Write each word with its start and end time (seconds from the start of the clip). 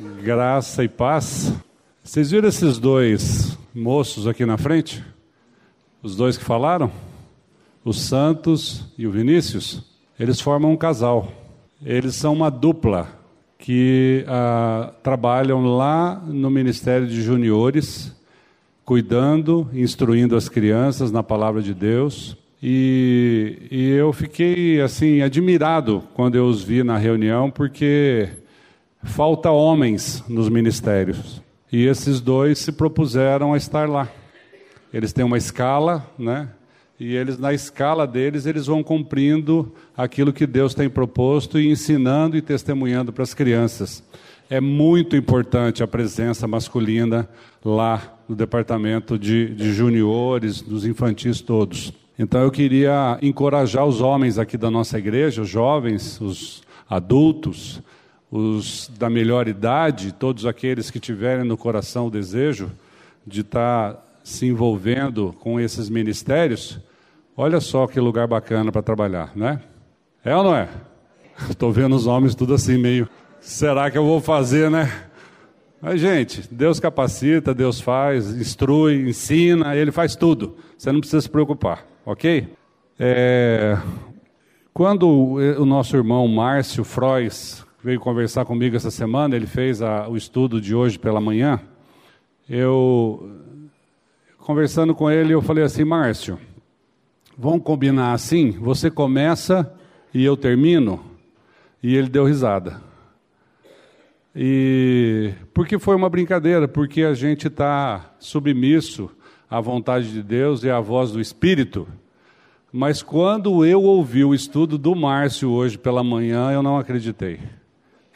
Graça 0.00 0.84
e 0.84 0.88
paz. 0.88 1.52
Vocês 2.04 2.30
viram 2.30 2.48
esses 2.48 2.78
dois 2.78 3.58
moços 3.74 4.28
aqui 4.28 4.46
na 4.46 4.56
frente? 4.56 5.04
Os 6.00 6.14
dois 6.14 6.38
que 6.38 6.44
falaram? 6.44 6.88
O 7.84 7.92
Santos 7.92 8.84
e 8.96 9.08
o 9.08 9.10
Vinícius? 9.10 9.82
Eles 10.16 10.40
formam 10.40 10.70
um 10.70 10.76
casal. 10.76 11.32
Eles 11.84 12.14
são 12.14 12.32
uma 12.32 12.48
dupla 12.48 13.08
que 13.58 14.24
ah, 14.28 14.92
trabalham 15.02 15.64
lá 15.64 16.22
no 16.24 16.48
Ministério 16.48 17.08
de 17.08 17.20
Juniores, 17.20 18.14
cuidando, 18.84 19.68
instruindo 19.72 20.36
as 20.36 20.48
crianças 20.48 21.10
na 21.10 21.24
palavra 21.24 21.60
de 21.60 21.74
Deus. 21.74 22.36
E, 22.62 23.66
e 23.68 23.90
eu 23.90 24.12
fiquei 24.12 24.80
assim 24.80 25.22
admirado 25.22 26.04
quando 26.14 26.36
eu 26.36 26.46
os 26.46 26.62
vi 26.62 26.84
na 26.84 26.96
reunião, 26.96 27.50
porque 27.50 28.28
falta 29.08 29.50
homens 29.50 30.22
nos 30.28 30.48
ministérios. 30.48 31.42
E 31.72 31.84
esses 31.86 32.20
dois 32.20 32.58
se 32.58 32.72
propuseram 32.72 33.52
a 33.52 33.56
estar 33.56 33.88
lá. 33.88 34.08
Eles 34.92 35.12
têm 35.12 35.24
uma 35.24 35.36
escala, 35.36 36.08
né? 36.18 36.48
E 37.00 37.14
eles 37.14 37.38
na 37.38 37.52
escala 37.52 38.06
deles, 38.06 38.46
eles 38.46 38.66
vão 38.66 38.82
cumprindo 38.82 39.72
aquilo 39.96 40.32
que 40.32 40.46
Deus 40.46 40.74
tem 40.74 40.88
proposto 40.88 41.58
e 41.58 41.68
ensinando 41.68 42.36
e 42.36 42.42
testemunhando 42.42 43.12
para 43.12 43.22
as 43.22 43.34
crianças. 43.34 44.02
É 44.50 44.60
muito 44.60 45.14
importante 45.14 45.82
a 45.82 45.86
presença 45.86 46.48
masculina 46.48 47.28
lá 47.64 48.18
no 48.28 48.34
departamento 48.34 49.18
de, 49.18 49.54
de 49.54 49.72
juniores, 49.72 50.60
dos 50.60 50.84
infantis 50.84 51.40
todos. 51.40 51.92
Então 52.18 52.40
eu 52.40 52.50
queria 52.50 53.18
encorajar 53.22 53.84
os 53.84 54.00
homens 54.00 54.38
aqui 54.38 54.56
da 54.56 54.70
nossa 54.70 54.98
igreja, 54.98 55.42
os 55.42 55.48
jovens, 55.48 56.20
os 56.20 56.62
adultos, 56.88 57.80
os 58.30 58.90
da 58.98 59.08
melhor 59.08 59.48
idade, 59.48 60.12
todos 60.12 60.46
aqueles 60.46 60.90
que 60.90 61.00
tiverem 61.00 61.44
no 61.44 61.56
coração 61.56 62.06
o 62.06 62.10
desejo 62.10 62.70
de 63.26 63.40
estar 63.40 64.04
se 64.22 64.46
envolvendo 64.46 65.34
com 65.40 65.58
esses 65.58 65.88
ministérios, 65.88 66.78
olha 67.36 67.60
só 67.60 67.86
que 67.86 67.98
lugar 67.98 68.26
bacana 68.26 68.70
para 68.70 68.82
trabalhar, 68.82 69.32
né? 69.34 69.60
É 70.24 70.36
ou 70.36 70.44
não 70.44 70.54
é? 70.54 70.68
Estou 71.48 71.72
vendo 71.72 71.96
os 71.96 72.06
homens 72.06 72.34
tudo 72.34 72.54
assim 72.54 72.76
meio, 72.76 73.08
será 73.40 73.90
que 73.90 73.96
eu 73.96 74.04
vou 74.04 74.20
fazer, 74.20 74.70
né? 74.70 75.04
Mas, 75.80 76.00
gente, 76.00 76.42
Deus 76.50 76.80
capacita, 76.80 77.54
Deus 77.54 77.80
faz, 77.80 78.34
instrui, 78.34 79.08
ensina, 79.08 79.76
Ele 79.76 79.92
faz 79.92 80.16
tudo. 80.16 80.56
Você 80.76 80.90
não 80.90 80.98
precisa 80.98 81.20
se 81.20 81.30
preocupar 81.30 81.86
ok? 82.08 82.48
É, 82.98 83.76
quando 84.72 85.06
o 85.06 85.64
nosso 85.66 85.94
irmão 85.94 86.26
Márcio 86.26 86.82
Frois 86.84 87.66
veio 87.82 88.00
conversar 88.00 88.44
comigo 88.44 88.76
essa 88.76 88.90
semana, 88.90 89.36
ele 89.36 89.46
fez 89.46 89.80
a, 89.80 90.08
o 90.08 90.16
estudo 90.16 90.60
de 90.60 90.74
hoje 90.74 90.98
pela 90.98 91.20
manhã, 91.20 91.60
eu, 92.48 93.30
conversando 94.38 94.94
com 94.94 95.10
ele, 95.10 95.32
eu 95.32 95.42
falei 95.42 95.62
assim, 95.62 95.84
Márcio, 95.84 96.38
vamos 97.36 97.62
combinar 97.62 98.12
assim, 98.12 98.50
você 98.52 98.90
começa 98.90 99.72
e 100.12 100.24
eu 100.24 100.36
termino? 100.36 101.04
E 101.82 101.94
ele 101.94 102.08
deu 102.08 102.24
risada. 102.24 102.80
E 104.34 105.32
porque 105.52 105.78
foi 105.78 105.94
uma 105.94 106.08
brincadeira, 106.08 106.66
porque 106.66 107.02
a 107.02 107.14
gente 107.14 107.48
está 107.48 108.14
submisso 108.18 109.10
à 109.50 109.60
vontade 109.60 110.12
de 110.12 110.22
Deus 110.22 110.64
e 110.64 110.70
à 110.70 110.80
voz 110.80 111.12
do 111.12 111.20
Espírito. 111.20 111.86
Mas 112.72 113.02
quando 113.02 113.64
eu 113.64 113.82
ouvi 113.82 114.24
o 114.24 114.34
estudo 114.34 114.76
do 114.76 114.94
Márcio 114.94 115.50
hoje 115.50 115.78
pela 115.78 116.04
manhã, 116.04 116.50
eu 116.50 116.62
não 116.62 116.78
acreditei. 116.78 117.40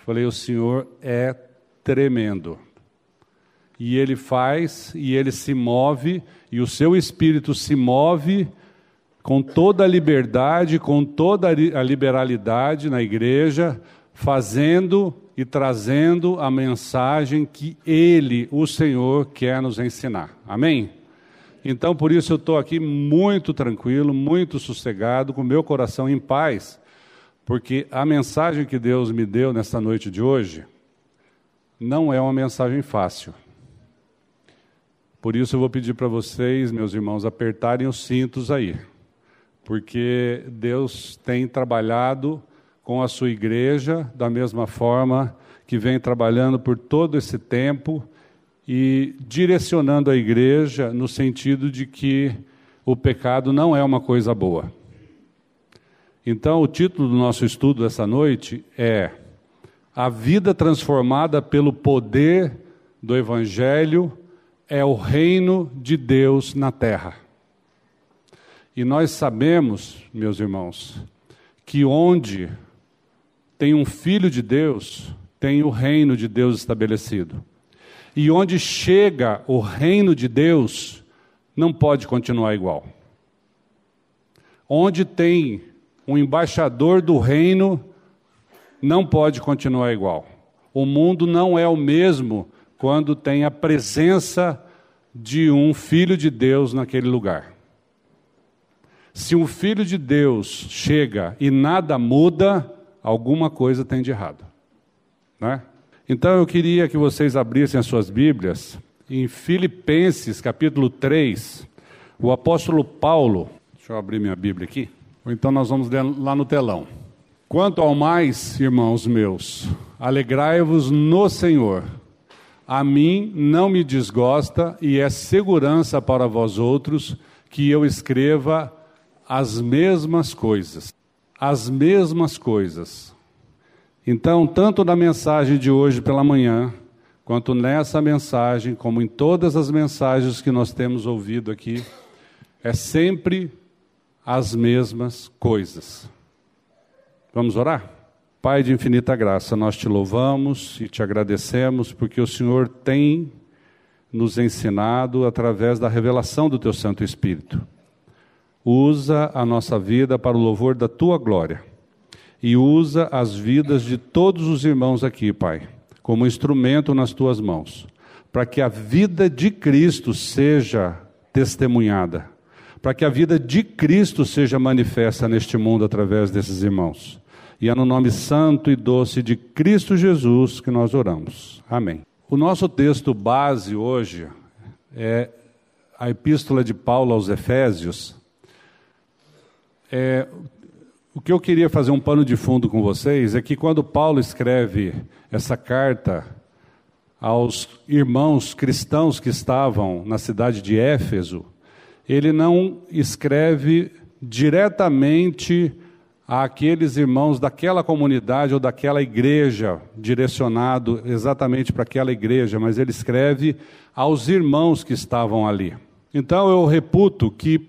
Falei, 0.04 0.24
o 0.24 0.32
Senhor 0.32 0.86
é 1.00 1.34
tremendo. 1.84 2.58
E 3.78 3.96
ele 3.96 4.16
faz, 4.16 4.92
e 4.94 5.14
ele 5.14 5.32
se 5.32 5.54
move, 5.54 6.22
e 6.50 6.60
o 6.60 6.66
seu 6.66 6.96
espírito 6.96 7.54
se 7.54 7.74
move 7.74 8.48
com 9.22 9.40
toda 9.40 9.84
a 9.84 9.86
liberdade, 9.86 10.78
com 10.78 11.04
toda 11.04 11.48
a 11.48 11.82
liberalidade 11.82 12.90
na 12.90 13.00
igreja, 13.00 13.80
fazendo 14.12 15.14
e 15.36 15.44
trazendo 15.44 16.38
a 16.40 16.50
mensagem 16.50 17.46
que 17.50 17.76
ele, 17.86 18.48
o 18.50 18.66
Senhor, 18.66 19.26
quer 19.26 19.62
nos 19.62 19.78
ensinar. 19.78 20.36
Amém? 20.46 20.90
Então, 21.64 21.94
por 21.94 22.10
isso, 22.10 22.32
eu 22.32 22.36
estou 22.36 22.58
aqui 22.58 22.80
muito 22.80 23.54
tranquilo, 23.54 24.12
muito 24.12 24.58
sossegado, 24.58 25.32
com 25.32 25.44
meu 25.44 25.62
coração 25.62 26.08
em 26.08 26.18
paz, 26.18 26.80
porque 27.44 27.86
a 27.90 28.04
mensagem 28.04 28.64
que 28.64 28.78
Deus 28.78 29.10
me 29.10 29.26
deu 29.26 29.52
nesta 29.52 29.80
noite 29.80 30.10
de 30.10 30.22
hoje 30.22 30.64
não 31.78 32.12
é 32.12 32.20
uma 32.20 32.32
mensagem 32.32 32.82
fácil. 32.82 33.34
Por 35.20 35.36
isso, 35.36 35.56
eu 35.56 35.60
vou 35.60 35.70
pedir 35.70 35.94
para 35.94 36.08
vocês, 36.08 36.72
meus 36.72 36.94
irmãos, 36.94 37.24
apertarem 37.24 37.86
os 37.86 38.04
cintos 38.04 38.50
aí, 38.50 38.76
porque 39.64 40.44
Deus 40.48 41.16
tem 41.16 41.46
trabalhado 41.46 42.42
com 42.82 43.02
a 43.02 43.08
sua 43.08 43.30
igreja 43.30 44.10
da 44.14 44.28
mesma 44.28 44.66
forma 44.66 45.36
que 45.66 45.78
vem 45.78 45.98
trabalhando 46.00 46.58
por 46.58 46.76
todo 46.76 47.16
esse 47.16 47.38
tempo 47.38 48.02
e 48.66 49.14
direcionando 49.20 50.10
a 50.10 50.16
igreja 50.16 50.92
no 50.92 51.06
sentido 51.06 51.70
de 51.70 51.86
que 51.86 52.34
o 52.84 52.96
pecado 52.96 53.52
não 53.52 53.76
é 53.76 53.82
uma 53.82 54.00
coisa 54.00 54.34
boa. 54.34 54.72
Então, 56.24 56.62
o 56.62 56.68
título 56.68 57.08
do 57.08 57.16
nosso 57.16 57.44
estudo 57.44 57.84
essa 57.84 58.06
noite 58.06 58.64
é 58.78 59.10
A 59.94 60.08
vida 60.08 60.54
transformada 60.54 61.42
pelo 61.42 61.72
poder 61.72 62.56
do 63.02 63.16
Evangelho 63.16 64.16
é 64.68 64.84
o 64.84 64.94
reino 64.94 65.68
de 65.74 65.96
Deus 65.96 66.54
na 66.54 66.70
terra. 66.70 67.16
E 68.76 68.84
nós 68.84 69.10
sabemos, 69.10 70.04
meus 70.14 70.38
irmãos, 70.38 71.04
que 71.66 71.84
onde 71.84 72.48
tem 73.58 73.74
um 73.74 73.84
filho 73.84 74.30
de 74.30 74.42
Deus, 74.42 75.12
tem 75.40 75.64
o 75.64 75.70
reino 75.70 76.16
de 76.16 76.28
Deus 76.28 76.56
estabelecido. 76.56 77.44
E 78.14 78.30
onde 78.30 78.60
chega 78.60 79.42
o 79.48 79.58
reino 79.58 80.14
de 80.14 80.28
Deus, 80.28 81.02
não 81.56 81.72
pode 81.72 82.06
continuar 82.06 82.54
igual. 82.54 82.86
Onde 84.68 85.04
tem 85.04 85.71
um 86.12 86.18
embaixador 86.18 87.00
do 87.00 87.18
reino, 87.18 87.82
não 88.80 89.06
pode 89.06 89.40
continuar 89.40 89.92
igual. 89.92 90.26
O 90.74 90.84
mundo 90.84 91.26
não 91.26 91.58
é 91.58 91.66
o 91.66 91.76
mesmo 91.76 92.48
quando 92.76 93.16
tem 93.16 93.44
a 93.44 93.50
presença 93.50 94.62
de 95.14 95.50
um 95.50 95.72
filho 95.72 96.16
de 96.16 96.30
Deus 96.30 96.74
naquele 96.74 97.08
lugar. 97.08 97.54
Se 99.14 99.34
um 99.34 99.46
filho 99.46 99.84
de 99.84 99.96
Deus 99.96 100.48
chega 100.48 101.36
e 101.40 101.50
nada 101.50 101.98
muda, 101.98 102.70
alguma 103.02 103.48
coisa 103.48 103.84
tem 103.84 104.02
de 104.02 104.10
errado. 104.10 104.44
Né? 105.40 105.62
Então 106.08 106.36
eu 106.36 106.46
queria 106.46 106.88
que 106.88 106.96
vocês 106.96 107.36
abrissem 107.36 107.80
as 107.80 107.86
suas 107.86 108.10
Bíblias 108.10 108.78
em 109.08 109.28
Filipenses 109.28 110.40
capítulo 110.40 110.90
3. 110.90 111.66
O 112.18 112.30
apóstolo 112.30 112.84
Paulo, 112.84 113.48
deixa 113.74 113.92
eu 113.92 113.98
abrir 113.98 114.18
minha 114.18 114.36
Bíblia 114.36 114.66
aqui, 114.66 114.88
ou 115.24 115.32
então 115.32 115.50
nós 115.50 115.68
vamos 115.68 115.88
lá 116.18 116.34
no 116.34 116.44
telão. 116.44 116.86
Quanto 117.48 117.82
ao 117.82 117.94
mais, 117.94 118.58
irmãos 118.58 119.06
meus, 119.06 119.68
alegrai-vos 119.98 120.90
no 120.90 121.28
Senhor. 121.28 121.84
A 122.66 122.82
mim 122.82 123.30
não 123.34 123.68
me 123.68 123.84
desgosta 123.84 124.76
e 124.80 124.98
é 124.98 125.10
segurança 125.10 126.00
para 126.00 126.26
vós 126.26 126.58
outros 126.58 127.16
que 127.50 127.68
eu 127.68 127.84
escreva 127.84 128.72
as 129.28 129.60
mesmas 129.60 130.32
coisas. 130.32 130.94
As 131.38 131.68
mesmas 131.68 132.38
coisas. 132.38 133.14
Então, 134.06 134.46
tanto 134.46 134.84
na 134.84 134.96
mensagem 134.96 135.58
de 135.58 135.70
hoje 135.70 136.00
pela 136.00 136.24
manhã, 136.24 136.72
quanto 137.24 137.54
nessa 137.54 138.00
mensagem, 138.00 138.74
como 138.74 139.02
em 139.02 139.06
todas 139.06 139.56
as 139.56 139.70
mensagens 139.70 140.40
que 140.40 140.50
nós 140.50 140.72
temos 140.72 141.04
ouvido 141.04 141.50
aqui, 141.50 141.84
é 142.64 142.72
sempre 142.72 143.52
as 144.24 144.54
mesmas 144.54 145.30
coisas. 145.38 146.08
Vamos 147.34 147.56
orar? 147.56 147.90
Pai 148.40 148.62
de 148.62 148.72
infinita 148.72 149.14
graça, 149.14 149.56
nós 149.56 149.76
te 149.76 149.88
louvamos 149.88 150.80
e 150.80 150.88
te 150.88 151.02
agradecemos 151.02 151.92
porque 151.92 152.20
o 152.20 152.26
Senhor 152.26 152.68
tem 152.68 153.32
nos 154.12 154.36
ensinado 154.36 155.26
através 155.26 155.78
da 155.78 155.88
revelação 155.88 156.48
do 156.48 156.58
teu 156.58 156.72
Santo 156.72 157.02
Espírito. 157.02 157.60
Usa 158.64 159.30
a 159.32 159.46
nossa 159.46 159.78
vida 159.78 160.18
para 160.18 160.36
o 160.36 160.40
louvor 160.40 160.74
da 160.74 160.88
tua 160.88 161.18
glória 161.18 161.64
e 162.42 162.56
usa 162.56 163.08
as 163.12 163.34
vidas 163.34 163.82
de 163.82 163.96
todos 163.96 164.46
os 164.48 164.64
irmãos 164.64 165.02
aqui, 165.04 165.32
Pai, 165.32 165.68
como 166.02 166.26
instrumento 166.26 166.94
nas 166.94 167.12
tuas 167.12 167.40
mãos, 167.40 167.86
para 168.32 168.44
que 168.44 168.60
a 168.60 168.68
vida 168.68 169.30
de 169.30 169.50
Cristo 169.50 170.12
seja 170.12 170.98
testemunhada, 171.32 172.28
para 172.82 172.92
que 172.92 173.04
a 173.04 173.08
vida 173.08 173.38
de 173.38 173.62
Cristo 173.62 174.24
seja 174.24 174.58
manifesta 174.58 175.28
neste 175.28 175.56
mundo 175.56 175.84
através 175.84 176.32
desses 176.32 176.64
irmãos. 176.64 177.20
E 177.60 177.68
é 177.68 177.74
no 177.76 177.84
nome 177.84 178.10
santo 178.10 178.72
e 178.72 178.76
doce 178.76 179.22
de 179.22 179.36
Cristo 179.36 179.96
Jesus 179.96 180.60
que 180.60 180.68
nós 180.68 180.92
oramos. 180.92 181.62
Amém. 181.70 182.02
O 182.28 182.36
nosso 182.36 182.68
texto 182.68 183.14
base 183.14 183.76
hoje 183.76 184.26
é 184.96 185.30
a 185.96 186.10
epístola 186.10 186.64
de 186.64 186.74
Paulo 186.74 187.14
aos 187.14 187.28
Efésios. 187.28 188.16
É, 189.90 190.26
o 191.14 191.20
que 191.20 191.30
eu 191.30 191.38
queria 191.38 191.70
fazer 191.70 191.92
um 191.92 192.00
pano 192.00 192.24
de 192.24 192.34
fundo 192.34 192.68
com 192.68 192.82
vocês 192.82 193.36
é 193.36 193.42
que 193.42 193.54
quando 193.54 193.84
Paulo 193.84 194.18
escreve 194.18 194.92
essa 195.30 195.56
carta 195.56 196.26
aos 197.20 197.68
irmãos 197.86 198.54
cristãos 198.54 199.20
que 199.20 199.28
estavam 199.28 200.02
na 200.04 200.18
cidade 200.18 200.60
de 200.60 200.76
Éfeso, 200.76 201.44
ele 202.12 202.30
não 202.30 202.82
escreve 202.90 203.90
diretamente 204.20 205.72
àqueles 206.28 206.98
irmãos 206.98 207.40
daquela 207.40 207.82
comunidade 207.82 208.52
ou 208.52 208.60
daquela 208.60 209.00
igreja, 209.00 209.80
direcionado 209.96 211.00
exatamente 211.06 211.72
para 211.72 211.84
aquela 211.84 212.12
igreja, 212.12 212.60
mas 212.60 212.78
ele 212.78 212.90
escreve 212.90 213.56
aos 213.94 214.28
irmãos 214.28 214.84
que 214.84 214.92
estavam 214.92 215.48
ali. 215.48 215.74
Então 216.12 216.50
eu 216.50 216.66
reputo 216.66 217.30
que 217.30 217.66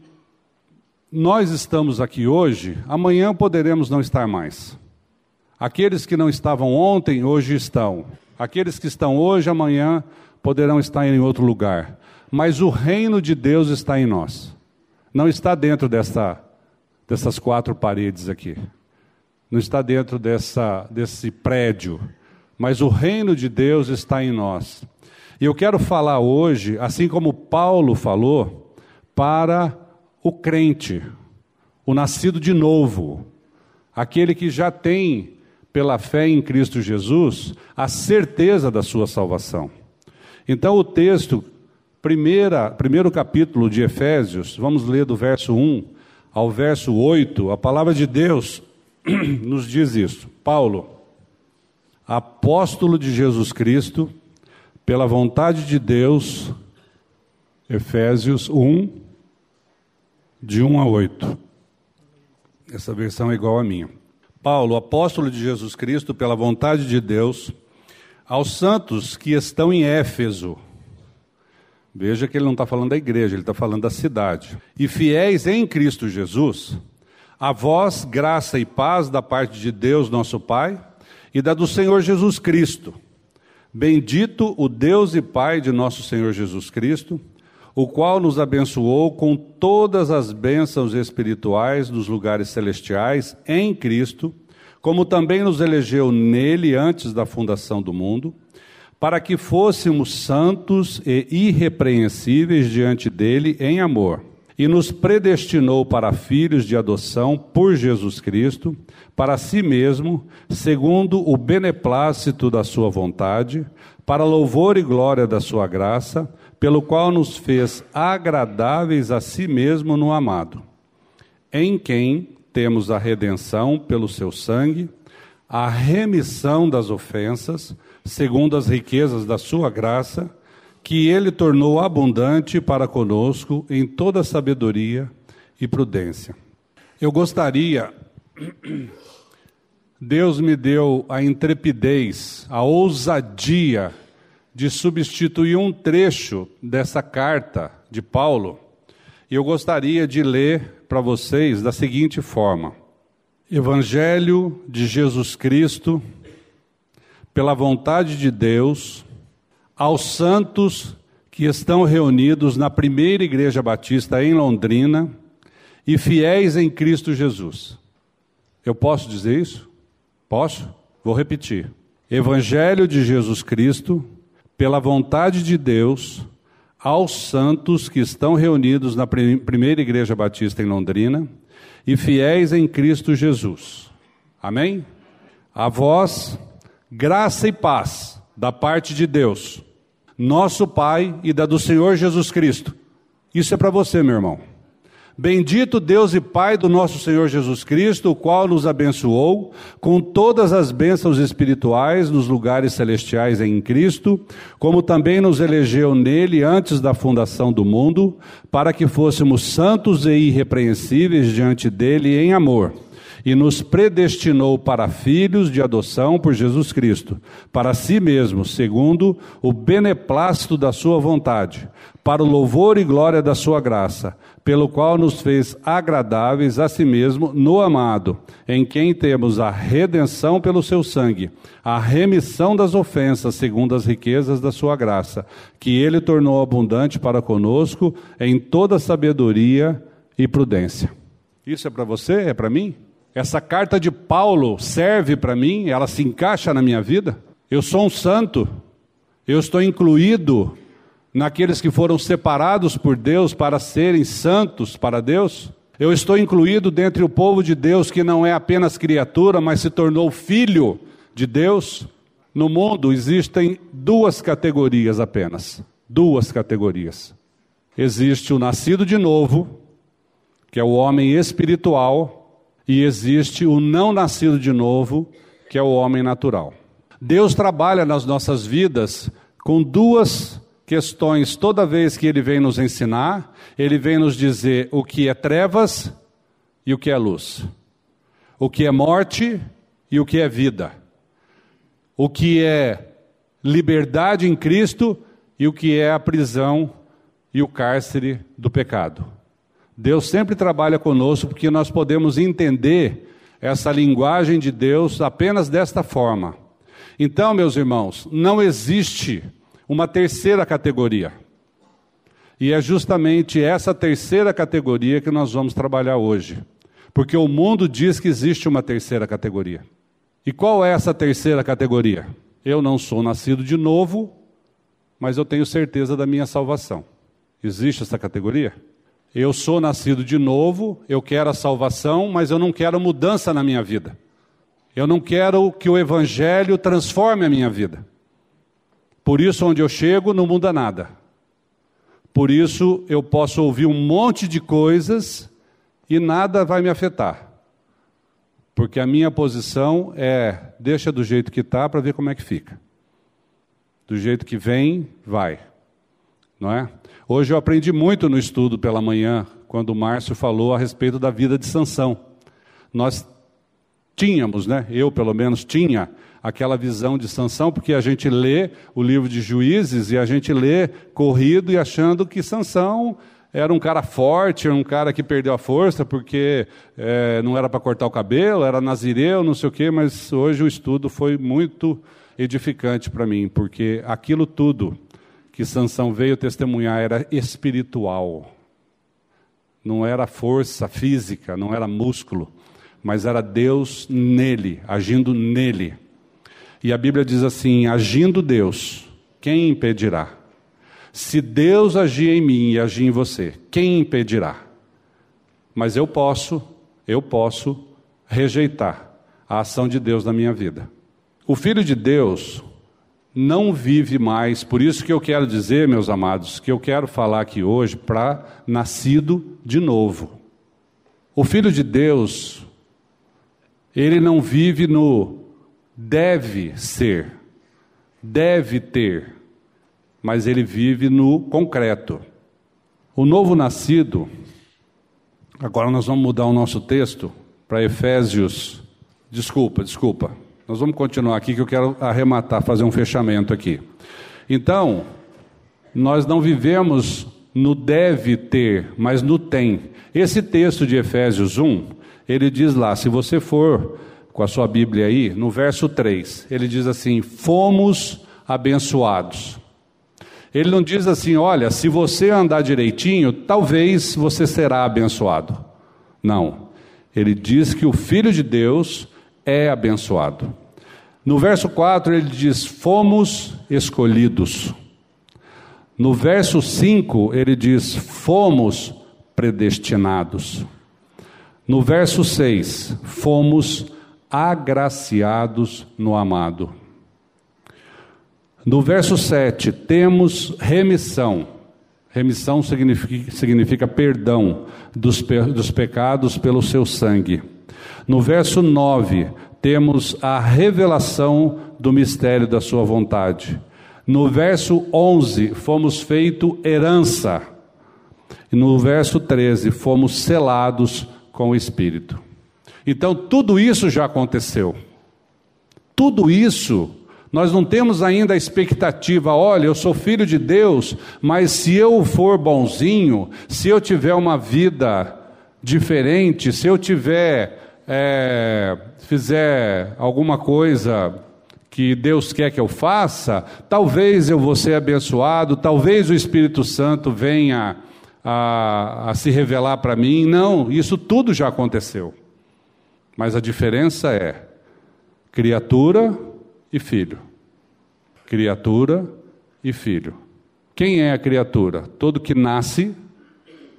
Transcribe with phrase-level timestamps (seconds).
[1.09, 4.77] nós estamos aqui hoje, amanhã poderemos não estar mais.
[5.57, 8.05] Aqueles que não estavam ontem, hoje estão.
[8.37, 10.03] Aqueles que estão hoje, amanhã
[10.41, 11.97] poderão estar em outro lugar.
[12.35, 14.57] Mas o reino de Deus está em nós.
[15.13, 16.43] Não está dentro dessa,
[17.07, 18.57] dessas quatro paredes aqui.
[19.51, 22.01] Não está dentro dessa, desse prédio.
[22.57, 24.83] Mas o reino de Deus está em nós.
[25.39, 28.73] E eu quero falar hoje, assim como Paulo falou,
[29.13, 29.77] para
[30.23, 31.03] o crente,
[31.85, 33.27] o nascido de novo,
[33.95, 35.35] aquele que já tem,
[35.71, 39.69] pela fé em Cristo Jesus, a certeza da sua salvação.
[40.47, 41.43] Então, o texto,
[42.03, 45.85] primeira, primeiro capítulo de Efésios, vamos ler do verso 1
[46.33, 48.61] ao verso 8, a palavra de Deus
[49.41, 50.27] nos diz isso.
[50.43, 50.99] Paulo,
[52.05, 54.09] apóstolo de Jesus Cristo,
[54.85, 56.51] pela vontade de Deus,
[57.69, 58.89] Efésios 1,
[60.41, 61.37] de 1 a 8.
[62.73, 63.89] Essa versão é igual à minha.
[64.41, 67.53] Paulo, apóstolo de Jesus Cristo, pela vontade de Deus,
[68.27, 70.57] aos santos que estão em Éfeso.
[71.95, 74.57] Veja que ele não está falando da igreja, ele está falando da cidade.
[74.77, 76.77] E fiéis em Cristo Jesus,
[77.39, 80.83] a vós graça e paz da parte de Deus, nosso Pai,
[81.33, 82.93] e da do Senhor Jesus Cristo.
[83.73, 87.19] Bendito o Deus e Pai de nosso Senhor Jesus Cristo
[87.75, 94.33] o qual nos abençoou com todas as bênçãos espirituais dos lugares celestiais em Cristo,
[94.79, 98.33] como também nos elegeu nele antes da fundação do mundo,
[99.03, 104.23] para que fôssemos santos e irrepreensíveis diante dele em amor.
[104.57, 108.73] E nos predestinou para filhos de adoção por Jesus Cristo,
[109.13, 113.65] para si mesmo, segundo o beneplácito da sua vontade,
[114.05, 119.97] para louvor e glória da sua graça, pelo qual nos fez agradáveis a si mesmo
[119.97, 120.63] no amado,
[121.51, 124.89] em quem temos a redenção pelo seu sangue,
[125.49, 130.29] a remissão das ofensas, segundo as riquezas da sua graça,
[130.83, 135.09] que ele tornou abundante para conosco em toda sabedoria
[135.59, 136.35] e prudência.
[136.99, 137.93] Eu gostaria,
[139.99, 143.93] Deus me deu a intrepidez, a ousadia
[144.53, 148.59] de substituir um trecho dessa carta de Paulo,
[149.31, 152.73] e eu gostaria de ler para vocês da seguinte forma:
[153.49, 156.03] Evangelho de Jesus Cristo,
[157.33, 159.03] pela vontade de Deus,
[159.75, 160.95] aos santos
[161.31, 165.09] que estão reunidos na primeira Igreja Batista em Londrina
[165.85, 167.77] e fiéis em Cristo Jesus.
[168.63, 169.69] Eu posso dizer isso?
[170.29, 170.69] Posso?
[171.03, 171.71] Vou repetir.
[172.09, 174.05] Evangelho de Jesus Cristo,
[174.55, 176.25] pela vontade de Deus,
[176.79, 181.27] aos santos que estão reunidos na primeira Igreja Batista em Londrina
[181.87, 183.89] e fiéis em Cristo Jesus.
[184.41, 184.85] Amém?
[185.55, 186.37] A vós,
[186.95, 189.63] graça e paz da parte de Deus,
[190.15, 192.75] nosso Pai e da do Senhor Jesus Cristo.
[193.33, 194.37] Isso é para você, meu irmão.
[195.17, 200.53] Bendito Deus e Pai do nosso Senhor Jesus Cristo, o qual nos abençoou com todas
[200.53, 204.19] as bênçãos espirituais nos lugares celestiais em Cristo,
[204.59, 208.19] como também nos elegeu nele antes da fundação do mundo,
[208.51, 212.71] para que fôssemos santos e irrepreensíveis diante dele em amor
[213.25, 219.53] e nos predestinou para filhos de adoção por Jesus Cristo, para si mesmo, segundo o
[219.53, 221.67] beneplácito da sua vontade,
[222.03, 226.83] para o louvor e glória da sua graça, pelo qual nos fez agradáveis a si
[226.83, 231.31] mesmo no amado, em quem temos a redenção pelo seu sangue,
[231.63, 235.25] a remissão das ofensas segundo as riquezas da sua graça,
[235.57, 239.81] que ele tornou abundante para conosco em toda sabedoria
[240.17, 240.91] e prudência.
[241.47, 242.13] Isso é para você?
[242.13, 242.75] É para mim?
[243.15, 245.69] Essa carta de Paulo serve para mim?
[245.69, 247.17] Ela se encaixa na minha vida?
[247.49, 248.47] Eu sou um santo.
[249.27, 250.57] Eu estou incluído
[251.13, 255.51] naqueles que foram separados por Deus para serem santos para Deus?
[255.79, 259.69] Eu estou incluído dentre o povo de Deus que não é apenas criatura, mas se
[259.69, 260.79] tornou filho
[261.13, 261.87] de Deus.
[262.33, 265.63] No mundo existem duas categorias apenas.
[265.87, 267.13] Duas categorias.
[267.77, 269.59] Existe o nascido de novo,
[270.51, 272.22] que é o homem espiritual,
[272.67, 275.09] e existe o não nascido de novo,
[275.49, 276.53] que é o homem natural.
[276.99, 279.11] Deus trabalha nas nossas vidas
[279.43, 284.83] com duas questões toda vez que ele vem nos ensinar, ele vem nos dizer o
[284.83, 285.93] que é trevas
[286.65, 287.45] e o que é luz,
[288.39, 289.39] o que é morte
[289.91, 290.71] e o que é vida,
[291.97, 292.95] o que é
[293.43, 294.97] liberdade em Cristo
[295.37, 296.71] e o que é a prisão
[297.33, 299.05] e o cárcere do pecado.
[299.75, 303.09] Deus sempre trabalha conosco porque nós podemos entender
[303.41, 306.35] essa linguagem de Deus apenas desta forma.
[306.97, 309.23] Então, meus irmãos, não existe
[309.67, 311.11] uma terceira categoria.
[312.39, 316.43] E é justamente essa terceira categoria que nós vamos trabalhar hoje.
[316.93, 319.61] Porque o mundo diz que existe uma terceira categoria.
[320.25, 322.07] E qual é essa terceira categoria?
[322.45, 324.13] Eu não sou nascido de novo,
[324.99, 326.85] mas eu tenho certeza da minha salvação.
[327.43, 328.53] Existe essa categoria?
[329.13, 333.43] Eu sou nascido de novo, eu quero a salvação, mas eu não quero mudança na
[333.43, 333.97] minha vida.
[334.75, 337.85] Eu não quero que o Evangelho transforme a minha vida.
[339.03, 340.89] Por isso, onde eu chego, não muda nada.
[342.11, 345.29] Por isso, eu posso ouvir um monte de coisas
[345.87, 347.31] e nada vai me afetar.
[348.55, 352.23] Porque a minha posição é: deixa do jeito que está para ver como é que
[352.23, 352.59] fica.
[353.87, 355.39] Do jeito que vem, vai.
[356.39, 356.69] Não é?
[357.05, 361.09] Hoje eu aprendi muito no estudo pela manhã, quando o Márcio falou a respeito da
[361.09, 361.97] vida de Sansão.
[362.73, 363.05] Nós
[363.93, 364.65] tínhamos, né?
[364.69, 365.89] Eu pelo menos tinha
[366.23, 370.31] aquela visão de Sansão, porque a gente lê o livro de Juízes e a gente
[370.31, 372.95] lê corrido e achando que Sansão
[373.33, 377.49] era um cara forte, era um cara que perdeu a força porque é, não era
[377.49, 381.17] para cortar o cabelo, era nazireu, não sei o quê, mas hoje o estudo foi
[381.17, 381.77] muito
[382.17, 384.77] edificante para mim, porque aquilo tudo
[385.33, 388.33] que Sansão veio testemunhar era espiritual.
[389.65, 392.31] Não era força física, não era músculo,
[392.83, 395.73] mas era Deus nele, agindo nele.
[396.63, 398.87] E a Bíblia diz assim: agindo Deus,
[399.19, 400.19] quem impedirá?
[400.91, 404.45] Se Deus agir em mim e agir em você, quem impedirá?
[405.55, 406.41] Mas eu posso,
[406.87, 407.67] eu posso
[408.05, 408.93] rejeitar
[409.27, 410.69] a ação de Deus na minha vida.
[411.25, 412.43] O Filho de Deus
[413.13, 417.21] não vive mais, por isso que eu quero dizer, meus amados, que eu quero falar
[417.21, 420.19] aqui hoje para nascido de novo.
[421.15, 422.45] O Filho de Deus,
[423.75, 425.19] ele não vive no
[425.75, 427.11] deve ser,
[428.01, 429.15] deve ter,
[430.01, 431.99] mas ele vive no concreto.
[432.95, 434.09] O novo nascido,
[435.39, 437.11] agora nós vamos mudar o nosso texto
[437.47, 438.63] para Efésios,
[439.11, 440.17] desculpa, desculpa,
[440.53, 443.59] nós vamos continuar aqui que eu quero arrematar, fazer um fechamento aqui.
[444.29, 444.83] Então,
[445.73, 449.71] nós não vivemos no deve ter, mas no tem.
[449.95, 451.69] Esse texto de Efésios 1,
[452.07, 453.79] ele diz lá, se você for
[454.13, 459.39] com a sua Bíblia aí, no verso 3, ele diz assim: Fomos abençoados.
[460.31, 465.35] Ele não diz assim, olha, se você andar direitinho, talvez você será abençoado.
[466.03, 466.49] Não.
[466.95, 468.87] Ele diz que o Filho de Deus
[469.25, 470.42] é abençoado.
[471.05, 474.53] No verso 4 ele diz: Fomos escolhidos.
[475.77, 478.73] No verso 5 ele diz: Fomos
[479.15, 480.45] predestinados.
[481.47, 483.65] No verso 6, fomos
[484.09, 486.53] agraciados no amado.
[488.45, 491.27] No verso 7, temos remissão.
[491.89, 494.45] Remissão significa, significa perdão
[494.75, 497.21] dos, dos pecados pelo seu sangue.
[497.87, 499.09] No verso 9,
[499.43, 503.37] temos a revelação do mistério da sua vontade.
[503.85, 507.21] No verso 11, fomos feito herança.
[508.31, 511.99] E no verso 13, fomos selados com o Espírito.
[512.65, 514.55] Então, tudo isso já aconteceu.
[515.75, 516.71] Tudo isso,
[517.11, 521.83] nós não temos ainda a expectativa, olha, eu sou filho de Deus, mas se eu
[521.83, 524.97] for bonzinho, se eu tiver uma vida
[525.43, 530.95] diferente, se eu tiver, é, fizer alguma coisa
[531.49, 536.91] que Deus quer que eu faça, talvez eu vou ser abençoado, talvez o Espírito Santo
[536.91, 537.57] venha
[538.03, 540.05] a, a se revelar para mim.
[540.05, 541.93] Não, isso tudo já aconteceu.
[542.97, 544.27] Mas a diferença é
[545.11, 545.97] criatura
[546.51, 546.99] e filho.
[548.05, 548.85] Criatura
[549.43, 549.95] e filho.
[550.55, 551.61] Quem é a criatura?
[551.61, 552.75] Todo que nasce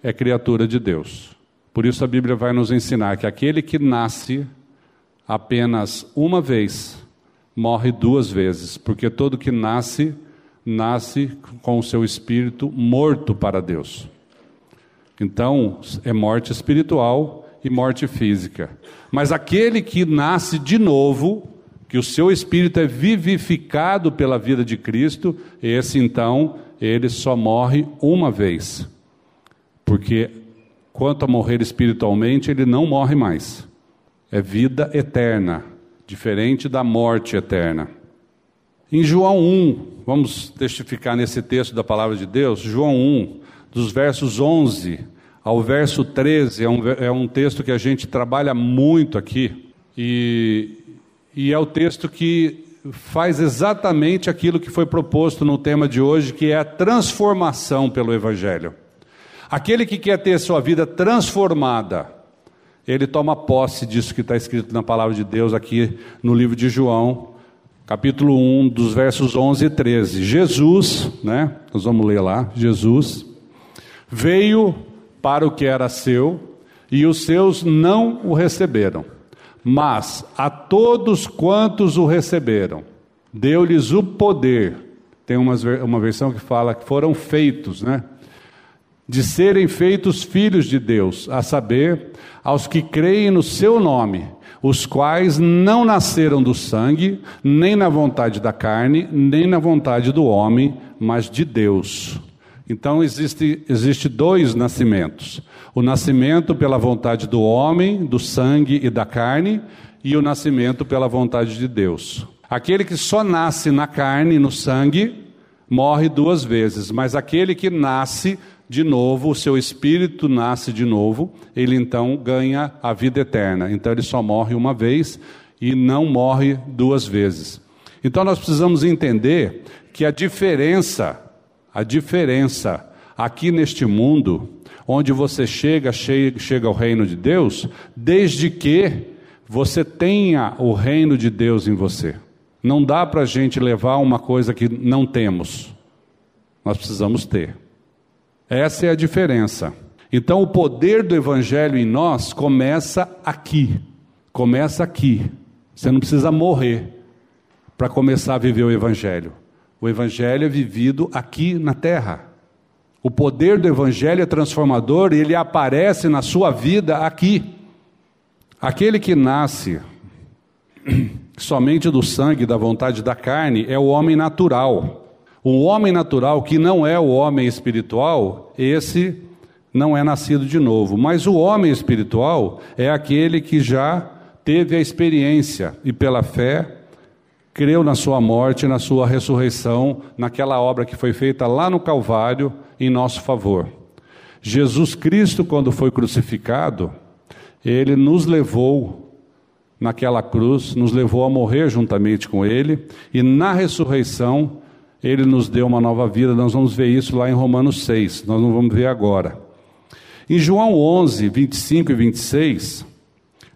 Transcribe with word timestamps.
é 0.03 0.13
criatura 0.13 0.67
de 0.67 0.79
Deus. 0.79 1.34
Por 1.75 1.85
isso 1.85 2.05
a 2.05 2.07
Bíblia 2.07 2.37
vai 2.37 2.53
nos 2.53 2.71
ensinar 2.71 3.17
que 3.17 3.27
aquele 3.27 3.61
que 3.61 3.81
nasce 3.81 4.47
apenas 5.27 6.07
uma 6.15 6.41
vez 6.41 6.97
morre 7.57 7.91
duas 7.91 8.31
vezes, 8.31 8.79
porque 8.79 9.11
todo 9.11 9.37
que 9.37 9.51
nasce, 9.51 10.15
nasce 10.65 11.37
com 11.63 11.77
o 11.77 11.83
seu 11.83 12.05
espírito 12.05 12.71
morto 12.71 13.35
para 13.35 13.61
Deus. 13.61 14.09
Então, 15.21 15.81
é 16.05 16.13
morte 16.13 16.53
espiritual 16.53 17.49
e 17.65 17.69
morte 17.69 18.07
física. 18.07 18.71
Mas 19.11 19.33
aquele 19.33 19.83
que 19.83 20.05
nasce 20.05 20.61
de 20.61 20.79
novo, 20.79 21.49
que 21.89 21.99
o 21.99 22.05
seu 22.05 22.31
espírito 22.31 22.79
é 22.79 22.87
vivificado 22.87 24.13
pela 24.13 24.39
vida 24.39 24.65
de 24.65 24.77
Cristo, 24.77 25.37
esse 25.61 25.99
então, 25.99 26.57
ele 26.81 27.09
só 27.09 27.37
morre 27.37 27.85
uma 28.01 28.31
vez. 28.31 28.89
Porque 29.85 30.44
quanto 30.95 31.25
a 31.25 31.29
morrer 31.29 31.61
espiritualmente, 31.61 32.53
ele 32.53 32.65
não 32.65 32.87
morre 32.87 33.17
mais. 33.17 33.69
É 34.31 34.41
vida 34.41 34.89
eterna, 34.95 35.65
diferente 36.07 36.69
da 36.69 36.85
morte 36.85 37.37
eterna. 37.37 37.91
Em 38.93 39.03
João 39.03 39.41
1, 39.41 39.87
vamos 40.07 40.51
testificar 40.51 41.17
nesse 41.17 41.43
texto 41.43 41.75
da 41.75 41.83
palavra 41.83 42.17
de 42.17 42.25
Deus, 42.25 42.61
João 42.61 42.95
1, 42.95 43.41
dos 43.73 43.91
versos 43.91 44.39
11 44.39 45.01
ao 45.43 45.61
verso 45.61 46.05
13, 46.05 46.65
é 46.65 46.69
um, 46.69 46.89
é 46.89 47.11
um 47.11 47.27
texto 47.27 47.65
que 47.65 47.73
a 47.73 47.77
gente 47.77 48.07
trabalha 48.07 48.55
muito 48.55 49.19
aqui, 49.19 49.73
e, 49.99 50.79
e 51.35 51.53
é 51.53 51.59
o 51.59 51.67
texto 51.67 52.09
que 52.09 52.65
faz 52.93 53.41
exatamente 53.41 54.31
aquilo 54.31 54.61
que 54.61 54.71
foi 54.71 54.87
proposto 54.87 55.45
no 55.45 55.59
tema 55.59 55.89
de 55.89 56.01
hoje, 56.01 56.33
que 56.33 56.53
é 56.53 56.57
a 56.57 56.65
transformação 56.65 57.91
pelo 57.91 58.15
Evangelho. 58.15 58.75
Aquele 59.55 59.87
que 59.87 59.99
quer 59.99 60.17
ter 60.17 60.37
sua 60.41 60.61
vida 60.61 60.85
transformada, 60.85 62.11
ele 62.89 63.07
toma 63.07 63.37
posse 63.37 63.87
disso 63.87 64.13
que 64.13 64.21
está 64.21 64.35
escrito 64.35 64.75
na 64.75 64.83
palavra 64.83 65.15
de 65.15 65.23
Deus 65.23 65.55
aqui 65.55 65.97
no 66.21 66.35
livro 66.35 66.57
de 66.57 66.69
João, 66.69 67.35
capítulo 67.87 68.37
1, 68.37 68.69
dos 68.71 68.93
versos 68.93 69.37
11 69.37 69.67
e 69.67 69.71
13. 69.71 70.25
Jesus, 70.25 71.09
né? 71.23 71.55
Nós 71.73 71.85
vamos 71.85 72.05
ler 72.05 72.21
lá. 72.21 72.51
Jesus 72.57 73.25
veio 74.09 74.75
para 75.23 75.47
o 75.47 75.53
que 75.53 75.67
era 75.67 75.89
seu 75.89 76.59
e 76.91 77.07
os 77.07 77.25
seus 77.25 77.63
não 77.63 78.23
o 78.25 78.35
receberam. 78.35 79.05
Mas 79.63 80.25
a 80.37 80.51
todos 80.51 81.29
quantos 81.29 81.97
o 81.97 82.07
receberam, 82.07 82.83
deu-lhes 83.33 83.93
o 83.93 84.03
poder. 84.03 84.85
Tem 85.25 85.37
uma, 85.37 86.01
versão 86.01 86.33
que 86.33 86.41
fala 86.41 86.75
que 86.75 86.85
foram 86.85 87.15
feitos, 87.15 87.83
né? 87.83 88.03
De 89.09 89.23
serem 89.23 89.69
feitos 89.69 90.23
filhos 90.23 90.67
de 90.67 90.79
Deus, 90.79 91.29
a 91.29 91.43
saber, 91.43 92.13
aos 92.43 92.67
que 92.67 92.81
creem 92.83 93.31
no 93.31 93.43
seu 93.43 93.79
nome, 93.79 94.27
os 94.63 94.87
quais 94.87 95.39
não 95.39 95.85
nasceram 95.85 96.43
do 96.43 96.55
sangue, 96.55 97.21
nem 97.43 97.77
na 97.77 97.89
vontade 97.89 98.41
da 98.41 98.53
carne, 98.53 99.07
nem 99.13 99.47
na 99.47 99.59
vontade 99.59 100.11
do 100.11 100.25
homem, 100.25 100.75
mas 100.99 101.29
de 101.29 101.45
Deus. 101.45 102.19
Então 102.69 103.05
existe, 103.05 103.63
existe 103.69 104.09
dois 104.09 104.55
nascimentos: 104.55 105.43
o 105.75 105.83
nascimento 105.83 106.55
pela 106.55 106.79
vontade 106.79 107.29
do 107.29 107.43
homem, 107.43 108.07
do 108.07 108.19
sangue 108.19 108.81
e 108.83 108.89
da 108.89 109.05
carne, 109.05 109.61
e 110.03 110.17
o 110.17 110.23
nascimento 110.23 110.85
pela 110.85 111.09
vontade 111.09 111.59
de 111.59 111.69
Deus. 111.69 112.27
Aquele 112.49 112.85
que 112.85 112.97
só 112.97 113.23
nasce 113.23 113.71
na 113.71 113.87
carne, 113.87 114.39
no 114.39 114.51
sangue, 114.51 115.24
morre 115.69 116.09
duas 116.09 116.45
vezes, 116.45 116.91
mas 116.91 117.15
aquele 117.15 117.55
que 117.55 117.71
nasce 117.71 118.39
de 118.69 118.83
novo, 118.83 119.31
o 119.31 119.35
seu 119.35 119.59
espírito 119.59 120.29
nasce 120.29 120.73
de 120.73 120.85
novo, 120.85 121.33
ele 121.55 121.77
então 121.77 122.17
ganha 122.17 122.73
a 122.83 122.93
vida 122.93 123.21
eterna. 123.21 123.71
Então 123.71 123.93
ele 123.93 124.03
só 124.03 124.23
morre 124.23 124.55
uma 124.55 124.73
vez 124.73 125.19
e 125.61 125.75
não 125.75 126.07
morre 126.07 126.59
duas 126.69 127.07
vezes. 127.07 127.61
Então 128.03 128.25
nós 128.25 128.39
precisamos 128.39 128.83
entender 128.83 129.63
que 129.93 130.05
a 130.05 130.11
diferença, 130.11 131.21
a 131.73 131.83
diferença 131.83 132.85
aqui 133.17 133.53
neste 133.53 133.87
mundo, 133.87 134.49
onde 134.87 135.13
você 135.13 135.47
chega, 135.47 135.93
chega, 135.93 136.67
ao 136.67 136.75
reino 136.75 137.07
de 137.07 137.17
Deus, 137.17 137.69
desde 137.95 138.51
que 138.51 139.07
você 139.49 139.85
tenha 139.85 140.55
o 140.59 140.73
reino 140.73 141.17
de 141.17 141.31
Deus 141.31 141.69
em 141.69 141.75
você. 141.75 142.17
Não 142.65 142.83
dá 142.83 143.05
para 143.05 143.21
a 143.21 143.27
gente 143.27 143.61
levar 143.61 143.99
uma 143.99 144.19
coisa 144.19 144.55
que 144.55 144.67
não 144.67 145.05
temos. 145.05 145.75
Nós 146.65 146.79
precisamos 146.79 147.27
ter. 147.27 147.55
Essa 148.49 148.87
é 148.87 148.89
a 148.89 148.95
diferença. 148.95 149.75
Então, 150.11 150.41
o 150.41 150.47
poder 150.47 151.03
do 151.03 151.15
Evangelho 151.15 151.77
em 151.77 151.85
nós 151.85 152.33
começa 152.33 153.19
aqui. 153.23 153.79
Começa 154.33 154.83
aqui. 154.83 155.31
Você 155.75 155.91
não 155.91 156.01
precisa 156.01 156.33
morrer 156.33 156.89
para 157.77 157.91
começar 157.91 158.37
a 158.37 158.39
viver 158.39 158.63
o 158.63 158.71
Evangelho. 158.71 159.35
O 159.79 159.87
Evangelho 159.87 160.47
é 160.47 160.49
vivido 160.49 161.11
aqui 161.13 161.53
na 161.53 161.75
terra. 161.75 162.31
O 163.03 163.11
poder 163.11 163.59
do 163.59 163.69
Evangelho 163.69 164.23
é 164.23 164.27
transformador 164.27 165.13
e 165.13 165.19
ele 165.19 165.35
aparece 165.35 166.09
na 166.09 166.23
sua 166.23 166.51
vida 166.51 166.97
aqui. 166.99 167.45
Aquele 168.59 168.99
que 168.99 169.15
nasce 169.15 169.83
somente 171.37 171.91
do 171.91 172.03
sangue, 172.03 172.47
da 172.47 172.57
vontade 172.57 173.03
da 173.03 173.15
carne, 173.15 173.67
é 173.69 173.79
o 173.79 173.87
homem 173.87 174.17
natural. 174.17 175.19
O 175.43 175.65
homem 175.65 175.93
natural, 175.93 176.43
que 176.43 176.59
não 176.59 176.87
é 176.87 176.99
o 176.99 177.09
homem 177.09 177.47
espiritual, 177.47 178.53
esse 178.57 179.21
não 179.73 179.97
é 179.97 180.03
nascido 180.03 180.47
de 180.47 180.59
novo. 180.59 180.97
Mas 180.97 181.27
o 181.27 181.35
homem 181.35 181.71
espiritual 181.71 182.61
é 182.79 182.91
aquele 182.91 183.41
que 183.41 183.61
já 183.61 184.11
teve 184.45 184.77
a 184.77 184.81
experiência 184.81 185.77
e, 185.85 185.93
pela 185.93 186.23
fé, 186.23 186.79
creu 187.53 187.85
na 187.85 187.95
sua 187.95 188.21
morte, 188.21 188.67
na 188.67 188.79
sua 188.79 189.07
ressurreição, 189.07 190.03
naquela 190.17 190.61
obra 190.61 190.85
que 190.85 190.97
foi 190.97 191.13
feita 191.13 191.47
lá 191.47 191.69
no 191.69 191.81
Calvário 191.81 192.53
em 192.79 192.89
nosso 192.89 193.21
favor. 193.23 193.69
Jesus 194.41 194.95
Cristo, 194.95 195.45
quando 195.45 195.73
foi 195.73 195.91
crucificado, 195.91 196.93
ele 197.65 197.97
nos 197.97 198.27
levou 198.27 199.04
naquela 199.79 200.23
cruz, 200.23 200.75
nos 200.75 200.93
levou 200.93 201.25
a 201.25 201.31
morrer 201.31 201.69
juntamente 201.69 202.29
com 202.29 202.45
ele, 202.45 202.87
e 203.13 203.23
na 203.23 203.53
ressurreição 203.53 204.59
ele 205.03 205.25
nos 205.25 205.49
deu 205.49 205.67
uma 205.67 205.81
nova 205.81 206.09
vida. 206.09 206.35
Nós 206.35 206.53
vamos 206.53 206.75
ver 206.75 206.89
isso 206.89 207.17
lá 207.17 207.29
em 207.29 207.35
Romanos 207.35 207.85
6, 207.85 208.25
nós 208.25 208.41
não 208.41 208.53
vamos 208.53 208.75
ver 208.75 208.87
agora. 208.87 209.39
Em 210.29 210.39
João 210.39 210.75
11, 210.75 211.29
25 211.29 211.93
e 211.93 211.95
26, 211.95 212.87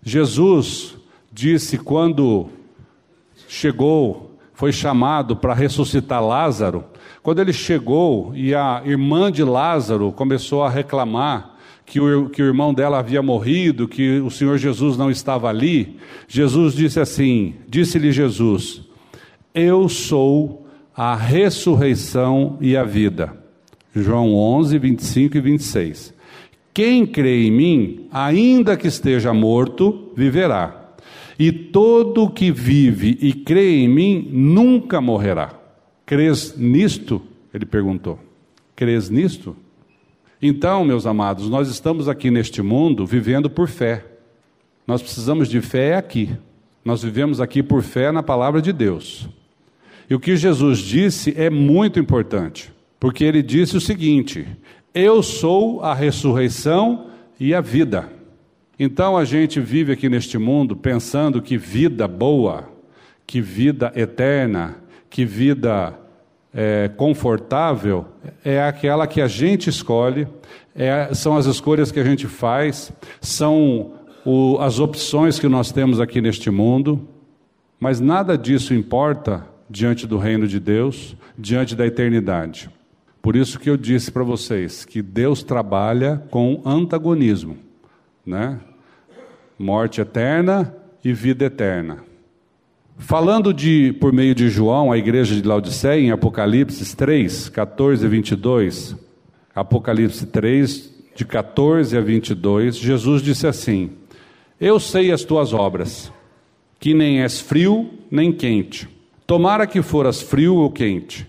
Jesus 0.03 0.97
disse 1.33 1.79
quando 1.79 2.49
chegou, 3.49 4.33
foi 4.53 4.73
chamado 4.73 5.37
para 5.37 5.55
ressuscitar 5.55 6.23
Lázaro, 6.23 6.85
quando 7.23 7.41
ele 7.41 7.53
chegou 7.53 8.33
e 8.35 8.55
a 8.55 8.83
irmã 8.85 9.31
de 9.31 9.43
Lázaro 9.43 10.13
começou 10.13 10.63
a 10.63 10.69
reclamar 10.69 11.58
que 11.89 12.01
o, 12.01 12.29
que 12.29 12.43
o 12.43 12.47
irmão 12.47 12.73
dela 12.75 12.99
havia 12.99 13.23
morrido, 13.23 13.89
que 13.89 14.21
o 14.21 14.31
Senhor 14.31 14.59
Jesus 14.59 14.97
não 14.97 15.11
estava 15.11 15.49
ali, 15.49 15.97
Jesus 16.29 16.75
disse 16.75 17.01
assim: 17.01 17.55
Disse-lhe 17.67 18.13
Jesus, 18.13 18.83
Eu 19.55 19.89
sou 19.89 20.67
a 20.95 21.15
ressurreição 21.17 22.59
e 22.61 22.77
a 22.77 22.85
vida. 22.85 23.37
João 23.95 24.35
11, 24.35 24.79
25 24.79 25.37
e 25.37 25.41
26. 25.41 26.15
Quem 26.75 27.07
crê 27.07 27.47
em 27.47 27.51
mim, 27.51 28.07
ainda 28.13 28.77
que 28.77 28.87
esteja 28.87 29.33
morto, 29.33 30.13
viverá. 30.15 30.95
E 31.39 31.51
todo 31.51 32.29
que 32.31 32.53
vive 32.53 33.17
e 33.21 33.33
crê 33.33 33.79
em 33.79 33.89
mim 33.89 34.29
nunca 34.31 35.01
morrerá. 35.01 35.55
Crês 36.05 36.57
nisto? 36.57 37.23
Ele 37.55 37.65
perguntou. 37.65 38.19
Crês 38.77 39.09
nisto? 39.09 39.57
Então, 40.41 40.85
meus 40.85 41.05
amados, 41.05 41.49
nós 41.49 41.69
estamos 41.69 42.09
aqui 42.09 42.31
neste 42.31 42.63
mundo 42.63 43.05
vivendo 43.05 43.51
por 43.51 43.69
fé. 43.69 44.05
Nós 44.87 45.03
precisamos 45.03 45.49
de 45.49 45.61
fé 45.61 45.97
aqui. 45.97 46.31
Nós 46.85 47.03
vivemos 47.03 47.41
aqui 47.41 47.63
por 47.63 47.83
fé 47.83 48.13
na 48.13 48.23
palavra 48.23 48.63
de 48.63 48.73
Deus. 48.73 49.29
E 50.09 50.15
o 50.15 50.21
que 50.21 50.37
Jesus 50.37 50.79
disse 50.79 51.35
é 51.37 51.51
muito 51.51 51.99
importante, 51.99 52.73
porque 53.01 53.25
ele 53.25 53.43
disse 53.43 53.77
o 53.77 53.81
seguinte: 53.81 54.47
Eu 54.95 55.23
sou 55.23 55.83
a 55.83 55.93
ressurreição 55.93 57.11
e 57.39 57.53
a 57.53 57.61
vida. 57.61 58.09
Então 58.79 59.17
a 59.17 59.25
gente 59.25 59.59
vive 59.61 59.93
aqui 59.93 60.09
neste 60.09 60.39
mundo 60.39 60.77
pensando 60.77 61.43
que 61.43 61.59
vida 61.59 62.07
boa, 62.07 62.73
que 63.27 63.41
vida 63.41 63.93
eterna, 63.97 64.77
que 65.11 65.25
vida 65.25 65.99
é, 66.53 66.89
confortável 66.97 68.07
é 68.45 68.63
aquela 68.63 69.07
que 69.07 69.21
a 69.21 69.29
gente 69.29 69.69
escolhe, 69.69 70.27
é, 70.75 71.13
são 71.13 71.37
as 71.37 71.47
escolhas 71.47 71.91
que 71.91 72.01
a 72.01 72.05
gente 72.05 72.27
faz, 72.27 72.93
são 73.21 73.93
o, 74.25 74.59
as 74.61 74.79
opções 74.79 75.39
que 75.39 75.49
nós 75.49 75.73
temos 75.73 76.01
aqui 76.01 76.21
neste 76.21 76.51
mundo, 76.51 77.09
mas 77.79 78.01
nada 78.01 78.37
disso 78.37 78.75
importa 78.75 79.47
diante 79.69 80.07
do 80.07 80.19
reino 80.19 80.47
de 80.47 80.59
Deus, 80.59 81.17
diante 81.37 81.77
da 81.77 81.87
eternidade. 81.87 82.71
Por 83.21 83.37
isso 83.37 83.59
que 83.59 83.69
eu 83.69 83.77
disse 83.77 84.11
para 84.11 84.23
vocês 84.23 84.85
que 84.85 85.03
Deus 85.03 85.43
trabalha 85.43 86.23
com 86.31 86.63
antagonismo. 86.65 87.57
né? 88.25 88.59
Morte 89.59 90.01
eterna 90.01 90.75
e 91.05 91.13
vida 91.13 91.45
eterna. 91.45 92.08
Falando 92.99 93.55
de, 93.55 93.93
por 94.01 94.13
meio 94.13 94.35
de 94.35 94.49
João, 94.49 94.91
a 94.91 94.99
igreja 94.99 95.35
de 95.35 95.47
Laodiceia, 95.47 96.01
em 96.01 96.11
Apocalipse 96.11 96.97
3, 96.97 97.49
14 97.49 98.05
e 98.05 98.09
22, 98.09 98.97
Apocalipse 99.55 100.27
3, 100.27 100.93
de 101.15 101.25
14 101.25 101.97
a 101.97 102.01
22, 102.01 102.77
Jesus 102.77 103.23
disse 103.23 103.47
assim: 103.47 103.91
Eu 104.61 104.81
sei 104.81 105.13
as 105.13 105.23
tuas 105.23 105.55
obras, 105.55 106.13
que 106.81 106.93
nem 106.93 107.23
és 107.23 107.41
frio 107.41 107.89
nem 108.11 108.33
quente. 108.33 108.89
Tomara 109.27 109.67
que 109.67 109.81
foras 109.81 110.21
frio 110.21 110.57
ou 110.57 110.71
quente. 110.71 111.27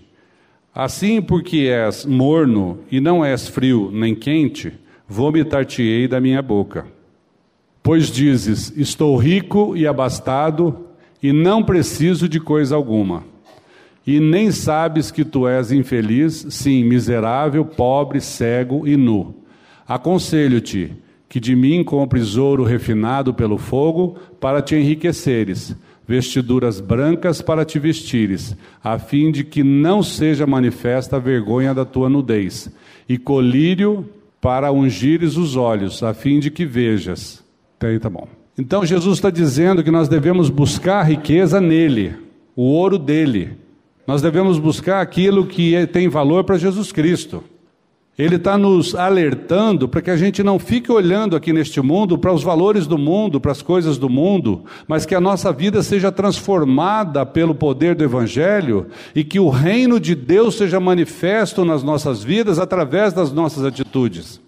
Assim, 0.74 1.22
porque 1.22 1.68
és 1.68 2.04
morno 2.04 2.80
e 2.90 3.00
não 3.00 3.24
és 3.24 3.48
frio 3.48 3.90
nem 3.92 4.14
quente, 4.14 4.72
vomitar-te-ei 5.08 6.08
da 6.08 6.20
minha 6.20 6.42
boca. 6.42 6.84
Pois 7.80 8.10
dizes: 8.10 8.72
Estou 8.76 9.16
rico 9.16 9.76
e 9.76 9.86
abastado, 9.86 10.89
e 11.22 11.32
não 11.32 11.62
preciso 11.62 12.28
de 12.28 12.40
coisa 12.40 12.74
alguma. 12.74 13.24
E 14.06 14.18
nem 14.18 14.50
sabes 14.50 15.10
que 15.10 15.24
tu 15.24 15.46
és 15.46 15.70
infeliz, 15.70 16.46
sim, 16.50 16.84
miserável, 16.84 17.64
pobre, 17.64 18.20
cego 18.20 18.86
e 18.86 18.96
nu. 18.96 19.34
Aconselho-te 19.86 20.92
que 21.30 21.38
de 21.38 21.54
mim 21.54 21.84
compres 21.84 22.36
ouro 22.36 22.64
refinado 22.64 23.32
pelo 23.32 23.56
fogo, 23.56 24.16
para 24.40 24.60
te 24.60 24.74
enriqueceres, 24.74 25.76
vestiduras 26.06 26.80
brancas 26.80 27.40
para 27.40 27.64
te 27.64 27.78
vestires, 27.78 28.56
a 28.82 28.98
fim 28.98 29.30
de 29.30 29.44
que 29.44 29.62
não 29.62 30.02
seja 30.02 30.44
manifesta 30.44 31.16
a 31.16 31.20
vergonha 31.20 31.72
da 31.72 31.84
tua 31.84 32.08
nudez, 32.08 32.68
e 33.08 33.16
colírio 33.16 34.08
para 34.40 34.72
ungires 34.72 35.36
os 35.36 35.54
olhos, 35.54 36.02
a 36.02 36.12
fim 36.12 36.40
de 36.40 36.50
que 36.50 36.66
vejas. 36.66 37.44
Até 37.76 37.90
aí 37.90 38.00
tá 38.00 38.10
bom. 38.10 38.39
Então 38.60 38.84
Jesus 38.84 39.16
está 39.16 39.30
dizendo 39.30 39.82
que 39.82 39.90
nós 39.90 40.06
devemos 40.06 40.50
buscar 40.50 41.00
a 41.00 41.02
riqueza 41.02 41.62
nele, 41.62 42.14
o 42.54 42.64
ouro 42.64 42.98
dele. 42.98 43.56
Nós 44.06 44.20
devemos 44.20 44.58
buscar 44.58 45.00
aquilo 45.00 45.46
que 45.46 45.74
é, 45.74 45.86
tem 45.86 46.10
valor 46.10 46.44
para 46.44 46.58
Jesus 46.58 46.92
Cristo. 46.92 47.42
Ele 48.18 48.36
está 48.36 48.58
nos 48.58 48.94
alertando 48.94 49.88
para 49.88 50.02
que 50.02 50.10
a 50.10 50.16
gente 50.16 50.42
não 50.42 50.58
fique 50.58 50.92
olhando 50.92 51.34
aqui 51.34 51.54
neste 51.54 51.80
mundo 51.80 52.18
para 52.18 52.34
os 52.34 52.42
valores 52.42 52.86
do 52.86 52.98
mundo, 52.98 53.40
para 53.40 53.52
as 53.52 53.62
coisas 53.62 53.96
do 53.96 54.10
mundo, 54.10 54.62
mas 54.86 55.06
que 55.06 55.14
a 55.14 55.20
nossa 55.22 55.50
vida 55.50 55.82
seja 55.82 56.12
transformada 56.12 57.24
pelo 57.24 57.54
poder 57.54 57.94
do 57.94 58.04
Evangelho 58.04 58.88
e 59.14 59.24
que 59.24 59.40
o 59.40 59.48
reino 59.48 59.98
de 59.98 60.14
Deus 60.14 60.56
seja 60.56 60.78
manifesto 60.78 61.64
nas 61.64 61.82
nossas 61.82 62.22
vidas 62.22 62.58
através 62.58 63.14
das 63.14 63.32
nossas 63.32 63.64
atitudes 63.64 64.38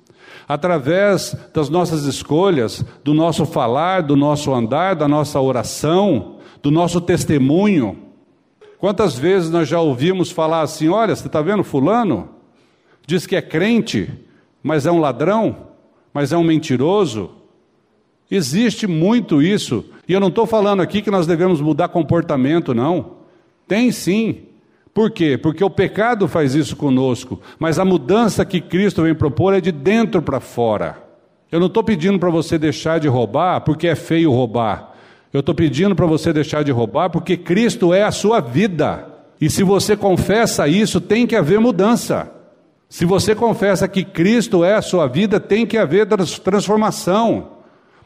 através 0.53 1.35
das 1.55 1.71
nossas 1.71 2.05
escolhas, 2.05 2.85
do 3.03 3.15
nosso 3.15 3.47
falar, 3.47 4.03
do 4.03 4.15
nosso 4.15 4.53
andar, 4.53 4.95
da 4.95 5.09
nossa 5.09 5.41
oração, 5.41 6.37
do 6.63 6.71
nosso 6.71 7.01
testemunho. 7.01 7.99
Quantas 8.79 9.19
vezes 9.19 9.49
nós 9.49 9.67
já 9.67 9.81
ouvimos 9.81 10.31
falar 10.31 10.61
assim: 10.61 10.89
olha, 10.89 11.17
você 11.17 11.27
está 11.27 11.41
vendo 11.41 11.65
Fulano? 11.65 12.29
Diz 13.07 13.27
que 13.27 13.35
é 13.35 13.41
crente, 13.41 14.11
mas 14.63 14.85
é 14.85 14.93
um 14.93 15.01
ladrão, 15.01 15.69
mas 16.13 16.33
é 16.33 16.37
um 16.37 16.45
mentiroso. 16.45 17.31
Existe 18.31 18.87
muito 18.87 19.41
isso, 19.41 19.85
e 20.07 20.13
eu 20.13 20.21
não 20.21 20.29
estou 20.29 20.47
falando 20.47 20.81
aqui 20.81 21.01
que 21.01 21.11
nós 21.11 21.27
devemos 21.27 21.61
mudar 21.63 21.89
comportamento, 21.89 22.75
não. 22.75 23.23
Tem 23.67 23.91
sim, 23.91 24.43
por 24.95 25.11
quê? 25.11 25.39
Porque 25.39 25.65
o 25.65 25.71
pecado 25.71 26.29
faz 26.29 26.55
isso 26.55 26.77
conosco, 26.77 27.41
mas 27.59 27.79
a 27.79 27.85
mudança 27.85 28.45
que 28.45 28.61
Cristo 28.61 29.03
vem 29.03 29.15
propor 29.15 29.55
é 29.55 29.61
de 29.61 29.73
dentro 29.73 30.21
para 30.21 30.39
fora. 30.39 31.03
Eu 31.51 31.59
não 31.61 31.67
estou 31.67 31.83
pedindo 31.83 32.19
para 32.19 32.31
você 32.31 32.59
deixar 32.59 33.01
de 33.01 33.09
roubar 33.09 33.63
porque 33.63 33.89
é 33.89 33.95
feio 33.95 34.31
roubar. 34.31 34.93
Eu 35.33 35.41
estou 35.41 35.55
pedindo 35.55 35.95
para 35.95 36.07
você 36.07 36.33
deixar 36.33 36.63
de 36.63 36.71
roubar 36.71 37.09
porque 37.09 37.39
Cristo 37.39 37.95
é 37.95 38.03
a 38.03 38.11
sua 38.11 38.41
vida. 38.41 39.07
E 39.41 39.49
se 39.49 39.63
você 39.63 39.97
confessa 39.97 40.69
isso, 40.69 41.01
tem 41.01 41.27
que 41.27 41.37
haver 41.37 41.59
mudança. 41.59 42.31
Se 42.89 43.07
você 43.07 43.35
confessa 43.35 43.89
que 43.89 44.05
Cristo 44.05 44.63
é 44.63 44.75
a 44.75 44.83
sua 44.83 45.07
vida, 45.07 45.41
tem 45.41 45.67
que 45.67 45.79
haver 45.79 46.07
transformação, 46.07 47.53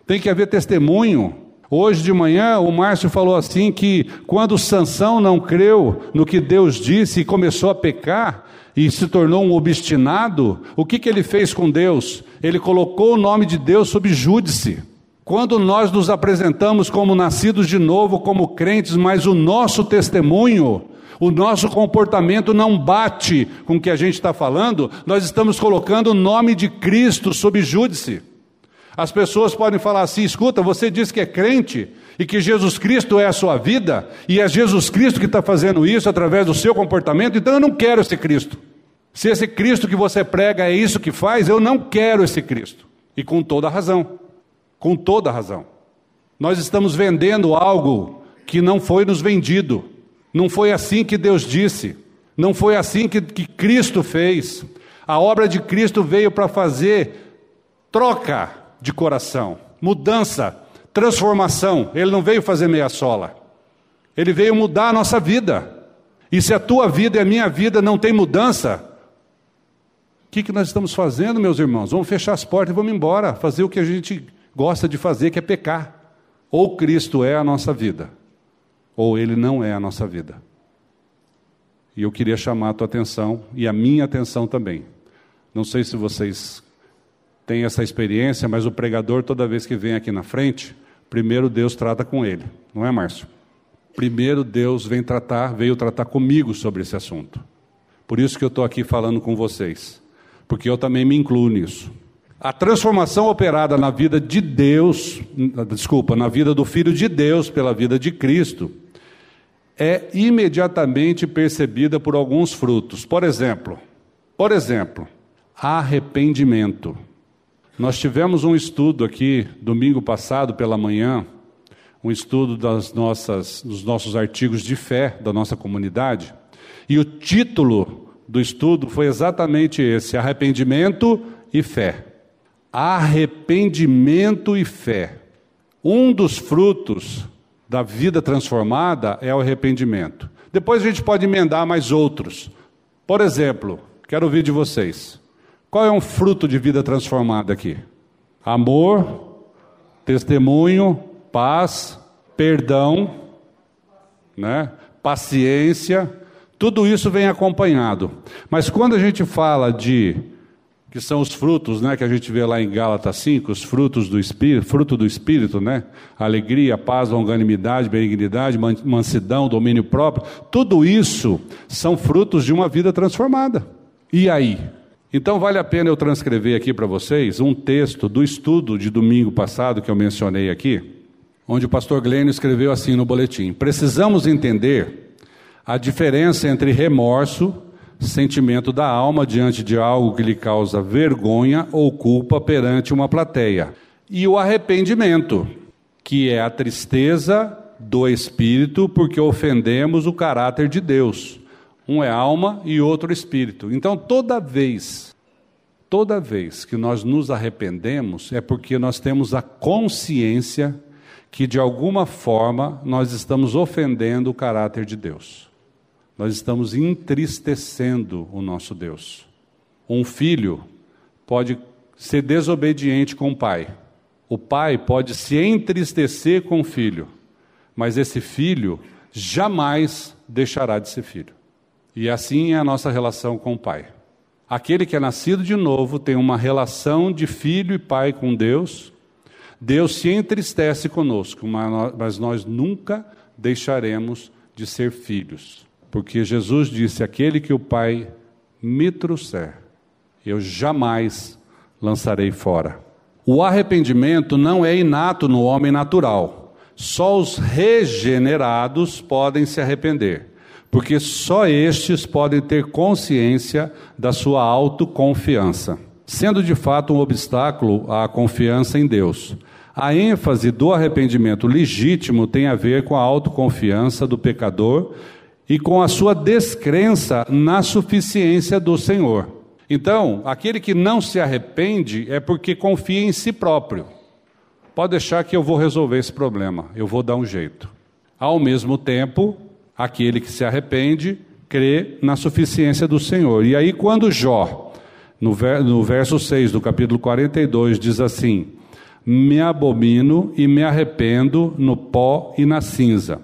tem 0.07 0.21
que 0.21 0.31
haver 0.31 0.47
testemunho. 0.47 1.46
Hoje 1.69 2.03
de 2.03 2.13
manhã 2.13 2.61
o 2.61 2.71
Márcio 2.71 3.11
falou 3.11 3.35
assim 3.35 3.73
que 3.73 4.05
quando 4.27 4.57
Sansão 4.57 5.21
não 5.21 5.41
creu 5.41 6.03
no 6.15 6.25
que 6.25 6.41
Deus 6.41 6.77
disse 6.77 7.21
e 7.21 7.25
começou 7.25 7.71
a 7.71 7.75
pecar 7.75 8.45
e 8.77 8.91
se 8.91 9.09
tornou 9.09 9.43
um 9.45 9.53
obstinado, 9.53 10.61
o 10.77 10.85
que, 10.85 10.99
que 10.99 11.09
ele 11.09 11.23
fez 11.23 11.53
com 11.53 11.69
Deus? 11.69 12.23
Ele 12.43 12.61
colocou 12.61 13.15
o 13.15 13.17
nome 13.17 13.47
de 13.47 13.59
Deus 13.59 13.89
sob 13.89 14.13
júdice. 14.13 14.83
Quando 15.25 15.59
nós 15.59 15.91
nos 15.91 16.09
apresentamos 16.09 16.89
como 16.89 17.15
nascidos 17.15 17.67
de 17.67 17.81
novo, 17.81 18.21
como 18.21 18.49
crentes, 18.49 18.95
mas 18.95 19.27
o 19.27 19.35
nosso 19.35 19.83
testemunho, 19.83 20.83
o 21.19 21.33
nosso 21.33 21.69
comportamento 21.69 22.55
não 22.55 22.79
bate 22.79 23.49
com 23.65 23.77
o 23.77 23.81
que 23.81 23.91
a 23.91 23.97
gente 23.97 24.15
está 24.15 24.33
falando, 24.33 24.89
nós 25.05 25.25
estamos 25.25 25.59
colocando 25.59 26.11
o 26.13 26.15
nome 26.15 26.55
de 26.55 26.69
Cristo 26.69 27.35
sob 27.35 27.61
júdice. 27.61 28.23
As 28.97 29.13
pessoas 29.13 29.55
podem 29.55 29.79
falar 29.79 30.03
assim: 30.03 30.23
escuta, 30.23 30.63
você 30.63 30.91
diz 30.91 31.13
que 31.13 31.21
é 31.21 31.27
crente 31.27 31.89
e 32.19 32.25
que 32.25 32.41
Jesus 32.41 32.79
Cristo 32.79 33.19
é 33.19 33.27
a 33.27 33.33
sua 33.33 33.59
vida, 33.59 34.09
e 34.27 34.41
é 34.41 34.49
Jesus 34.49 34.89
Cristo 34.89 35.21
que 35.21 35.27
está 35.27 35.43
fazendo 35.43 35.87
isso 35.87 36.09
através 36.09 36.47
do 36.47 36.55
seu 36.55 36.75
comportamento, 36.75 37.37
então 37.37 37.55
eu 37.55 37.61
não 37.61 37.73
quero 37.73 38.01
esse 38.01 38.17
Cristo. 38.17 38.59
Se 39.13 39.29
esse 39.29 39.47
Cristo 39.47 39.89
que 39.89 39.97
você 39.97 40.25
prega 40.25 40.65
é 40.65 40.73
isso 40.73 41.01
que 41.01 41.13
faz, 41.13 41.49
eu 41.49 41.61
não 41.61 41.79
quero 41.79 42.25
esse 42.25 42.41
Cristo. 42.41 42.87
E 43.17 43.25
com 43.25 43.43
toda 43.43 43.69
razão. 43.69 44.19
Com 44.79 44.95
toda 44.95 45.31
razão. 45.31 45.67
Nós 46.39 46.59
estamos 46.59 46.95
vendendo 46.95 47.55
algo 47.55 48.23
que 48.45 48.61
não 48.61 48.79
foi 48.79 49.07
nos 49.07 49.23
vendido. 49.23 49.85
Não 50.35 50.51
foi 50.51 50.71
assim 50.71 51.03
que 51.03 51.17
Deus 51.17 51.47
disse. 51.47 51.97
Não 52.37 52.53
foi 52.53 52.77
assim 52.77 53.09
que, 53.09 53.23
que 53.23 53.47
Cristo 53.47 54.03
fez. 54.03 54.67
A 55.07 55.19
obra 55.19 55.49
de 55.49 55.61
Cristo 55.61 56.03
veio 56.03 56.31
para 56.31 56.47
fazer 56.47 57.41
troca 57.91 58.66
de 58.81 58.93
coração, 58.93 59.59
mudança, 59.81 60.57
transformação. 60.93 61.91
Ele 61.95 62.11
não 62.11 62.23
veio 62.23 62.43
fazer 62.43 62.69
meia 62.69 62.89
sola. 62.89 63.37
Ele 64.17 64.33
veio 64.33 64.55
mudar 64.55 64.89
a 64.89 64.93
nossa 64.93 65.21
vida. 65.21 65.85
E 66.31 66.41
se 66.41 66.55
a 66.55 66.59
tua 66.59 66.89
vida 66.89 67.19
e 67.19 67.21
a 67.21 67.25
minha 67.25 67.49
vida 67.49 67.83
não 67.83 67.99
tem 67.99 68.13
mudança, 68.13 68.83
o 70.27 70.31
que, 70.31 70.43
que 70.43 70.53
nós 70.53 70.69
estamos 70.69 70.95
fazendo, 70.95 71.41
meus 71.41 71.59
irmãos? 71.59 71.91
Vamos 71.91 72.09
fechar 72.09 72.33
as 72.33 72.45
portas 72.45 72.73
e 72.73 72.77
vamos 72.77 72.93
embora, 72.93 73.35
fazer 73.35 73.63
o 73.63 73.69
que 73.69 73.79
a 73.79 73.85
gente 73.85 74.27
gosta 74.55 74.89
de 74.89 74.99
fazer, 74.99 75.31
que 75.31 75.39
é 75.39 75.43
pecar. 75.43 75.95
Ou 76.51 76.77
Cristo 76.77 77.25
é 77.25 77.37
a 77.37 77.45
nossa 77.45 77.73
vida, 77.73 78.11
ou 78.97 79.19
Ele 79.19 79.37
não 79.37 79.63
é 79.63 79.73
a 79.73 79.81
nossa 79.81 80.07
vida. 80.07 80.41
E 81.97 82.03
eu 82.03 82.13
queria 82.13 82.37
chamar 82.37 82.71
a 82.71 82.75
tua 82.75 82.87
atenção 82.87 83.43
e 83.55 83.67
a 83.67 83.73
minha 83.73 84.05
atenção 84.05 84.47
também. 84.47 84.85
Não 85.55 85.65
sei 85.65 85.83
se 85.83 85.97
vocês 85.97 86.63
tem 87.47 87.65
essa 87.65 87.83
experiência, 87.83 88.49
mas 88.49 88.67
o 88.67 88.73
pregador, 88.73 89.23
toda 89.23 89.47
vez 89.47 89.65
que 89.65 89.77
vem 89.77 89.95
aqui 89.95 90.11
na 90.11 90.25
frente, 90.25 90.75
primeiro 91.09 91.49
Deus 91.49 91.77
trata 91.77 92.05
com 92.05 92.27
ele, 92.27 92.45
não 92.75 92.85
é, 92.85 92.91
Márcio? 92.91 93.27
Primeiro 93.95 94.43
Deus 94.43 94.85
vem 94.85 95.03
tratar, 95.03 95.55
veio 95.55 95.77
tratar 95.77 96.05
comigo 96.05 96.53
sobre 96.53 96.83
esse 96.83 96.97
assunto. 96.97 97.41
Por 98.07 98.21
isso 98.21 98.39
que 98.39 98.45
eu 98.45 98.49
estou 98.49 98.65
aqui 98.65 98.85
falando 98.85 99.21
com 99.21 99.35
vocês, 99.35 100.03
porque 100.47 100.69
eu 100.69 100.77
também 100.77 101.05
me 101.05 101.17
incluo 101.17 101.49
nisso. 101.49 101.91
A 102.39 102.53
transformação 102.53 103.29
operada 103.29 103.79
na 103.79 103.91
vida 103.91 104.21
de 104.21 104.41
Deus, 104.41 105.23
desculpa, 105.69 106.15
na 106.15 106.29
vida 106.29 106.55
do 106.55 106.65
Filho 106.65 106.93
de 106.93 107.09
Deus 107.09 107.49
pela 107.49 107.73
vida 107.73 107.99
de 107.99 108.13
Cristo, 108.13 108.71
é 109.79 110.03
imediatamente 110.13 111.27
percebida 111.27 111.99
por 111.99 112.15
alguns 112.15 112.53
frutos. 112.53 113.07
Por 113.07 113.25
exemplo, 113.25 113.79
por 114.37 114.53
exemplo, 114.53 115.09
arrependimento. 115.57 116.97
Nós 117.79 117.99
tivemos 117.99 118.43
um 118.43 118.57
estudo 118.57 119.05
aqui 119.05 119.47
domingo 119.61 120.01
passado 120.01 120.55
pela 120.55 120.79
manhã, 120.79 121.27
um 122.03 122.11
estudo 122.11 122.57
das 122.57 122.95
nossas, 122.95 123.63
dos 123.63 123.85
nossos 123.85 124.17
artigos 124.17 124.63
de 124.63 124.75
fé 124.75 125.19
da 125.21 125.31
nossa 125.31 125.57
comunidade, 125.57 126.33
e 126.89 126.99
o 126.99 127.05
título 127.05 128.15
do 128.27 128.41
estudo 128.41 128.89
foi 128.89 129.07
exatamente 129.07 129.83
esse: 129.83 130.17
arrependimento 130.17 131.23
e 131.53 131.63
fé. 131.63 132.07
Arrependimento 132.73 134.57
e 134.57 134.65
fé. 134.65 135.19
Um 135.85 136.13
dos 136.13 136.39
frutos 136.39 137.27
da 137.69 137.83
vida 137.83 138.23
transformada 138.23 139.19
é 139.21 139.35
o 139.35 139.41
arrependimento. 139.41 140.31
Depois 140.51 140.83
a 140.83 140.87
gente 140.87 141.03
pode 141.03 141.27
emendar 141.27 141.67
mais 141.67 141.93
outros. 141.93 142.51
Por 143.07 143.21
exemplo, 143.21 143.81
quero 144.09 144.25
ouvir 144.25 144.43
de 144.43 144.51
vocês. 144.51 145.21
Qual 145.71 145.85
é 145.85 145.91
um 145.91 146.01
fruto 146.01 146.47
de 146.47 146.59
vida 146.59 146.83
transformada 146.83 147.53
aqui? 147.53 147.77
Amor, 148.45 149.45
testemunho, 150.05 150.99
paz, 151.33 151.99
perdão, 152.37 153.11
né? 154.37 154.71
paciência, 155.03 156.11
tudo 156.59 156.87
isso 156.87 157.11
vem 157.11 157.29
acompanhado. 157.29 158.11
Mas 158.49 158.71
quando 158.71 158.95
a 158.95 158.99
gente 158.99 159.25
fala 159.25 159.73
de 159.73 160.17
que 160.91 161.01
são 161.01 161.21
os 161.21 161.33
frutos, 161.33 161.83
né, 161.83 161.95
que 161.95 162.05
a 162.05 162.09
gente 162.09 162.33
vê 162.33 162.43
lá 162.45 162.61
em 162.61 162.71
Gálatas 162.71 163.17
5, 163.19 163.53
os 163.53 163.63
frutos 163.63 164.09
do 164.09 164.19
espírito, 164.19 164.67
fruto 164.67 164.97
do 164.97 165.05
espírito, 165.05 165.61
né? 165.61 165.85
Alegria, 166.19 166.79
paz, 166.79 167.11
longanimidade, 167.11 167.89
benignidade, 167.91 168.59
mansidão, 168.59 169.47
domínio 169.47 169.85
próprio. 169.85 170.25
Tudo 170.51 170.87
isso 170.87 171.39
são 171.69 171.99
frutos 171.99 172.47
de 172.47 172.53
uma 172.53 172.67
vida 172.67 172.95
transformada. 172.95 173.67
E 174.11 174.31
aí? 174.31 174.59
Então 175.13 175.39
vale 175.39 175.59
a 175.59 175.65
pena 175.65 175.89
eu 175.89 175.97
transcrever 175.97 176.57
aqui 176.57 176.75
para 176.75 176.87
vocês 176.87 177.41
um 177.41 177.55
texto 177.55 178.09
do 178.09 178.23
estudo 178.23 178.79
de 178.79 178.91
domingo 178.91 179.31
passado 179.31 179.81
que 179.81 179.91
eu 179.91 179.95
mencionei 179.95 180.51
aqui, 180.51 180.83
onde 181.47 181.67
o 181.67 181.69
pastor 181.69 182.01
Glênio 182.01 182.31
escreveu 182.31 182.73
assim 182.73 182.97
no 182.97 183.05
boletim: 183.05 183.53
Precisamos 183.53 184.27
entender 184.27 185.15
a 185.65 185.79
diferença 185.79 186.49
entre 186.49 186.73
remorso 186.73 187.63
sentimento 187.99 188.73
da 188.73 188.87
alma 188.87 189.27
diante 189.27 189.63
de 189.63 189.79
algo 189.79 190.15
que 190.15 190.23
lhe 190.23 190.35
causa 190.35 190.83
vergonha 190.83 191.67
ou 191.73 191.91
culpa 191.93 192.41
perante 192.41 192.93
uma 192.93 193.09
plateia. 193.09 193.73
E 194.09 194.27
o 194.29 194.39
arrependimento, 194.39 195.47
que 196.05 196.31
é 196.31 196.41
a 196.41 196.51
tristeza 196.51 197.57
do 197.79 198.09
espírito 198.09 198.89
porque 198.89 199.21
ofendemos 199.21 200.07
o 200.07 200.13
caráter 200.13 200.69
de 200.69 200.81
Deus. 200.81 201.41
Um 201.89 202.03
é 202.03 202.11
alma 202.11 202.61
e 202.65 202.81
outro 202.81 203.13
espírito. 203.13 203.73
Então, 203.73 203.97
toda 203.97 204.41
vez, 204.41 205.15
toda 205.89 206.21
vez 206.21 206.65
que 206.65 206.77
nós 206.77 207.05
nos 207.05 207.31
arrependemos, 207.31 208.33
é 208.33 208.41
porque 208.41 208.79
nós 208.79 208.99
temos 208.99 209.35
a 209.35 209.43
consciência 209.43 210.75
que 211.31 211.47
de 211.47 211.59
alguma 211.59 212.07
forma 212.07 212.81
nós 212.85 213.13
estamos 213.13 213.55
ofendendo 213.55 214.31
o 214.31 214.35
caráter 214.35 214.85
de 214.85 214.97
Deus 214.97 215.47
nós 216.17 216.35
estamos 216.35 216.75
entristecendo 216.75 218.29
o 218.33 218.41
nosso 218.41 218.75
Deus. 218.75 219.27
Um 219.89 220.03
filho 220.03 220.65
pode 221.27 221.59
ser 221.97 222.23
desobediente 222.23 223.15
com 223.15 223.31
o 223.31 223.37
pai. 223.37 223.69
O 224.29 224.39
pai 224.39 224.79
pode 224.79 225.15
se 225.15 225.37
entristecer 225.37 226.43
com 226.43 226.61
o 226.61 226.65
filho, 226.65 227.09
mas 227.75 227.97
esse 227.97 228.21
filho 228.21 228.81
jamais 229.13 230.17
deixará 230.27 230.79
de 230.79 230.89
ser 230.89 231.03
filho. 231.03 231.36
E 231.97 232.11
assim 232.11 232.53
é 232.53 232.59
a 232.59 232.65
nossa 232.65 232.91
relação 232.91 233.39
com 233.39 233.55
o 233.55 233.59
pai. 233.59 233.87
Aquele 234.49 234.85
que 234.85 234.95
é 234.95 235.01
nascido 235.01 235.43
de 235.43 235.57
novo 235.57 235.99
tem 235.99 236.15
uma 236.15 236.37
relação 236.37 237.11
de 237.11 237.27
filho 237.27 237.75
e 237.75 237.79
pai 237.79 238.13
com 238.13 238.35
Deus. 238.35 238.93
Deus 239.59 239.97
se 239.97 240.11
entristece 240.11 240.89
conosco, 240.89 241.49
mas 241.49 242.19
nós 242.19 242.45
nunca 242.45 243.05
deixaremos 243.37 244.31
de 244.55 244.67
ser 244.67 244.93
filhos. 244.93 245.67
Porque 245.91 246.25
Jesus 246.25 246.69
disse: 246.69 247.03
Aquele 247.03 247.41
que 247.41 247.53
o 247.53 247.59
Pai 247.59 248.09
me 248.63 248.91
trouxer, 248.91 249.55
eu 250.25 250.41
jamais 250.41 251.39
lançarei 251.81 252.31
fora. 252.31 252.81
O 253.25 253.43
arrependimento 253.43 254.37
não 254.37 254.65
é 254.65 254.77
inato 254.77 255.27
no 255.27 255.43
homem 255.43 255.73
natural. 255.73 256.55
Só 256.75 257.19
os 257.19 257.39
regenerados 257.39 259.01
podem 259.01 259.47
se 259.47 259.61
arrepender, 259.61 260.29
porque 260.77 261.01
só 261.01 261.49
estes 261.49 262.05
podem 262.05 262.39
ter 262.39 262.65
consciência 262.67 263.73
da 263.97 264.13
sua 264.13 264.43
autoconfiança, 264.43 265.79
sendo 266.05 266.43
de 266.43 266.55
fato 266.55 266.93
um 266.93 266.99
obstáculo 266.99 267.91
à 267.91 268.07
confiança 268.07 268.79
em 268.79 268.87
Deus. 268.87 269.39
A 269.75 269.95
ênfase 269.95 270.51
do 270.51 270.75
arrependimento 270.75 271.47
legítimo 271.47 272.27
tem 272.27 272.47
a 272.47 272.55
ver 272.55 272.85
com 272.85 272.95
a 272.95 273.01
autoconfiança 273.01 274.07
do 274.07 274.19
pecador 274.19 274.93
e 275.49 275.59
com 275.59 275.81
a 275.81 275.89
sua 275.89 276.15
descrença 276.15 277.27
na 277.31 277.63
suficiência 277.63 278.61
do 278.61 278.77
Senhor. 278.77 279.29
Então, 279.71 280.21
aquele 280.27 280.61
que 280.61 280.75
não 280.75 281.01
se 281.01 281.19
arrepende 281.19 282.07
é 282.11 282.21
porque 282.21 282.55
confia 282.55 283.01
em 283.01 283.13
si 283.13 283.33
próprio. 283.33 283.87
Pode 284.75 284.91
deixar 284.91 285.25
que 285.25 285.35
eu 285.35 285.43
vou 285.43 285.57
resolver 285.57 285.97
esse 285.97 286.13
problema, 286.13 286.67
eu 286.77 286.87
vou 286.87 287.03
dar 287.03 287.17
um 287.17 287.25
jeito. 287.25 287.67
Ao 288.21 288.39
mesmo 288.39 288.77
tempo, 288.77 289.39
aquele 289.77 290.21
que 290.21 290.31
se 290.31 290.45
arrepende 290.45 291.19
crê 291.49 291.99
na 292.03 292.17
suficiência 292.17 292.89
do 292.89 292.99
Senhor. 292.99 293.45
E 293.45 293.55
aí, 293.55 293.73
quando 293.73 294.11
Jó, 294.11 294.73
no, 295.21 295.33
verso 295.83 296.19
6 296.19 296.53
do 296.53 296.61
capítulo 296.61 296.99
42, 296.99 297.79
diz 297.79 298.01
assim: 298.01 298.49
Me 299.05 299.41
abomino 299.41 300.33
e 300.37 300.47
me 300.49 300.63
arrependo 300.63 301.55
no 301.57 301.77
pó 301.77 302.35
e 302.37 302.45
na 302.45 302.61
cinza 302.61 303.21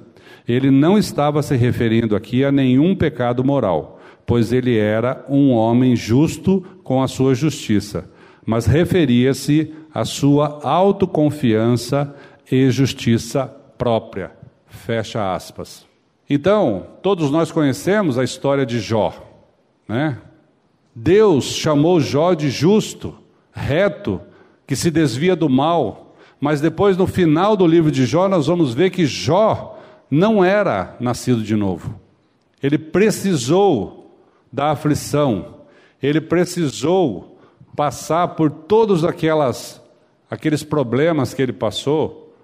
ele 0.46 0.70
não 0.70 0.98
estava 0.98 1.42
se 1.42 1.56
referindo 1.56 2.16
aqui 2.16 2.44
a 2.44 2.52
nenhum 2.52 2.94
pecado 2.94 3.44
moral, 3.44 4.00
pois 4.26 4.52
ele 4.52 4.76
era 4.76 5.24
um 5.28 5.50
homem 5.50 5.94
justo 5.94 6.64
com 6.82 7.02
a 7.02 7.08
sua 7.08 7.34
justiça, 7.34 8.10
mas 8.44 8.66
referia-se 8.66 9.72
à 9.94 10.04
sua 10.04 10.60
autoconfiança 10.62 12.14
e 12.50 12.70
justiça 12.70 13.46
própria. 13.78 14.32
Fecha 14.66 15.34
aspas. 15.34 15.91
Então, 16.34 16.86
todos 17.02 17.30
nós 17.30 17.52
conhecemos 17.52 18.16
a 18.16 18.24
história 18.24 18.64
de 18.64 18.80
Jó, 18.80 19.12
né? 19.86 20.16
Deus 20.94 21.44
chamou 21.44 22.00
Jó 22.00 22.32
de 22.32 22.48
justo, 22.48 23.14
reto, 23.52 24.18
que 24.66 24.74
se 24.74 24.90
desvia 24.90 25.36
do 25.36 25.50
mal, 25.50 26.16
mas 26.40 26.58
depois 26.58 26.96
no 26.96 27.06
final 27.06 27.54
do 27.54 27.66
livro 27.66 27.90
de 27.90 28.06
Jó 28.06 28.30
nós 28.30 28.46
vamos 28.46 28.72
ver 28.72 28.88
que 28.88 29.04
Jó 29.04 29.78
não 30.10 30.42
era 30.42 30.96
nascido 30.98 31.42
de 31.42 31.54
novo. 31.54 32.00
Ele 32.62 32.78
precisou 32.78 34.16
da 34.50 34.70
aflição, 34.70 35.56
ele 36.02 36.18
precisou 36.18 37.36
passar 37.76 38.28
por 38.28 38.50
todos 38.50 39.04
aquelas 39.04 39.82
aqueles 40.30 40.64
problemas 40.64 41.34
que 41.34 41.42
ele 41.42 41.52
passou, 41.52 42.34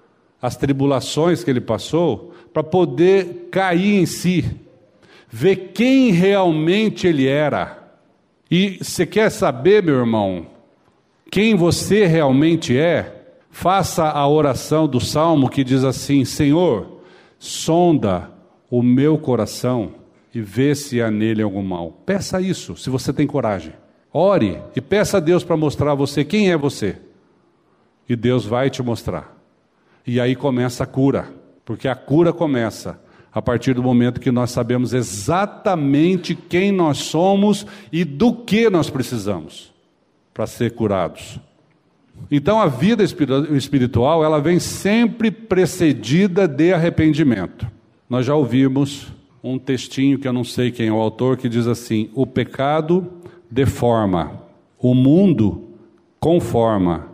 as 0.43 0.57
tribulações 0.57 1.43
que 1.43 1.51
ele 1.51 1.63
passou, 1.63 2.35
para 2.53 2.63
poder 2.63 3.49
cair 3.51 4.01
em 4.01 4.07
si, 4.07 4.45
ver 5.29 5.73
quem 5.75 6.11
realmente 6.11 7.07
ele 7.07 7.27
era. 7.27 7.79
E 8.51 8.79
você 8.81 9.05
quer 9.05 9.31
saber, 9.31 9.83
meu 9.83 9.97
irmão, 9.97 10.47
quem 11.31 11.55
você 11.55 12.07
realmente 12.07 12.77
é? 12.77 13.15
Faça 13.51 14.09
a 14.09 14.27
oração 14.29 14.87
do 14.87 15.01
salmo 15.01 15.49
que 15.49 15.65
diz 15.65 15.85
assim: 15.85 16.25
Senhor, 16.25 17.01
sonda 17.39 18.31
o 18.71 18.83
meu 18.83 19.19
coração 19.19 19.95
e 20.35 20.41
vê 20.41 20.75
se 20.75 21.01
há 21.03 21.11
nele 21.11 21.43
algum 21.43 21.63
mal. 21.63 21.93
Peça 22.07 22.41
isso, 22.41 22.77
se 22.77 22.91
você 22.91 23.13
tem 23.13 23.27
coragem. 23.27 23.73
Ore 24.13 24.59
e 24.75 24.81
peça 24.81 25.19
a 25.19 25.21
Deus 25.21 25.45
para 25.45 25.57
mostrar 25.57 25.93
a 25.93 25.95
você 25.95 26.25
quem 26.25 26.51
é 26.51 26.57
você. 26.57 26.97
E 28.09 28.17
Deus 28.17 28.47
vai 28.47 28.71
te 28.71 28.83
mostrar. 28.83 29.37
E 30.07 30.19
aí 30.21 30.35
começa 30.35 30.85
a 30.85 30.87
cura, 30.87 31.29
porque 31.69 31.87
a 31.87 31.95
cura 31.95 32.33
começa 32.33 32.99
a 33.31 33.43
partir 33.43 33.75
do 33.75 33.83
momento 33.83 34.23
que 34.23 34.31
nós 34.31 34.51
sabemos 34.51 34.95
exatamente 34.95 36.35
quem 36.35 36.73
nós 36.73 36.97
somos 36.97 37.67
e 37.93 38.07
do 38.07 38.33
que 38.33 38.71
nós 38.71 38.89
precisamos 38.89 39.71
para 40.33 40.47
ser 40.47 40.73
curados. 40.73 41.39
Então 42.31 42.59
a 42.59 42.69
vida 42.69 43.05
espiritual, 43.05 44.25
ela 44.25 44.41
vem 44.41 44.59
sempre 44.59 45.31
precedida 45.31 46.49
de 46.49 46.73
arrependimento. 46.73 47.67
Nós 48.09 48.25
já 48.25 48.35
ouvimos 48.35 49.13
um 49.45 49.59
textinho 49.59 50.19
que 50.19 50.27
eu 50.27 50.33
não 50.33 50.45
sei 50.45 50.71
quem 50.71 50.89
é 50.89 50.93
o 50.93 50.97
autor 50.97 51.37
que 51.37 51.51
diz 51.51 51.67
assim: 51.67 52.09
"O 52.15 52.27
pecado 52.27 53.07
deforma, 53.51 54.43
o 54.79 54.95
mundo 54.95 55.69
conforma, 56.19 57.09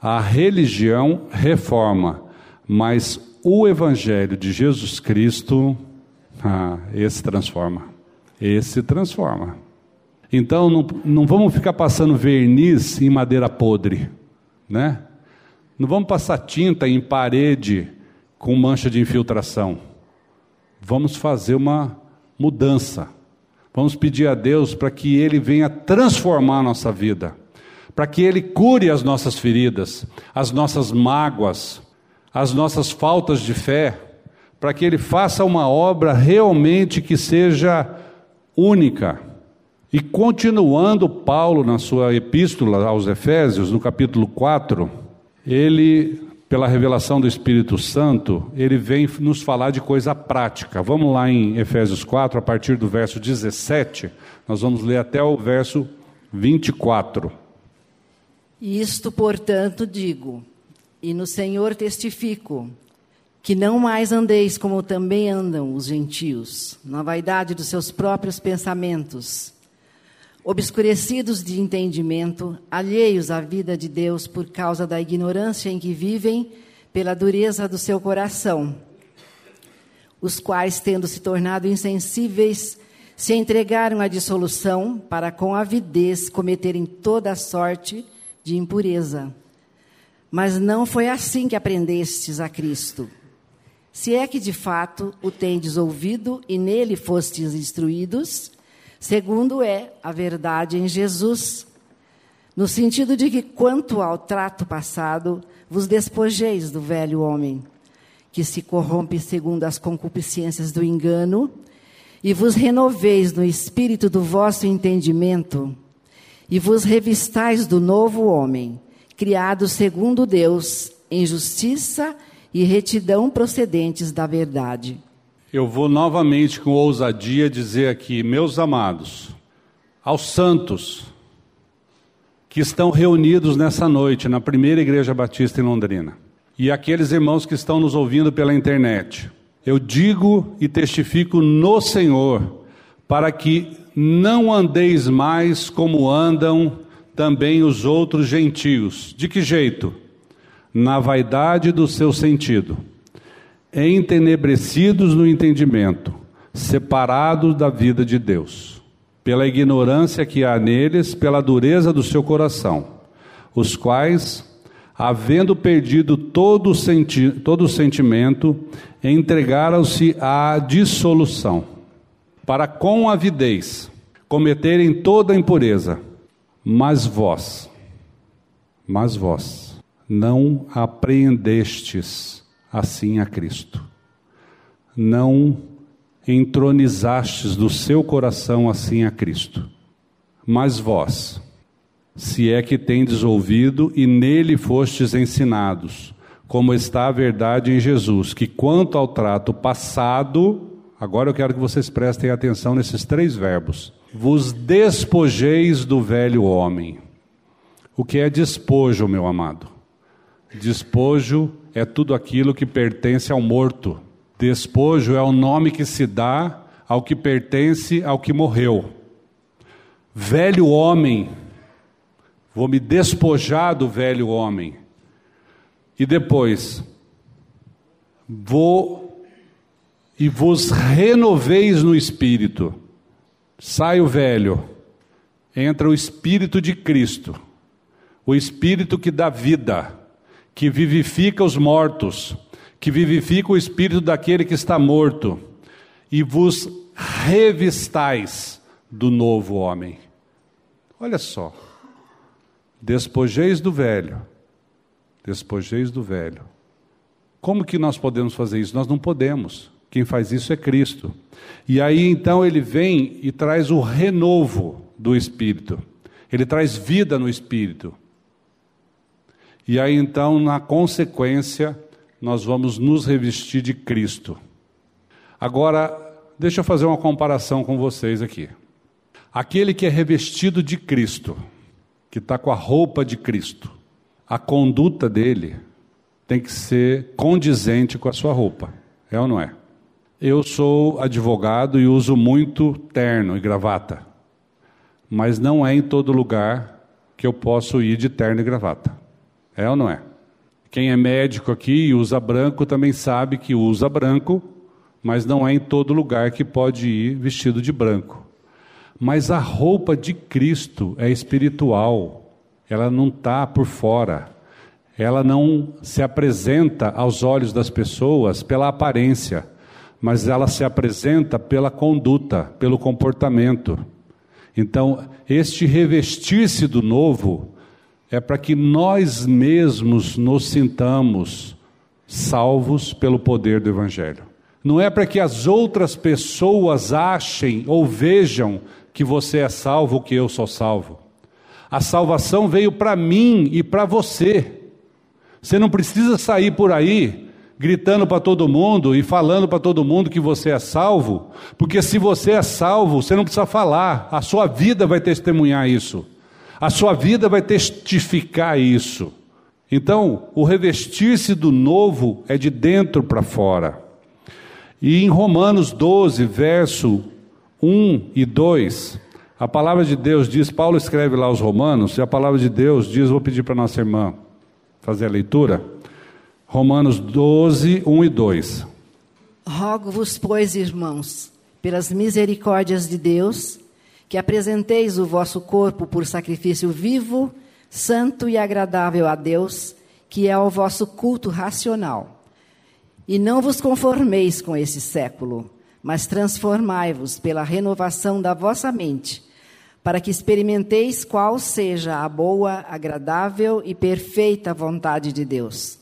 a 0.00 0.18
religião 0.20 1.28
reforma, 1.30 2.20
mas 2.66 3.30
o 3.44 3.66
evangelho 3.66 4.36
de 4.36 4.52
Jesus 4.52 5.00
Cristo, 5.00 5.76
ah, 6.42 6.78
esse 6.94 7.22
transforma. 7.22 7.88
Esse 8.40 8.82
transforma. 8.82 9.56
Então 10.32 10.70
não, 10.70 10.86
não 11.04 11.26
vamos 11.26 11.52
ficar 11.52 11.72
passando 11.72 12.16
verniz 12.16 13.00
em 13.00 13.10
madeira 13.10 13.48
podre 13.48 14.08
né? 14.72 15.00
Não 15.78 15.86
vamos 15.86 16.08
passar 16.08 16.38
tinta 16.38 16.88
em 16.88 16.98
parede 16.98 17.88
com 18.38 18.56
mancha 18.56 18.88
de 18.88 18.98
infiltração. 18.98 19.78
Vamos 20.80 21.14
fazer 21.14 21.54
uma 21.54 22.00
mudança. 22.38 23.08
Vamos 23.74 23.94
pedir 23.94 24.26
a 24.28 24.34
Deus 24.34 24.74
para 24.74 24.90
que 24.90 25.16
Ele 25.16 25.38
venha 25.38 25.68
transformar 25.68 26.60
a 26.60 26.62
nossa 26.62 26.90
vida, 26.90 27.36
para 27.94 28.06
que 28.06 28.22
Ele 28.22 28.40
cure 28.40 28.90
as 28.90 29.02
nossas 29.02 29.38
feridas, 29.38 30.06
as 30.34 30.50
nossas 30.50 30.90
mágoas, 30.90 31.82
as 32.32 32.52
nossas 32.52 32.90
faltas 32.90 33.40
de 33.40 33.54
fé, 33.54 33.98
para 34.60 34.72
que 34.72 34.84
Ele 34.84 34.98
faça 34.98 35.44
uma 35.44 35.68
obra 35.68 36.12
realmente 36.12 37.00
que 37.00 37.16
seja 37.16 37.88
única 38.56 39.32
e 39.92 40.00
continuando 40.00 41.06
Paulo 41.06 41.62
na 41.62 41.78
sua 41.78 42.14
epístola 42.14 42.86
aos 42.86 43.06
Efésios, 43.06 43.70
no 43.70 43.78
capítulo 43.78 44.26
4, 44.26 44.90
ele, 45.46 46.18
pela 46.48 46.66
revelação 46.66 47.20
do 47.20 47.28
Espírito 47.28 47.76
Santo, 47.76 48.50
ele 48.56 48.78
vem 48.78 49.06
nos 49.20 49.42
falar 49.42 49.70
de 49.70 49.82
coisa 49.82 50.14
prática. 50.14 50.82
Vamos 50.82 51.12
lá 51.12 51.30
em 51.30 51.58
Efésios 51.58 52.04
4, 52.04 52.38
a 52.38 52.42
partir 52.42 52.78
do 52.78 52.88
verso 52.88 53.20
17, 53.20 54.10
nós 54.48 54.62
vamos 54.62 54.82
ler 54.82 54.96
até 54.96 55.22
o 55.22 55.36
verso 55.36 55.86
24. 56.32 57.30
Isto, 58.62 59.12
portanto, 59.12 59.86
digo, 59.86 60.42
e 61.02 61.12
no 61.12 61.26
Senhor 61.26 61.74
testifico, 61.74 62.70
que 63.42 63.56
não 63.56 63.78
mais 63.80 64.12
andeis 64.12 64.56
como 64.56 64.82
também 64.82 65.28
andam 65.28 65.74
os 65.74 65.86
gentios, 65.86 66.78
na 66.84 67.02
vaidade 67.02 67.54
dos 67.54 67.66
seus 67.66 67.90
próprios 67.90 68.38
pensamentos, 68.38 69.52
obscurecidos 70.44 71.42
de 71.42 71.60
entendimento, 71.60 72.56
alheios 72.70 73.32
à 73.32 73.40
vida 73.40 73.76
de 73.76 73.88
Deus 73.88 74.28
por 74.28 74.48
causa 74.48 74.86
da 74.86 75.00
ignorância 75.00 75.70
em 75.70 75.78
que 75.78 75.92
vivem, 75.92 76.52
pela 76.92 77.14
dureza 77.14 77.66
do 77.66 77.78
seu 77.78 77.98
coração, 78.00 78.76
os 80.20 80.38
quais, 80.38 80.78
tendo 80.78 81.08
se 81.08 81.20
tornado 81.20 81.66
insensíveis, 81.66 82.78
se 83.16 83.34
entregaram 83.34 84.00
à 84.00 84.06
dissolução 84.06 84.98
para 84.98 85.32
com 85.32 85.54
avidez 85.54 86.28
cometerem 86.28 86.86
toda 86.86 87.34
sorte 87.34 88.04
de 88.44 88.56
impureza. 88.56 89.34
Mas 90.32 90.58
não 90.58 90.86
foi 90.86 91.10
assim 91.10 91.46
que 91.46 91.54
aprendestes 91.54 92.40
a 92.40 92.48
Cristo. 92.48 93.10
Se 93.92 94.14
é 94.14 94.26
que 94.26 94.40
de 94.40 94.54
fato 94.54 95.12
o 95.22 95.30
tendes 95.30 95.76
ouvido 95.76 96.40
e 96.48 96.56
nele 96.56 96.96
fostes 96.96 97.52
instruídos, 97.52 98.50
segundo 98.98 99.62
é 99.62 99.92
a 100.02 100.10
verdade 100.10 100.78
em 100.78 100.88
Jesus, 100.88 101.66
no 102.56 102.66
sentido 102.66 103.14
de 103.14 103.30
que, 103.30 103.42
quanto 103.42 104.00
ao 104.00 104.16
trato 104.16 104.64
passado, 104.64 105.42
vos 105.68 105.86
despojeis 105.86 106.70
do 106.70 106.80
velho 106.80 107.20
homem, 107.20 107.62
que 108.32 108.42
se 108.42 108.62
corrompe 108.62 109.18
segundo 109.18 109.64
as 109.64 109.78
concupiscências 109.78 110.72
do 110.72 110.82
engano, 110.82 111.50
e 112.24 112.32
vos 112.32 112.54
renoveis 112.54 113.34
no 113.34 113.44
espírito 113.44 114.08
do 114.08 114.22
vosso 114.22 114.66
entendimento, 114.66 115.76
e 116.48 116.58
vos 116.58 116.84
revistais 116.84 117.66
do 117.66 117.78
novo 117.78 118.24
homem, 118.24 118.80
criado 119.22 119.68
segundo 119.68 120.26
Deus, 120.26 120.90
em 121.08 121.24
justiça 121.24 122.16
e 122.52 122.64
retidão 122.64 123.30
procedentes 123.30 124.10
da 124.10 124.26
verdade. 124.26 124.98
Eu 125.52 125.68
vou 125.68 125.88
novamente 125.88 126.60
com 126.60 126.72
ousadia 126.72 127.48
dizer 127.48 127.86
aqui, 127.88 128.24
meus 128.24 128.58
amados, 128.58 129.28
aos 130.04 130.28
santos 130.28 131.04
que 132.48 132.58
estão 132.58 132.90
reunidos 132.90 133.56
nessa 133.56 133.88
noite 133.88 134.28
na 134.28 134.40
primeira 134.40 134.80
igreja 134.80 135.14
batista 135.14 135.60
em 135.60 135.64
Londrina, 135.64 136.18
e 136.58 136.68
aqueles 136.68 137.12
irmãos 137.12 137.46
que 137.46 137.54
estão 137.54 137.78
nos 137.78 137.94
ouvindo 137.94 138.32
pela 138.32 138.52
internet, 138.52 139.30
eu 139.64 139.78
digo 139.78 140.56
e 140.60 140.66
testifico 140.66 141.40
no 141.40 141.80
Senhor, 141.80 142.64
para 143.06 143.30
que 143.30 143.70
não 143.94 144.52
andeis 144.52 145.06
mais 145.06 145.70
como 145.70 146.10
andam 146.10 146.82
também 147.14 147.62
os 147.62 147.84
outros 147.84 148.26
gentios. 148.26 149.14
De 149.16 149.28
que 149.28 149.42
jeito? 149.42 149.92
Na 150.72 150.98
vaidade 150.98 151.70
do 151.70 151.86
seu 151.86 152.12
sentido, 152.12 152.78
entenebrecidos 153.74 155.14
no 155.14 155.26
entendimento, 155.26 156.14
separados 156.54 157.54
da 157.54 157.68
vida 157.68 158.04
de 158.04 158.18
Deus, 158.18 158.82
pela 159.22 159.46
ignorância 159.46 160.24
que 160.24 160.44
há 160.44 160.58
neles, 160.58 161.14
pela 161.14 161.42
dureza 161.42 161.92
do 161.92 162.02
seu 162.02 162.22
coração, 162.22 162.86
os 163.54 163.76
quais, 163.76 164.44
havendo 164.96 165.54
perdido 165.54 166.16
todo 166.16 166.70
o, 166.70 166.74
senti 166.74 167.30
todo 167.30 167.68
sentimento, 167.68 168.56
entregaram-se 169.04 170.16
à 170.18 170.58
dissolução 170.58 171.64
para 172.46 172.66
com 172.66 173.08
avidez 173.08 173.90
cometerem 174.28 174.94
toda 174.94 175.36
impureza. 175.36 176.00
Mas 176.64 177.06
vós, 177.06 177.70
mas 178.86 179.16
vós, 179.16 179.80
não 180.08 180.66
apreendestes 180.72 182.44
assim 182.72 183.18
a 183.18 183.26
Cristo, 183.26 183.82
não 184.96 185.58
entronizastes 186.26 187.56
do 187.56 187.68
seu 187.68 188.04
coração 188.04 188.68
assim 188.70 189.04
a 189.04 189.10
Cristo. 189.10 189.68
Mas 190.46 190.78
vós, 190.78 191.42
se 192.14 192.50
é 192.50 192.62
que 192.62 192.78
tendes 192.78 193.22
ouvido 193.22 193.92
e 193.96 194.06
nele 194.06 194.56
fostes 194.56 195.14
ensinados, 195.14 196.14
como 196.46 196.74
está 196.74 197.08
a 197.08 197.12
verdade 197.12 197.72
em 197.72 197.80
Jesus, 197.80 198.34
que 198.34 198.46
quanto 198.46 198.96
ao 198.98 199.08
trato 199.08 199.52
passado, 199.52 200.72
Agora 201.02 201.28
eu 201.28 201.34
quero 201.34 201.52
que 201.52 201.58
vocês 201.58 201.90
prestem 201.90 202.30
atenção 202.30 202.76
nesses 202.76 203.04
três 203.04 203.34
verbos. 203.34 203.92
Vos 204.12 204.52
despojeis 204.52 205.84
do 205.84 206.02
velho 206.02 206.44
homem. 206.44 206.98
O 207.96 208.04
que 208.04 208.18
é 208.18 208.28
despojo, 208.28 209.08
meu 209.08 209.26
amado? 209.26 209.68
Despojo 210.54 211.50
é 211.74 211.84
tudo 211.84 212.14
aquilo 212.14 212.54
que 212.54 212.66
pertence 212.66 213.32
ao 213.32 213.40
morto. 213.40 213.98
Despojo 214.38 215.14
é 215.14 215.22
o 215.22 215.32
nome 215.32 215.70
que 215.70 215.84
se 215.84 216.06
dá 216.06 216.62
ao 216.86 217.02
que 217.02 217.16
pertence 217.16 218.04
ao 218.04 218.18
que 218.18 218.32
morreu. 218.32 218.90
Velho 220.14 220.66
homem, 220.66 221.30
vou 222.54 222.68
me 222.68 222.78
despojar 222.78 223.74
do 223.74 223.88
velho 223.88 224.28
homem. 224.28 224.76
E 225.98 226.04
depois, 226.04 226.84
vou 228.28 229.24
e 230.18 230.28
vos 230.28 230.70
renoveis 230.70 231.82
no 231.82 231.94
espírito. 231.94 232.81
Sai 233.64 234.00
o 234.00 234.08
velho, 234.08 234.68
entra 235.54 235.88
o 235.88 235.94
espírito 235.94 236.60
de 236.60 236.74
Cristo, 236.74 237.40
o 238.26 238.34
espírito 238.34 238.98
que 238.98 239.08
dá 239.08 239.30
vida, 239.30 239.96
que 240.52 240.68
vivifica 240.68 241.44
os 241.44 241.56
mortos, 241.56 242.36
que 242.80 242.90
vivifica 242.90 243.52
o 243.52 243.56
espírito 243.56 244.00
daquele 244.00 244.44
que 244.44 244.52
está 244.52 244.80
morto, 244.80 245.38
e 246.10 246.24
vos 246.24 246.68
revistais 247.24 248.60
do 248.90 249.12
novo 249.12 249.54
homem. 249.54 250.00
Olha 250.98 251.16
só. 251.16 251.54
Despojeis 252.80 253.60
do 253.60 253.70
velho. 253.70 254.20
Despojeis 255.24 255.88
do 255.88 256.02
velho. 256.02 256.42
Como 257.40 257.64
que 257.64 257.78
nós 257.78 257.96
podemos 257.96 258.34
fazer 258.34 258.58
isso? 258.58 258.74
Nós 258.74 258.88
não 258.88 258.98
podemos. 258.98 259.71
Quem 259.92 260.06
faz 260.06 260.32
isso 260.32 260.54
é 260.54 260.56
Cristo. 260.56 261.14
E 261.68 261.78
aí 261.78 262.08
então 262.08 262.46
ele 262.46 262.62
vem 262.62 263.18
e 263.22 263.30
traz 263.30 263.70
o 263.70 263.78
renovo 263.78 264.86
do 264.98 265.14
espírito. 265.14 265.78
Ele 266.32 266.46
traz 266.46 266.74
vida 266.74 267.18
no 267.18 267.28
espírito. 267.28 267.94
E 269.68 269.78
aí 269.78 269.94
então, 269.94 270.40
na 270.40 270.58
consequência, 270.58 271.78
nós 272.22 272.42
vamos 272.42 272.78
nos 272.78 273.04
revestir 273.04 273.60
de 273.60 273.74
Cristo. 273.74 274.38
Agora, 275.38 275.94
deixa 276.38 276.60
eu 276.60 276.64
fazer 276.64 276.86
uma 276.86 276.96
comparação 276.96 277.62
com 277.62 277.76
vocês 277.76 278.22
aqui. 278.22 278.48
Aquele 279.30 279.74
que 279.74 279.84
é 279.84 279.90
revestido 279.90 280.62
de 280.62 280.78
Cristo, 280.78 281.36
que 282.10 282.18
está 282.18 282.38
com 282.38 282.50
a 282.50 282.54
roupa 282.54 283.04
de 283.04 283.18
Cristo, 283.18 283.70
a 284.26 284.38
conduta 284.38 285.06
dele 285.06 285.56
tem 286.26 286.40
que 286.40 286.50
ser 286.50 287.10
condizente 287.14 287.98
com 287.98 288.08
a 288.08 288.12
sua 288.14 288.32
roupa. 288.32 288.72
É 289.10 289.20
ou 289.20 289.28
não 289.28 289.38
é? 289.38 289.54
Eu 290.24 290.44
sou 290.44 291.00
advogado 291.00 291.80
e 291.80 291.86
uso 291.88 292.16
muito 292.16 292.74
terno 292.92 293.36
e 293.36 293.40
gravata, 293.40 294.06
mas 295.10 295.40
não 295.40 295.66
é 295.66 295.74
em 295.74 295.82
todo 295.82 296.12
lugar 296.12 296.80
que 297.16 297.26
eu 297.26 297.32
posso 297.32 297.82
ir 297.82 297.96
de 297.96 298.08
terno 298.08 298.40
e 298.40 298.44
gravata. 298.44 298.96
É 299.56 299.68
ou 299.68 299.74
não 299.74 299.90
é? 299.90 300.00
Quem 300.70 300.92
é 300.92 300.96
médico 300.96 301.50
aqui 301.50 301.88
e 301.88 301.92
usa 301.92 302.20
branco 302.20 302.64
também 302.64 302.92
sabe 302.92 303.36
que 303.36 303.52
usa 303.52 303.88
branco, 303.88 304.40
mas 305.02 305.26
não 305.26 305.44
é 305.44 305.54
em 305.54 305.58
todo 305.58 305.92
lugar 305.92 306.30
que 306.30 306.44
pode 306.44 306.88
ir 306.88 307.16
vestido 307.16 307.60
de 307.60 307.72
branco. 307.72 308.24
Mas 309.00 309.28
a 309.28 309.40
roupa 309.40 309.96
de 309.96 310.14
Cristo 310.14 310.94
é 310.98 311.10
espiritual, 311.10 312.32
ela 312.70 312.88
não 312.88 313.08
está 313.08 313.44
por 313.44 313.66
fora, 313.66 314.28
ela 314.96 315.24
não 315.24 315.74
se 315.82 316.00
apresenta 316.00 316.90
aos 316.90 317.24
olhos 317.24 317.52
das 317.52 317.68
pessoas 317.68 318.40
pela 318.40 318.68
aparência 318.68 319.50
mas 320.02 320.26
ela 320.26 320.48
se 320.48 320.64
apresenta 320.64 321.38
pela 321.38 321.70
conduta, 321.70 322.52
pelo 322.58 322.76
comportamento. 322.76 323.78
Então, 324.56 325.08
este 325.28 325.64
revestir-se 325.64 326.66
do 326.66 326.82
novo 326.82 327.54
é 328.10 328.20
para 328.20 328.36
que 328.36 328.56
nós 328.56 329.24
mesmos 329.24 330.18
nos 330.18 330.48
sintamos 330.48 331.56
salvos 332.04 332.92
pelo 332.92 333.16
poder 333.16 333.60
do 333.60 333.70
Evangelho. 333.70 334.24
Não 334.64 334.80
é 334.80 334.90
para 334.90 335.06
que 335.06 335.20
as 335.20 335.46
outras 335.46 335.94
pessoas 335.94 336.92
achem 336.92 337.62
ou 337.68 337.86
vejam 337.86 338.60
que 338.92 339.04
você 339.04 339.38
é 339.38 339.48
salvo 339.48 340.02
que 340.02 340.16
eu 340.16 340.28
sou 340.28 340.48
salvo. 340.48 340.98
A 341.70 341.80
salvação 341.80 342.48
veio 342.48 342.72
para 342.72 342.96
mim 342.96 343.48
e 343.52 343.62
para 343.62 343.84
você. 343.84 344.62
Você 345.40 345.60
não 345.60 345.70
precisa 345.70 346.18
sair 346.18 346.50
por 346.50 346.72
aí 346.72 347.31
gritando 347.62 348.08
para 348.08 348.18
todo 348.18 348.48
mundo 348.48 348.92
e 348.92 349.04
falando 349.04 349.46
para 349.46 349.60
todo 349.60 349.84
mundo 349.84 350.10
que 350.10 350.18
você 350.18 350.50
é 350.50 350.58
salvo, 350.58 351.30
porque 351.56 351.80
se 351.80 351.96
você 351.96 352.32
é 352.32 352.42
salvo, 352.42 353.00
você 353.00 353.14
não 353.14 353.22
precisa 353.22 353.46
falar, 353.46 354.08
a 354.10 354.20
sua 354.20 354.48
vida 354.48 354.84
vai 354.84 355.00
testemunhar 355.00 355.68
isso. 355.68 356.04
A 356.60 356.70
sua 356.70 356.92
vida 356.92 357.28
vai 357.28 357.40
testificar 357.40 358.58
isso. 358.58 359.12
Então, 359.70 360.24
o 360.34 360.42
revestir-se 360.42 361.36
do 361.36 361.52
novo 361.52 362.24
é 362.26 362.36
de 362.36 362.50
dentro 362.50 363.00
para 363.00 363.22
fora. 363.22 363.80
E 364.80 365.04
em 365.04 365.08
Romanos 365.08 365.70
12, 365.70 366.26
verso 366.26 367.04
1 367.62 368.10
e 368.16 368.24
2, 368.24 368.98
a 369.38 369.46
palavra 369.46 369.84
de 369.84 369.94
Deus 369.94 370.28
diz, 370.28 370.50
Paulo 370.50 370.76
escreve 370.76 371.14
lá 371.14 371.26
aos 371.26 371.38
Romanos, 371.38 371.96
e 371.96 372.02
a 372.02 372.08
palavra 372.08 372.40
de 372.40 372.48
Deus 372.48 372.88
diz, 372.88 373.08
vou 373.08 373.20
pedir 373.20 373.44
para 373.44 373.54
nossa 373.54 373.80
irmã 373.80 374.14
fazer 374.80 375.06
a 375.06 375.10
leitura. 375.10 375.71
Romanos 376.52 377.00
12, 377.00 377.82
1 377.86 378.04
e 378.04 378.08
2. 378.10 378.66
Rogo-vos, 379.48 380.18
pois, 380.18 380.54
irmãos, 380.54 381.32
pelas 381.62 381.90
misericórdias 381.90 382.86
de 382.86 382.98
Deus, 382.98 383.58
que 384.06 384.18
apresenteis 384.18 384.98
o 384.98 385.06
vosso 385.06 385.40
corpo 385.40 385.86
por 385.86 386.04
sacrifício 386.04 386.68
vivo, 386.68 387.32
santo 387.70 388.28
e 388.28 388.36
agradável 388.36 389.08
a 389.08 389.14
Deus, 389.14 389.74
que 390.10 390.28
é 390.28 390.36
o 390.36 390.50
vosso 390.50 390.86
culto 390.86 391.30
racional. 391.30 392.22
E 393.08 393.18
não 393.18 393.40
vos 393.40 393.58
conformeis 393.58 394.42
com 394.42 394.54
esse 394.54 394.78
século, 394.78 395.50
mas 395.82 396.06
transformai-vos 396.06 397.18
pela 397.18 397.42
renovação 397.42 398.20
da 398.20 398.34
vossa 398.34 398.70
mente, 398.70 399.24
para 399.82 400.02
que 400.02 400.10
experimenteis 400.10 401.02
qual 401.02 401.38
seja 401.38 402.04
a 402.04 402.08
boa, 402.10 402.62
agradável 402.68 403.62
e 403.64 403.74
perfeita 403.74 404.52
vontade 404.52 405.14
de 405.14 405.24
Deus. 405.24 405.80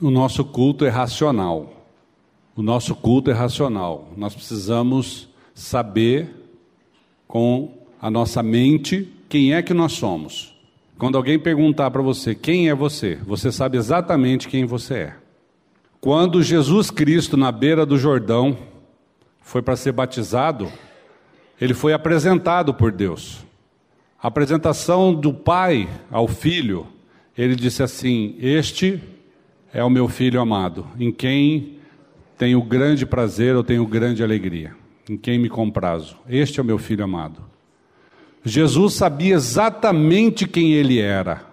O 0.00 0.10
nosso 0.10 0.44
culto 0.44 0.84
é 0.84 0.88
racional. 0.88 1.86
O 2.56 2.62
nosso 2.62 2.94
culto 2.94 3.30
é 3.30 3.34
racional. 3.34 4.12
Nós 4.16 4.34
precisamos 4.34 5.28
saber 5.54 6.34
com 7.26 7.72
a 8.00 8.10
nossa 8.10 8.42
mente 8.42 9.12
quem 9.28 9.54
é 9.54 9.62
que 9.62 9.74
nós 9.74 9.92
somos. 9.92 10.54
Quando 10.98 11.16
alguém 11.16 11.38
perguntar 11.38 11.90
para 11.90 12.02
você 12.02 12.34
quem 12.34 12.68
é 12.68 12.74
você, 12.74 13.16
você 13.16 13.52
sabe 13.52 13.76
exatamente 13.76 14.48
quem 14.48 14.64
você 14.64 14.94
é. 14.94 15.16
Quando 16.00 16.42
Jesus 16.42 16.90
Cristo, 16.90 17.36
na 17.36 17.52
beira 17.52 17.84
do 17.84 17.98
Jordão, 17.98 18.56
foi 19.40 19.62
para 19.62 19.76
ser 19.76 19.92
batizado, 19.92 20.70
ele 21.60 21.74
foi 21.74 21.92
apresentado 21.92 22.72
por 22.72 22.92
Deus. 22.92 23.44
A 24.20 24.28
apresentação 24.28 25.14
do 25.14 25.32
Pai 25.32 25.88
ao 26.10 26.26
Filho, 26.26 26.86
ele 27.36 27.54
disse 27.54 27.82
assim: 27.82 28.36
Este 28.40 29.00
é 29.72 29.82
o 29.84 29.90
meu 29.90 30.08
filho 30.08 30.40
amado, 30.40 30.86
em 30.98 31.12
quem 31.12 31.78
tenho 32.36 32.62
grande 32.62 33.04
prazer, 33.04 33.54
eu 33.54 33.64
tenho 33.64 33.86
grande 33.86 34.22
alegria, 34.22 34.74
em 35.08 35.16
quem 35.16 35.38
me 35.38 35.48
comprazo. 35.48 36.16
Este 36.28 36.60
é 36.60 36.62
o 36.62 36.66
meu 36.66 36.78
filho 36.78 37.04
amado. 37.04 37.42
Jesus 38.44 38.94
sabia 38.94 39.34
exatamente 39.34 40.46
quem 40.46 40.72
ele 40.72 41.00
era. 41.00 41.46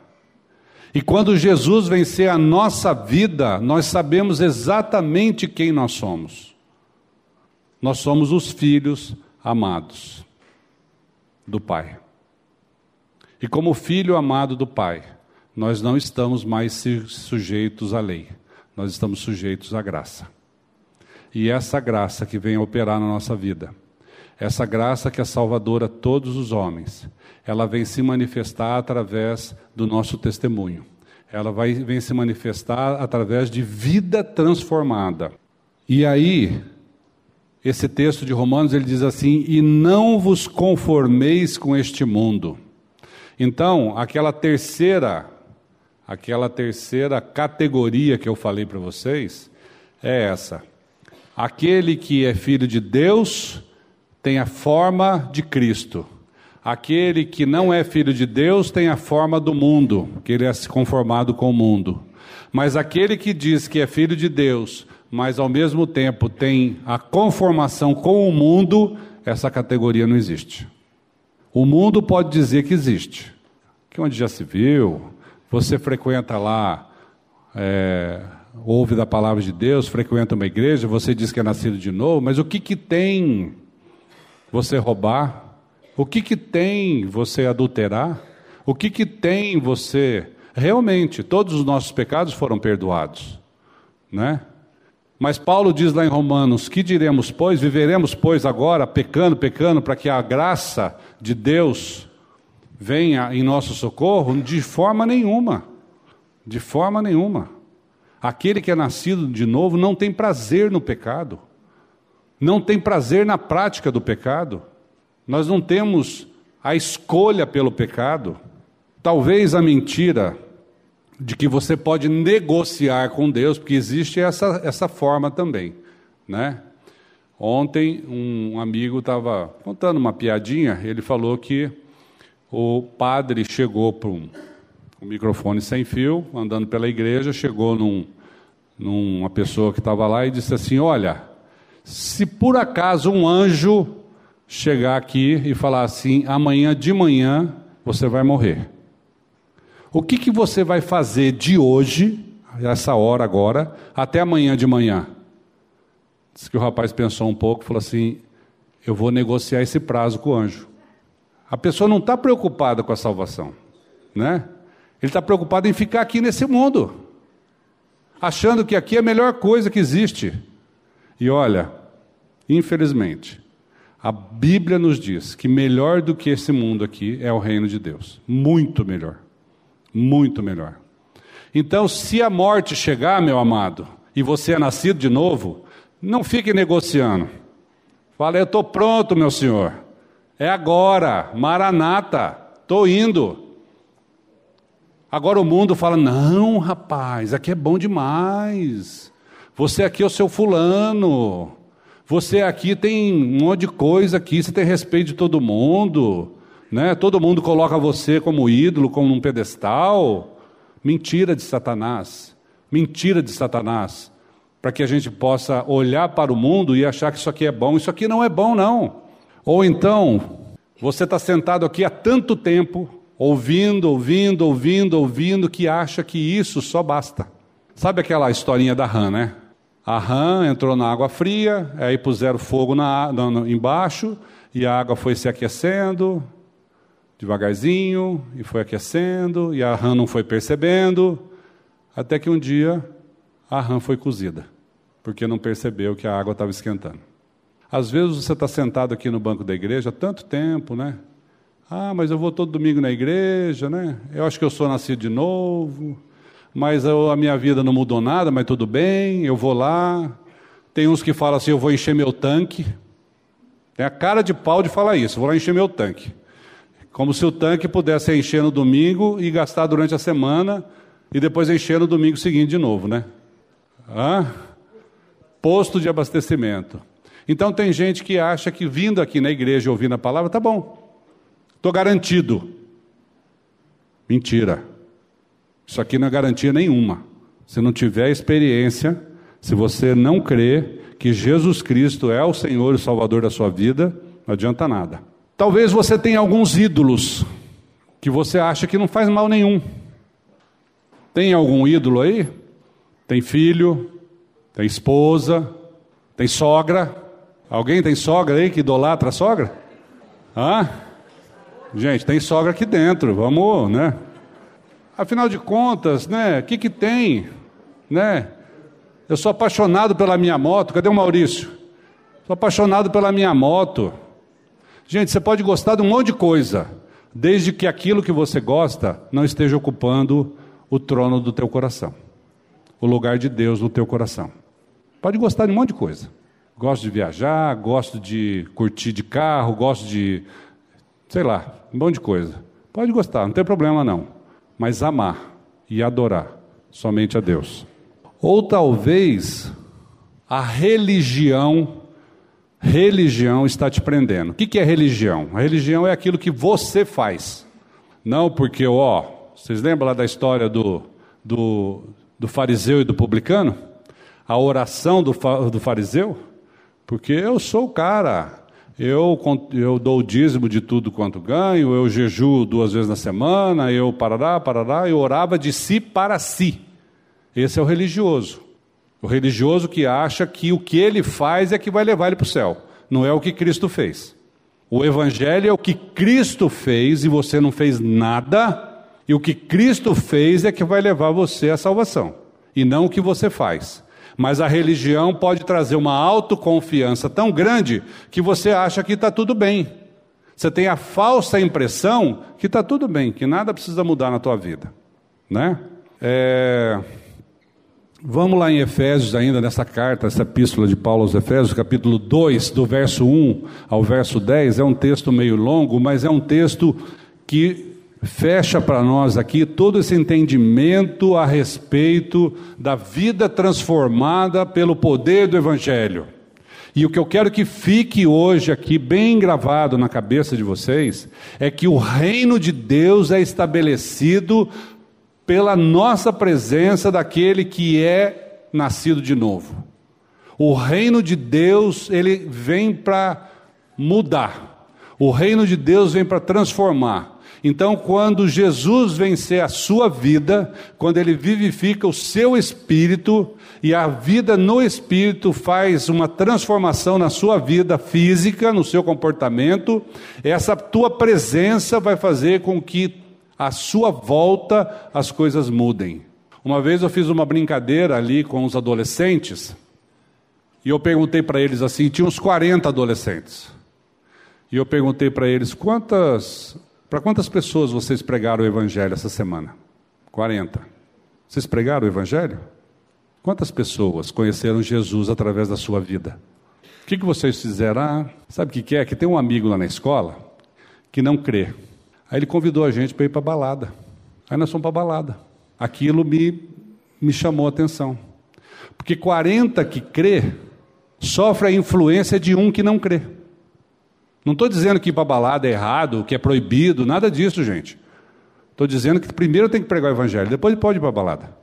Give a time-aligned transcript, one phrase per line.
[0.94, 6.56] E quando Jesus vencer a nossa vida, nós sabemos exatamente quem nós somos.
[7.82, 9.14] Nós somos os filhos
[9.44, 10.26] amados
[11.46, 12.00] do Pai.
[13.42, 15.04] E como filho amado do Pai,
[15.56, 18.30] nós não estamos mais sujeitos à lei,
[18.76, 20.28] nós estamos sujeitos à graça.
[21.34, 23.74] E essa graça que vem operar na nossa vida
[24.40, 27.08] essa graça que é salvadora a todos os homens,
[27.46, 30.86] ela vem se manifestar através do nosso testemunho.
[31.32, 35.32] Ela vai, vem se manifestar através de vida transformada.
[35.88, 36.62] E aí,
[37.64, 42.58] esse texto de Romanos, ele diz assim: E não vos conformeis com este mundo.
[43.40, 45.30] Então, aquela terceira,
[46.08, 49.50] aquela terceira categoria que eu falei para vocês,
[50.02, 50.64] é essa.
[51.36, 53.62] Aquele que é filho de Deus
[54.22, 56.06] tem a forma de Cristo.
[56.64, 60.52] Aquele que não é filho de Deus tem a forma do mundo, que ele é
[60.68, 62.02] conformado com o mundo.
[62.52, 66.98] Mas aquele que diz que é filho de Deus, mas ao mesmo tempo tem a
[66.98, 70.68] conformação com o mundo, essa categoria não existe.
[71.54, 73.34] O mundo pode dizer que existe,
[73.90, 75.14] que onde já se viu,
[75.56, 76.90] você frequenta lá,
[77.56, 78.22] é,
[78.66, 82.20] ouve da palavra de Deus, frequenta uma igreja, você diz que é nascido de novo,
[82.20, 83.56] mas o que, que tem
[84.52, 85.56] você roubar?
[85.96, 88.22] O que, que tem você adulterar?
[88.66, 90.28] O que, que tem você.
[90.54, 93.40] Realmente, todos os nossos pecados foram perdoados,
[94.12, 94.42] né?
[95.18, 97.62] Mas Paulo diz lá em Romanos: Que diremos, pois?
[97.62, 102.10] Viveremos, pois, agora pecando, pecando, para que a graça de Deus
[102.80, 104.42] venha em nosso socorro?
[104.42, 105.64] De forma nenhuma.
[106.46, 107.50] De forma nenhuma.
[108.22, 111.40] Aquele que é nascido de novo não tem prazer no pecado
[112.40, 114.62] não tem prazer na prática do pecado,
[115.28, 116.28] nós não temos
[116.64, 118.38] a escolha pelo pecado.
[119.02, 120.38] Talvez a mentira
[121.20, 125.76] de que você pode negociar com Deus, porque existe essa, essa forma também,
[126.28, 126.62] né?
[127.40, 131.70] Ontem um amigo estava contando uma piadinha, ele falou que
[132.56, 134.30] o padre chegou para um,
[135.02, 138.06] um, microfone sem fio, andando pela igreja, chegou num,
[138.80, 141.22] numa pessoa que estava lá e disse assim: Olha,
[141.84, 143.98] se por acaso um anjo
[144.48, 147.54] chegar aqui e falar assim: amanhã de manhã
[147.84, 148.70] você vai morrer.
[149.92, 152.24] O que, que você vai fazer de hoje,
[152.62, 155.08] essa hora agora, até amanhã de manhã?
[156.34, 158.20] Diz que o rapaz pensou um pouco e falou assim:
[158.88, 160.74] eu vou negociar esse prazo com o anjo.
[161.56, 163.54] A pessoa não está preocupada com a salvação,
[164.14, 164.44] né?
[165.02, 166.94] Ele está preocupado em ficar aqui nesse mundo,
[168.22, 170.34] achando que aqui é a melhor coisa que existe.
[171.18, 171.72] E olha,
[172.50, 173.42] infelizmente,
[174.04, 177.80] a Bíblia nos diz que melhor do que esse mundo aqui é o reino de
[177.80, 178.20] Deus.
[178.28, 179.20] Muito melhor.
[179.94, 180.76] Muito melhor.
[181.54, 185.64] Então, se a morte chegar, meu amado, e você é nascido de novo,
[186.02, 187.30] não fique negociando.
[188.18, 189.85] Fala, eu estou pronto, meu senhor.
[190.38, 193.46] É agora, Maranata, estou indo.
[195.10, 199.14] Agora o mundo fala: não, rapaz, aqui é bom demais.
[199.56, 201.54] Você aqui é o seu fulano.
[202.06, 206.34] Você aqui tem um monte de coisa aqui, você tem respeito de todo mundo,
[206.70, 206.94] né?
[206.94, 210.38] Todo mundo coloca você como ídolo, como um pedestal.
[210.84, 212.36] Mentira de Satanás.
[212.70, 214.12] Mentira de Satanás.
[214.62, 217.52] Para que a gente possa olhar para o mundo e achar que isso aqui é
[217.52, 217.78] bom.
[217.78, 219.05] Isso aqui não é bom, não.
[219.46, 220.50] Ou então,
[220.82, 226.62] você está sentado aqui há tanto tempo, ouvindo, ouvindo, ouvindo, ouvindo, que acha que isso
[226.64, 227.28] só basta.
[227.76, 229.36] Sabe aquela historinha da rã, né?
[229.86, 234.18] A rã entrou na água fria, aí puseram fogo na, na, embaixo,
[234.52, 236.24] e a água foi se aquecendo,
[237.20, 241.20] devagarzinho, e foi aquecendo, e a rã não foi percebendo,
[241.96, 242.84] até que um dia
[243.48, 244.48] a rã foi cozida,
[245.04, 247.00] porque não percebeu que a água estava esquentando.
[247.78, 250.98] Às vezes você está sentado aqui no banco da igreja há tanto tempo, né?
[251.70, 253.98] Ah, mas eu vou todo domingo na igreja, né?
[254.14, 255.98] Eu acho que eu sou nascido de novo
[256.56, 260.18] mas eu, a minha vida não mudou nada, mas tudo bem, eu vou lá.
[260.74, 262.66] Tem uns que falam assim: eu vou encher meu tanque.
[263.76, 266.16] Tem a cara de pau de falar isso, vou lá encher meu tanque.
[266.94, 270.64] Como se o tanque pudesse encher no domingo e gastar durante a semana
[271.14, 273.04] e depois encher no domingo seguinte de novo, né?
[273.90, 274.26] Hã?
[275.42, 276.80] Posto de abastecimento.
[277.28, 280.94] Então tem gente que acha que vindo aqui na igreja ouvindo a palavra, tá bom,
[281.56, 282.50] estou garantido.
[284.08, 284.64] Mentira.
[285.66, 287.04] Isso aqui não é garantia nenhuma.
[287.48, 289.02] Se não tiver experiência,
[289.42, 293.96] se você não crê que Jesus Cristo é o Senhor e Salvador da sua vida,
[294.26, 295.02] não adianta nada.
[295.38, 297.26] Talvez você tenha alguns ídolos
[298.00, 299.62] que você acha que não faz mal nenhum.
[301.14, 302.28] Tem algum ídolo aí?
[303.08, 303.92] Tem filho,
[304.54, 305.50] tem esposa,
[306.16, 307.05] tem sogra.
[307.50, 309.54] Alguém tem sogra aí que idolatra a sogra?
[310.36, 310.70] Hã?
[311.74, 313.94] Gente, tem sogra aqui dentro, vamos, né?
[314.98, 316.40] Afinal de contas, né?
[316.40, 317.30] O que, que tem?
[317.90, 318.30] Né?
[319.08, 320.74] Eu sou apaixonado pela minha moto.
[320.74, 321.50] Cadê o Maurício?
[322.26, 323.94] Sou apaixonado pela minha moto.
[324.88, 326.68] Gente, você pode gostar de um monte de coisa,
[327.14, 330.36] desde que aquilo que você gosta não esteja ocupando
[330.70, 331.94] o trono do teu coração,
[332.80, 334.32] o lugar de Deus no teu coração.
[335.02, 336.10] Pode gostar de um monte de coisa.
[336.58, 340.24] Gosto de viajar, gosto de curtir de carro, gosto de,
[341.10, 342.44] sei lá, um monte de coisa.
[342.72, 344.16] Pode gostar, não tem problema não
[344.58, 345.36] mas amar
[345.70, 346.32] e adorar
[346.72, 347.66] somente a Deus.
[348.22, 349.52] Ou talvez
[350.28, 351.82] a religião,
[352.60, 354.32] religião está te prendendo.
[354.32, 355.30] O que é religião?
[355.34, 357.46] A religião é aquilo que você faz.
[358.04, 360.84] Não porque, ó, vocês lembram lá da história do,
[361.24, 361.84] do,
[362.18, 363.56] do fariseu e do publicano?
[364.28, 365.12] A oração do,
[365.52, 366.18] do fariseu?
[366.86, 368.46] Porque eu sou o cara,
[368.78, 369.20] eu,
[369.54, 373.92] eu dou o dízimo de tudo quanto ganho, eu jejuo duas vezes na semana, eu
[373.92, 376.62] parará, parará, eu orava de si para si.
[377.36, 378.42] Esse é o religioso.
[379.02, 382.24] O religioso que acha que o que ele faz é que vai levar ele para
[382.24, 382.58] o céu,
[382.90, 384.16] não é o que Cristo fez.
[384.70, 389.34] O Evangelho é o que Cristo fez e você não fez nada, e o que
[389.34, 392.16] Cristo fez é que vai levar você à salvação,
[392.56, 393.85] e não o que você faz.
[394.18, 399.36] Mas a religião pode trazer uma autoconfiança tão grande que você acha que está tudo
[399.36, 399.68] bem.
[400.36, 404.36] Você tem a falsa impressão que está tudo bem, que nada precisa mudar na tua
[404.36, 404.74] vida.
[405.30, 405.58] Né?
[406.02, 406.80] É...
[408.08, 412.52] Vamos lá em Efésios, ainda nessa carta, essa epístola de Paulo aos Efésios, capítulo 2,
[412.52, 414.60] do verso 1 ao verso 10.
[414.60, 416.76] É um texto meio longo, mas é um texto
[417.26, 417.75] que
[418.06, 425.38] fecha para nós aqui todo esse entendimento a respeito da vida transformada pelo poder do
[425.38, 426.08] Evangelho.
[426.76, 431.08] E o que eu quero que fique hoje aqui bem gravado na cabeça de vocês
[431.40, 434.50] é que o reino de Deus é estabelecido
[435.26, 439.64] pela nossa presença daquele que é nascido de novo.
[440.38, 443.30] O reino de Deus, ele vem para
[443.78, 444.68] mudar.
[445.00, 447.15] O reino de Deus vem para transformar.
[447.48, 453.86] Então, quando Jesus vencer a sua vida, quando ele vivifica o seu espírito, e a
[453.86, 459.80] vida no espírito faz uma transformação na sua vida física, no seu comportamento,
[460.24, 462.96] essa tua presença vai fazer com que
[463.38, 466.02] à sua volta as coisas mudem.
[466.44, 469.56] Uma vez eu fiz uma brincadeira ali com os adolescentes,
[470.66, 473.54] e eu perguntei para eles assim: tinha uns 40 adolescentes.
[474.52, 476.58] E eu perguntei para eles quantas
[476.90, 479.56] para quantas pessoas vocês pregaram o Evangelho essa semana?
[480.12, 480.62] 40.
[481.28, 482.40] Vocês pregaram o Evangelho?
[483.24, 486.20] Quantas pessoas conheceram Jesus através da sua vida?
[486.84, 487.82] O que, que vocês fizeram?
[487.82, 488.86] Ah, sabe o que, que é?
[488.86, 490.34] Que tem um amigo lá na escola
[490.92, 491.54] que não crê.
[492.10, 493.74] Aí ele convidou a gente para ir para balada.
[494.30, 495.18] Aí nós fomos para balada.
[495.58, 496.48] Aquilo me,
[497.02, 497.98] me chamou a atenção.
[498.78, 500.34] Porque 40 que crê
[501.00, 503.02] sofre a influência de um que não crê.
[504.26, 507.80] Não estou dizendo que ir para balada é errado, que é proibido, nada disso, gente.
[508.52, 511.38] Estou dizendo que primeiro tem que pregar o evangelho, depois ele pode ir para balada.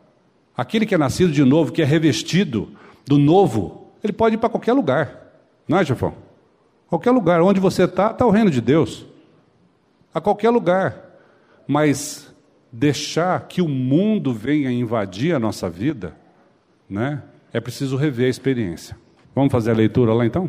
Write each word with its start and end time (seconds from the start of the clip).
Aquele 0.56 0.84
que 0.84 0.94
é 0.94 0.98
nascido 0.98 1.30
de 1.30 1.44
novo, 1.44 1.70
que 1.70 1.80
é 1.80 1.84
revestido 1.84 2.70
do 3.06 3.18
novo, 3.18 3.86
ele 4.02 4.12
pode 4.12 4.34
ir 4.34 4.38
para 4.38 4.48
qualquer 4.48 4.72
lugar. 4.72 5.22
Não 5.68 5.78
é, 5.78 5.84
Jefão? 5.84 6.14
Qualquer 6.88 7.12
lugar. 7.12 7.40
Onde 7.40 7.60
você 7.60 7.84
está, 7.84 8.10
está 8.10 8.26
o 8.26 8.30
reino 8.30 8.50
de 8.50 8.60
Deus. 8.60 9.06
A 10.12 10.20
qualquer 10.20 10.50
lugar. 10.50 10.96
Mas 11.66 12.34
deixar 12.70 13.46
que 13.46 13.62
o 13.62 13.68
mundo 13.68 14.32
venha 14.32 14.70
invadir 14.70 15.34
a 15.34 15.38
nossa 15.38 15.70
vida, 15.70 16.16
né? 16.88 17.22
É 17.52 17.60
preciso 17.60 17.96
rever 17.96 18.26
a 18.26 18.30
experiência. 18.30 18.96
Vamos 19.34 19.52
fazer 19.52 19.70
a 19.70 19.74
leitura 19.74 20.12
lá 20.12 20.26
então? 20.26 20.48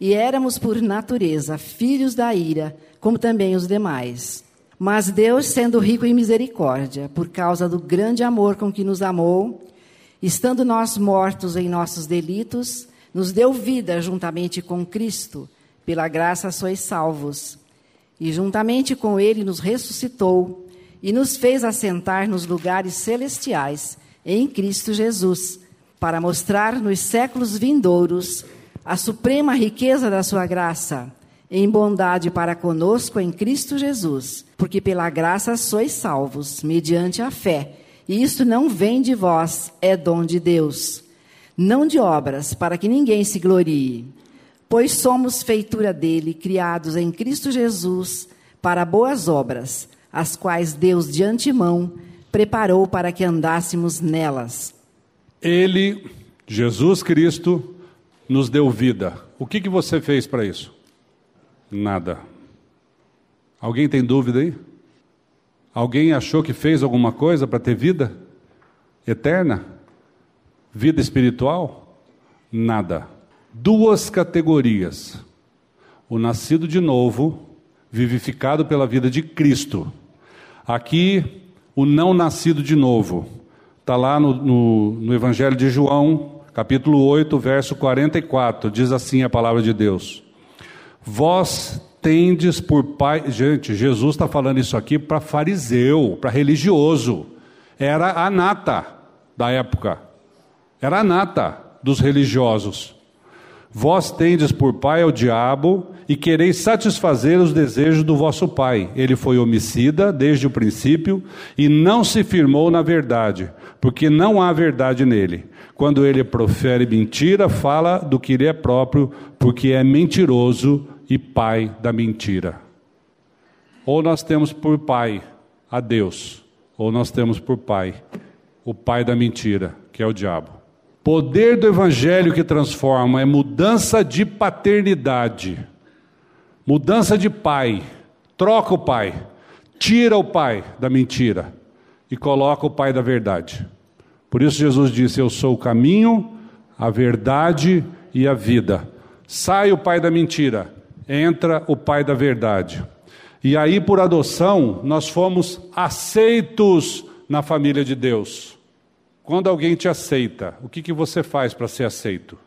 éramos 0.00 0.58
por 0.58 0.80
natureza 0.80 1.58
filhos 1.58 2.14
da 2.14 2.34
ira, 2.34 2.76
como 3.00 3.18
também 3.18 3.56
os 3.56 3.66
demais. 3.66 4.44
Mas 4.78 5.10
Deus, 5.10 5.46
sendo 5.46 5.80
rico 5.80 6.06
em 6.06 6.14
misericórdia, 6.14 7.10
por 7.12 7.28
causa 7.28 7.68
do 7.68 7.80
grande 7.80 8.22
amor 8.22 8.54
com 8.54 8.72
que 8.72 8.84
nos 8.84 9.02
amou, 9.02 9.66
estando 10.22 10.64
nós 10.64 10.96
mortos 10.96 11.56
em 11.56 11.68
nossos 11.68 12.06
delitos, 12.06 12.86
nos 13.12 13.32
deu 13.32 13.52
vida 13.52 14.00
juntamente 14.00 14.62
com 14.62 14.86
Cristo, 14.86 15.48
pela 15.84 16.06
graça 16.06 16.52
sois 16.52 16.78
salvos. 16.78 17.58
E 18.20 18.32
juntamente 18.32 18.94
com 18.94 19.18
Ele 19.18 19.42
nos 19.42 19.58
ressuscitou 19.58 20.66
e 21.02 21.12
nos 21.12 21.36
fez 21.36 21.64
assentar 21.64 22.28
nos 22.28 22.46
lugares 22.46 22.94
celestiais 22.94 23.98
em 24.24 24.46
Cristo 24.46 24.92
Jesus, 24.92 25.58
para 25.98 26.20
mostrar 26.20 26.80
nos 26.80 27.00
séculos 27.00 27.56
vindouros 27.56 28.44
a 28.88 28.96
suprema 28.96 29.54
riqueza 29.54 30.08
da 30.08 30.22
Sua 30.22 30.46
graça 30.46 31.12
em 31.50 31.68
bondade 31.68 32.30
para 32.30 32.54
conosco 32.54 33.20
em 33.20 33.30
Cristo 33.30 33.76
Jesus, 33.76 34.46
porque 34.56 34.80
pela 34.80 35.10
graça 35.10 35.58
sois 35.58 35.92
salvos, 35.92 36.62
mediante 36.62 37.20
a 37.20 37.30
fé. 37.30 37.72
E 38.08 38.22
isso 38.22 38.46
não 38.46 38.66
vem 38.66 39.02
de 39.02 39.14
vós, 39.14 39.70
é 39.82 39.94
dom 39.94 40.24
de 40.24 40.40
Deus. 40.40 41.04
Não 41.54 41.86
de 41.86 41.98
obras, 41.98 42.54
para 42.54 42.78
que 42.78 42.88
ninguém 42.88 43.24
se 43.24 43.38
glorie. 43.38 44.06
Pois 44.70 44.92
somos 44.92 45.42
feitura 45.42 45.92
dele, 45.92 46.32
criados 46.32 46.96
em 46.96 47.12
Cristo 47.12 47.50
Jesus, 47.50 48.26
para 48.62 48.86
boas 48.86 49.28
obras, 49.28 49.86
as 50.10 50.34
quais 50.34 50.72
Deus 50.72 51.12
de 51.12 51.22
antemão 51.22 51.92
preparou 52.32 52.86
para 52.86 53.12
que 53.12 53.22
andássemos 53.22 54.00
nelas. 54.00 54.74
Ele, 55.42 56.06
Jesus 56.46 57.02
Cristo, 57.02 57.74
nos 58.28 58.50
deu 58.50 58.68
vida. 58.70 59.14
O 59.38 59.46
que, 59.46 59.60
que 59.60 59.68
você 59.68 60.00
fez 60.00 60.26
para 60.26 60.44
isso? 60.44 60.74
Nada. 61.70 62.18
Alguém 63.60 63.88
tem 63.88 64.04
dúvida 64.04 64.40
aí? 64.40 64.54
Alguém 65.72 66.12
achou 66.12 66.42
que 66.42 66.52
fez 66.52 66.82
alguma 66.82 67.12
coisa 67.12 67.46
para 67.46 67.58
ter 67.58 67.74
vida 67.74 68.12
eterna? 69.06 69.64
Vida 70.72 71.00
espiritual? 71.00 72.02
Nada. 72.52 73.08
Duas 73.52 74.10
categorias: 74.10 75.22
o 76.08 76.18
nascido 76.18 76.68
de 76.68 76.80
novo, 76.80 77.48
vivificado 77.90 78.64
pela 78.64 78.86
vida 78.86 79.10
de 79.10 79.22
Cristo. 79.22 79.92
Aqui, 80.66 81.42
o 81.74 81.86
não 81.86 82.12
nascido 82.12 82.62
de 82.62 82.76
novo. 82.76 83.28
Está 83.80 83.96
lá 83.96 84.20
no, 84.20 84.34
no, 84.34 84.92
no 85.00 85.14
Evangelho 85.14 85.56
de 85.56 85.70
João, 85.70 86.37
capítulo 86.58 87.04
8, 87.04 87.38
verso 87.38 87.76
44. 87.76 88.68
Diz 88.68 88.90
assim 88.90 89.22
a 89.22 89.30
palavra 89.30 89.62
de 89.62 89.72
Deus. 89.72 90.24
Vós 91.00 91.80
tendes 92.02 92.60
por 92.60 92.82
pai. 92.82 93.30
Gente, 93.30 93.76
Jesus 93.76 94.16
está 94.16 94.26
falando 94.26 94.58
isso 94.58 94.76
aqui 94.76 94.98
para 94.98 95.20
fariseu, 95.20 96.18
para 96.20 96.30
religioso. 96.30 97.26
Era 97.78 98.24
a 98.24 98.28
nata 98.28 98.84
da 99.36 99.52
época. 99.52 100.00
Era 100.82 100.98
a 100.98 101.04
nata 101.04 101.58
dos 101.80 102.00
religiosos. 102.00 102.92
Vós 103.70 104.10
tendes 104.10 104.50
por 104.50 104.74
pai 104.74 105.04
o 105.04 105.12
diabo 105.12 105.86
e 106.08 106.16
quereis 106.16 106.56
satisfazer 106.56 107.38
os 107.38 107.52
desejos 107.52 108.02
do 108.02 108.16
vosso 108.16 108.48
pai. 108.48 108.90
Ele 108.96 109.14
foi 109.14 109.38
homicida 109.38 110.12
desde 110.12 110.48
o 110.48 110.50
princípio 110.50 111.22
e 111.56 111.68
não 111.68 112.02
se 112.02 112.24
firmou 112.24 112.68
na 112.68 112.82
verdade, 112.82 113.48
porque 113.80 114.10
não 114.10 114.42
há 114.42 114.52
verdade 114.52 115.04
nele. 115.04 115.44
Quando 115.74 116.04
ele 116.04 116.24
profere 116.24 116.86
mentira, 116.86 117.48
fala 117.48 117.98
do 117.98 118.18
que 118.18 118.36
lhe 118.36 118.46
é 118.46 118.52
próprio, 118.52 119.12
porque 119.38 119.68
é 119.68 119.84
mentiroso 119.84 120.88
e 121.08 121.16
pai 121.16 121.74
da 121.80 121.92
mentira. 121.92 122.60
Ou 123.86 124.02
nós 124.02 124.22
temos 124.22 124.52
por 124.52 124.78
pai 124.78 125.22
a 125.70 125.80
Deus, 125.80 126.44
ou 126.76 126.90
nós 126.90 127.10
temos 127.10 127.38
por 127.38 127.56
pai 127.56 127.94
o 128.64 128.74
pai 128.74 129.04
da 129.04 129.14
mentira, 129.14 129.74
que 129.92 130.02
é 130.02 130.06
o 130.06 130.12
diabo. 130.12 130.50
Poder 131.02 131.56
do 131.56 131.68
evangelho 131.68 132.34
que 132.34 132.44
transforma 132.44 133.22
é 133.22 133.24
mudança 133.24 134.04
de 134.04 134.26
paternidade, 134.26 135.58
mudança 136.66 137.16
de 137.16 137.30
pai. 137.30 137.82
Troca 138.36 138.74
o 138.74 138.78
pai, 138.78 139.14
tira 139.78 140.16
o 140.16 140.22
pai 140.22 140.62
da 140.78 140.90
mentira 140.90 141.57
e 142.10 142.16
coloca 142.16 142.66
o 142.66 142.70
pai 142.70 142.92
da 142.92 143.00
verdade. 143.00 143.66
Por 144.30 144.42
isso 144.42 144.58
Jesus 144.58 144.90
disse: 144.90 145.20
Eu 145.20 145.30
sou 145.30 145.54
o 145.54 145.58
caminho, 145.58 146.36
a 146.78 146.90
verdade 146.90 147.84
e 148.14 148.26
a 148.26 148.34
vida. 148.34 148.88
Sai 149.26 149.72
o 149.72 149.78
pai 149.78 150.00
da 150.00 150.10
mentira, 150.10 150.74
entra 151.08 151.62
o 151.66 151.76
pai 151.76 152.02
da 152.02 152.14
verdade. 152.14 152.84
E 153.42 153.56
aí, 153.56 153.80
por 153.80 154.00
adoção, 154.00 154.80
nós 154.82 155.08
fomos 155.08 155.60
aceitos 155.74 157.04
na 157.28 157.42
família 157.42 157.84
de 157.84 157.94
Deus. 157.94 158.58
Quando 159.22 159.48
alguém 159.48 159.74
te 159.74 159.88
aceita, 159.88 160.56
o 160.62 160.68
que, 160.68 160.82
que 160.82 160.92
você 160.92 161.22
faz 161.22 161.54
para 161.54 161.68
ser 161.68 161.84
aceito? 161.84 162.38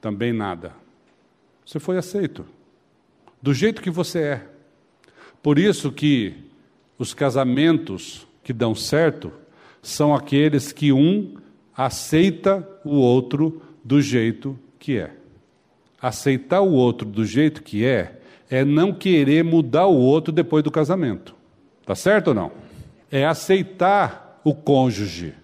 Também 0.00 0.32
nada. 0.32 0.72
Você 1.64 1.78
foi 1.78 1.96
aceito. 1.96 2.44
Do 3.40 3.54
jeito 3.54 3.80
que 3.80 3.90
você 3.90 4.18
é. 4.20 4.46
Por 5.42 5.58
isso 5.58 5.92
que 5.92 6.34
os 6.98 7.14
casamentos 7.14 8.27
que 8.48 8.52
dão 8.54 8.74
certo 8.74 9.30
são 9.82 10.14
aqueles 10.14 10.72
que 10.72 10.90
um 10.90 11.34
aceita 11.76 12.66
o 12.82 12.94
outro 12.94 13.60
do 13.84 14.00
jeito 14.00 14.58
que 14.78 14.96
é. 14.96 15.10
Aceitar 16.00 16.62
o 16.62 16.72
outro 16.72 17.06
do 17.06 17.26
jeito 17.26 17.62
que 17.62 17.84
é, 17.84 18.22
é 18.48 18.64
não 18.64 18.90
querer 18.90 19.44
mudar 19.44 19.86
o 19.86 19.98
outro 19.98 20.32
depois 20.32 20.64
do 20.64 20.70
casamento. 20.70 21.34
Tá 21.84 21.94
certo 21.94 22.28
ou 22.28 22.34
não? 22.34 22.50
É 23.10 23.26
aceitar 23.26 24.40
o 24.42 24.54
cônjuge. 24.54 25.34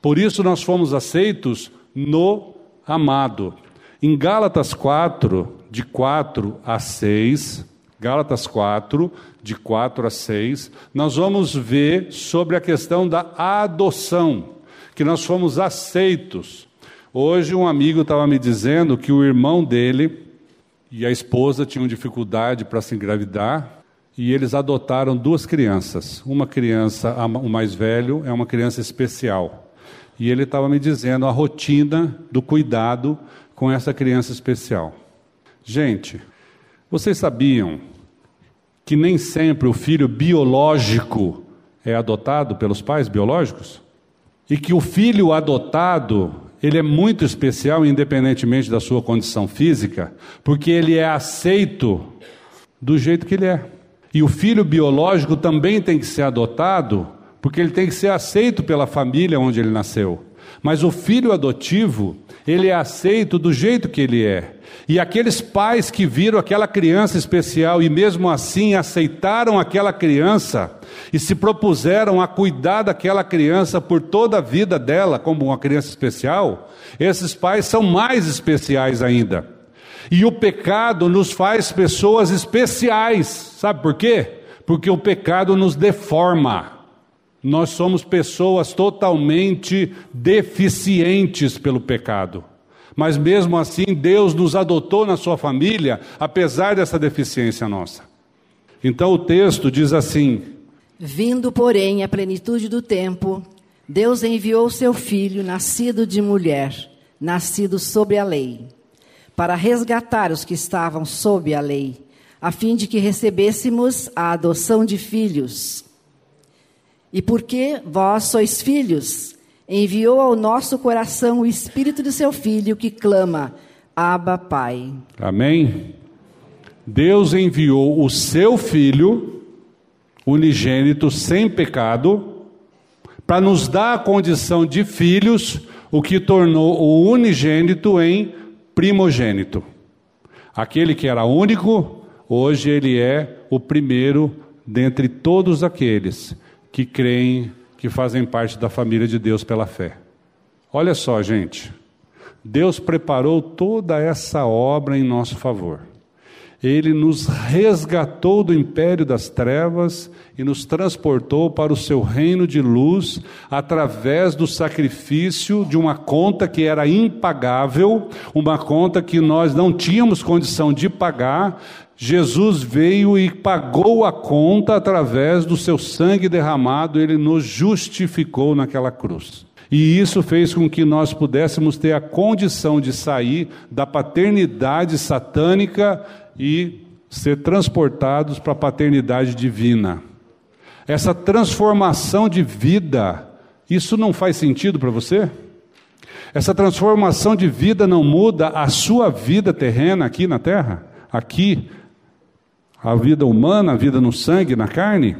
Por 0.00 0.18
isso 0.18 0.42
nós 0.42 0.62
fomos 0.62 0.94
aceitos 0.94 1.70
no 1.94 2.54
amado. 2.86 3.56
Em 4.00 4.16
Gálatas 4.16 4.72
4, 4.72 5.54
de 5.70 5.84
4 5.84 6.58
a 6.64 6.78
6, 6.78 7.66
Gálatas 8.00 8.46
4, 8.46 9.10
de 9.42 9.54
4 9.56 10.06
a 10.06 10.10
6, 10.10 10.70
nós 10.94 11.16
vamos 11.16 11.54
ver 11.54 12.12
sobre 12.12 12.56
a 12.56 12.60
questão 12.60 13.08
da 13.08 13.32
adoção, 13.36 14.50
que 14.94 15.02
nós 15.02 15.24
fomos 15.24 15.58
aceitos. 15.58 16.68
Hoje 17.12 17.54
um 17.54 17.66
amigo 17.66 18.02
estava 18.02 18.26
me 18.26 18.38
dizendo 18.38 18.96
que 18.96 19.10
o 19.10 19.24
irmão 19.24 19.64
dele 19.64 20.26
e 20.90 21.04
a 21.04 21.10
esposa 21.10 21.66
tinham 21.66 21.86
dificuldade 21.86 22.64
para 22.64 22.80
se 22.80 22.94
engravidar 22.94 23.82
e 24.16 24.32
eles 24.32 24.54
adotaram 24.54 25.16
duas 25.16 25.46
crianças. 25.46 26.22
Uma 26.26 26.46
criança, 26.46 27.14
o 27.26 27.48
mais 27.48 27.74
velho, 27.74 28.22
é 28.24 28.32
uma 28.32 28.46
criança 28.46 28.80
especial. 28.80 29.72
E 30.18 30.30
ele 30.30 30.42
estava 30.42 30.68
me 30.68 30.78
dizendo 30.78 31.26
a 31.26 31.30
rotina 31.30 32.18
do 32.30 32.42
cuidado 32.42 33.18
com 33.54 33.70
essa 33.70 33.94
criança 33.94 34.32
especial. 34.32 34.94
Gente, 35.62 36.20
vocês 36.90 37.18
sabiam 37.18 37.80
que 38.84 38.96
nem 38.96 39.18
sempre 39.18 39.68
o 39.68 39.72
filho 39.72 40.08
biológico 40.08 41.44
é 41.84 41.94
adotado 41.94 42.56
pelos 42.56 42.80
pais 42.80 43.08
biológicos? 43.08 43.82
E 44.48 44.56
que 44.56 44.72
o 44.72 44.80
filho 44.80 45.32
adotado, 45.32 46.34
ele 46.62 46.78
é 46.78 46.82
muito 46.82 47.24
especial 47.24 47.84
independentemente 47.84 48.70
da 48.70 48.80
sua 48.80 49.02
condição 49.02 49.46
física, 49.46 50.14
porque 50.42 50.70
ele 50.70 50.96
é 50.96 51.06
aceito 51.06 52.02
do 52.80 52.96
jeito 52.96 53.26
que 53.26 53.34
ele 53.34 53.44
é. 53.44 53.64
E 54.12 54.22
o 54.22 54.28
filho 54.28 54.64
biológico 54.64 55.36
também 55.36 55.82
tem 55.82 55.98
que 55.98 56.06
ser 56.06 56.22
adotado, 56.22 57.06
porque 57.42 57.60
ele 57.60 57.70
tem 57.70 57.86
que 57.86 57.94
ser 57.94 58.10
aceito 58.10 58.62
pela 58.62 58.86
família 58.86 59.38
onde 59.38 59.60
ele 59.60 59.70
nasceu. 59.70 60.24
Mas 60.62 60.82
o 60.82 60.90
filho 60.90 61.30
adotivo, 61.30 62.16
ele 62.46 62.68
é 62.68 62.74
aceito 62.74 63.38
do 63.38 63.52
jeito 63.52 63.88
que 63.88 64.00
ele 64.00 64.24
é. 64.24 64.57
E 64.86 64.98
aqueles 64.98 65.40
pais 65.40 65.90
que 65.90 66.06
viram 66.06 66.38
aquela 66.38 66.66
criança 66.66 67.18
especial 67.18 67.82
e 67.82 67.88
mesmo 67.88 68.28
assim 68.30 68.74
aceitaram 68.74 69.58
aquela 69.58 69.92
criança 69.92 70.70
e 71.12 71.18
se 71.18 71.34
propuseram 71.34 72.20
a 72.20 72.28
cuidar 72.28 72.82
daquela 72.82 73.24
criança 73.24 73.80
por 73.80 74.00
toda 74.00 74.38
a 74.38 74.42
vida 74.42 74.78
dela 74.78 75.18
como 75.18 75.46
uma 75.46 75.58
criança 75.58 75.88
especial, 75.88 76.70
esses 76.98 77.34
pais 77.34 77.66
são 77.66 77.82
mais 77.82 78.26
especiais 78.26 79.02
ainda. 79.02 79.58
E 80.10 80.24
o 80.24 80.32
pecado 80.32 81.08
nos 81.08 81.32
faz 81.32 81.70
pessoas 81.70 82.30
especiais. 82.30 83.26
Sabe 83.26 83.82
por 83.82 83.94
quê? 83.94 84.40
Porque 84.64 84.88
o 84.88 84.96
pecado 84.96 85.56
nos 85.56 85.76
deforma. 85.76 86.78
Nós 87.42 87.70
somos 87.70 88.02
pessoas 88.02 88.72
totalmente 88.72 89.94
deficientes 90.12 91.58
pelo 91.58 91.80
pecado. 91.80 92.42
Mas 92.98 93.16
mesmo 93.16 93.56
assim, 93.56 93.94
Deus 93.94 94.34
nos 94.34 94.56
adotou 94.56 95.06
na 95.06 95.16
sua 95.16 95.38
família, 95.38 96.00
apesar 96.18 96.74
dessa 96.74 96.98
deficiência 96.98 97.68
nossa. 97.68 98.02
Então 98.82 99.12
o 99.12 99.18
texto 99.20 99.70
diz 99.70 99.92
assim: 99.92 100.42
Vindo, 100.98 101.52
porém, 101.52 102.02
a 102.02 102.08
plenitude 102.08 102.68
do 102.68 102.82
tempo, 102.82 103.40
Deus 103.88 104.24
enviou 104.24 104.68
seu 104.68 104.92
filho, 104.92 105.44
nascido 105.44 106.04
de 106.04 106.20
mulher, 106.20 106.90
nascido 107.20 107.78
sob 107.78 108.18
a 108.18 108.24
lei, 108.24 108.66
para 109.36 109.54
resgatar 109.54 110.32
os 110.32 110.44
que 110.44 110.54
estavam 110.54 111.04
sob 111.04 111.54
a 111.54 111.60
lei, 111.60 112.04
a 112.40 112.50
fim 112.50 112.74
de 112.74 112.88
que 112.88 112.98
recebêssemos 112.98 114.10
a 114.16 114.32
adoção 114.32 114.84
de 114.84 114.98
filhos. 114.98 115.84
E 117.12 117.22
porque 117.22 117.80
vós 117.86 118.24
sois 118.24 118.60
filhos, 118.60 119.37
enviou 119.68 120.20
ao 120.20 120.34
nosso 120.34 120.78
coração 120.78 121.40
o 121.40 121.46
espírito 121.46 122.02
de 122.02 122.12
seu 122.12 122.32
filho 122.32 122.76
que 122.76 122.90
clama: 122.90 123.54
Abba, 123.94 124.38
Pai. 124.38 124.92
Amém. 125.20 125.94
Deus 126.86 127.34
enviou 127.34 128.02
o 128.02 128.08
seu 128.08 128.56
filho 128.56 129.42
unigênito 130.24 131.10
sem 131.10 131.48
pecado 131.48 132.34
para 133.26 133.40
nos 133.42 133.68
dar 133.68 133.94
a 133.94 133.98
condição 133.98 134.64
de 134.64 134.84
filhos, 134.84 135.60
o 135.90 136.00
que 136.00 136.18
tornou 136.18 136.80
o 136.80 137.10
unigênito 137.10 138.00
em 138.00 138.34
primogênito. 138.74 139.62
Aquele 140.54 140.94
que 140.94 141.06
era 141.06 141.24
único, 141.24 142.04
hoje 142.26 142.70
ele 142.70 142.98
é 142.98 143.44
o 143.50 143.60
primeiro 143.60 144.34
dentre 144.66 145.08
todos 145.08 145.62
aqueles 145.62 146.34
que 146.72 146.86
creem, 146.86 147.52
que 147.78 147.88
fazem 147.88 148.26
parte 148.26 148.58
da 148.58 148.68
família 148.68 149.08
de 149.08 149.18
Deus 149.18 149.42
pela 149.42 149.64
fé. 149.64 149.96
Olha 150.70 150.94
só, 150.94 151.22
gente. 151.22 151.72
Deus 152.44 152.78
preparou 152.78 153.40
toda 153.40 153.98
essa 154.00 154.44
obra 154.44 154.98
em 154.98 155.02
nosso 155.02 155.36
favor. 155.36 155.87
Ele 156.62 156.92
nos 156.92 157.26
resgatou 157.26 158.42
do 158.42 158.52
império 158.52 159.06
das 159.06 159.28
trevas 159.28 160.10
e 160.36 160.42
nos 160.42 160.64
transportou 160.64 161.48
para 161.48 161.72
o 161.72 161.76
seu 161.76 162.02
reino 162.02 162.48
de 162.48 162.60
luz 162.60 163.20
através 163.48 164.34
do 164.34 164.44
sacrifício 164.44 165.64
de 165.64 165.76
uma 165.76 165.96
conta 165.96 166.48
que 166.48 166.64
era 166.64 166.88
impagável, 166.88 168.08
uma 168.34 168.58
conta 168.58 169.00
que 169.00 169.20
nós 169.20 169.54
não 169.54 169.72
tínhamos 169.72 170.20
condição 170.20 170.72
de 170.72 170.88
pagar, 170.88 171.62
Jesus 171.96 172.62
veio 172.62 173.16
e 173.16 173.30
pagou 173.30 174.04
a 174.04 174.12
conta 174.12 174.74
através 174.74 175.44
do 175.44 175.56
seu 175.56 175.78
sangue 175.78 176.28
derramado, 176.28 177.00
ele 177.00 177.16
nos 177.16 177.44
justificou 177.44 178.54
naquela 178.56 178.90
cruz. 178.90 179.46
E 179.70 179.98
isso 179.98 180.22
fez 180.22 180.54
com 180.54 180.68
que 180.68 180.84
nós 180.84 181.12
pudéssemos 181.12 181.76
ter 181.76 181.92
a 181.92 182.00
condição 182.00 182.80
de 182.80 182.92
sair 182.92 183.48
da 183.70 183.84
paternidade 183.84 184.96
satânica 184.96 186.02
e 186.38 186.86
ser 187.10 187.42
transportados 187.42 188.38
para 188.38 188.52
a 188.52 188.56
paternidade 188.56 189.34
divina. 189.34 190.02
Essa 190.86 191.14
transformação 191.14 192.28
de 192.28 192.42
vida, 192.42 193.28
isso 193.68 193.96
não 193.96 194.12
faz 194.12 194.36
sentido 194.36 194.78
para 194.78 194.90
você? 194.90 195.30
Essa 196.32 196.54
transformação 196.54 197.34
de 197.34 197.48
vida 197.48 197.86
não 197.86 198.04
muda 198.04 198.48
a 198.48 198.68
sua 198.68 199.10
vida 199.10 199.52
terrena 199.52 200.04
aqui 200.04 200.26
na 200.26 200.38
terra? 200.38 200.86
Aqui, 201.10 201.68
a 202.82 202.94
vida 202.94 203.26
humana, 203.26 203.72
a 203.72 203.76
vida 203.76 204.00
no 204.00 204.12
sangue, 204.12 204.54
na 204.54 204.68
carne, 204.68 205.16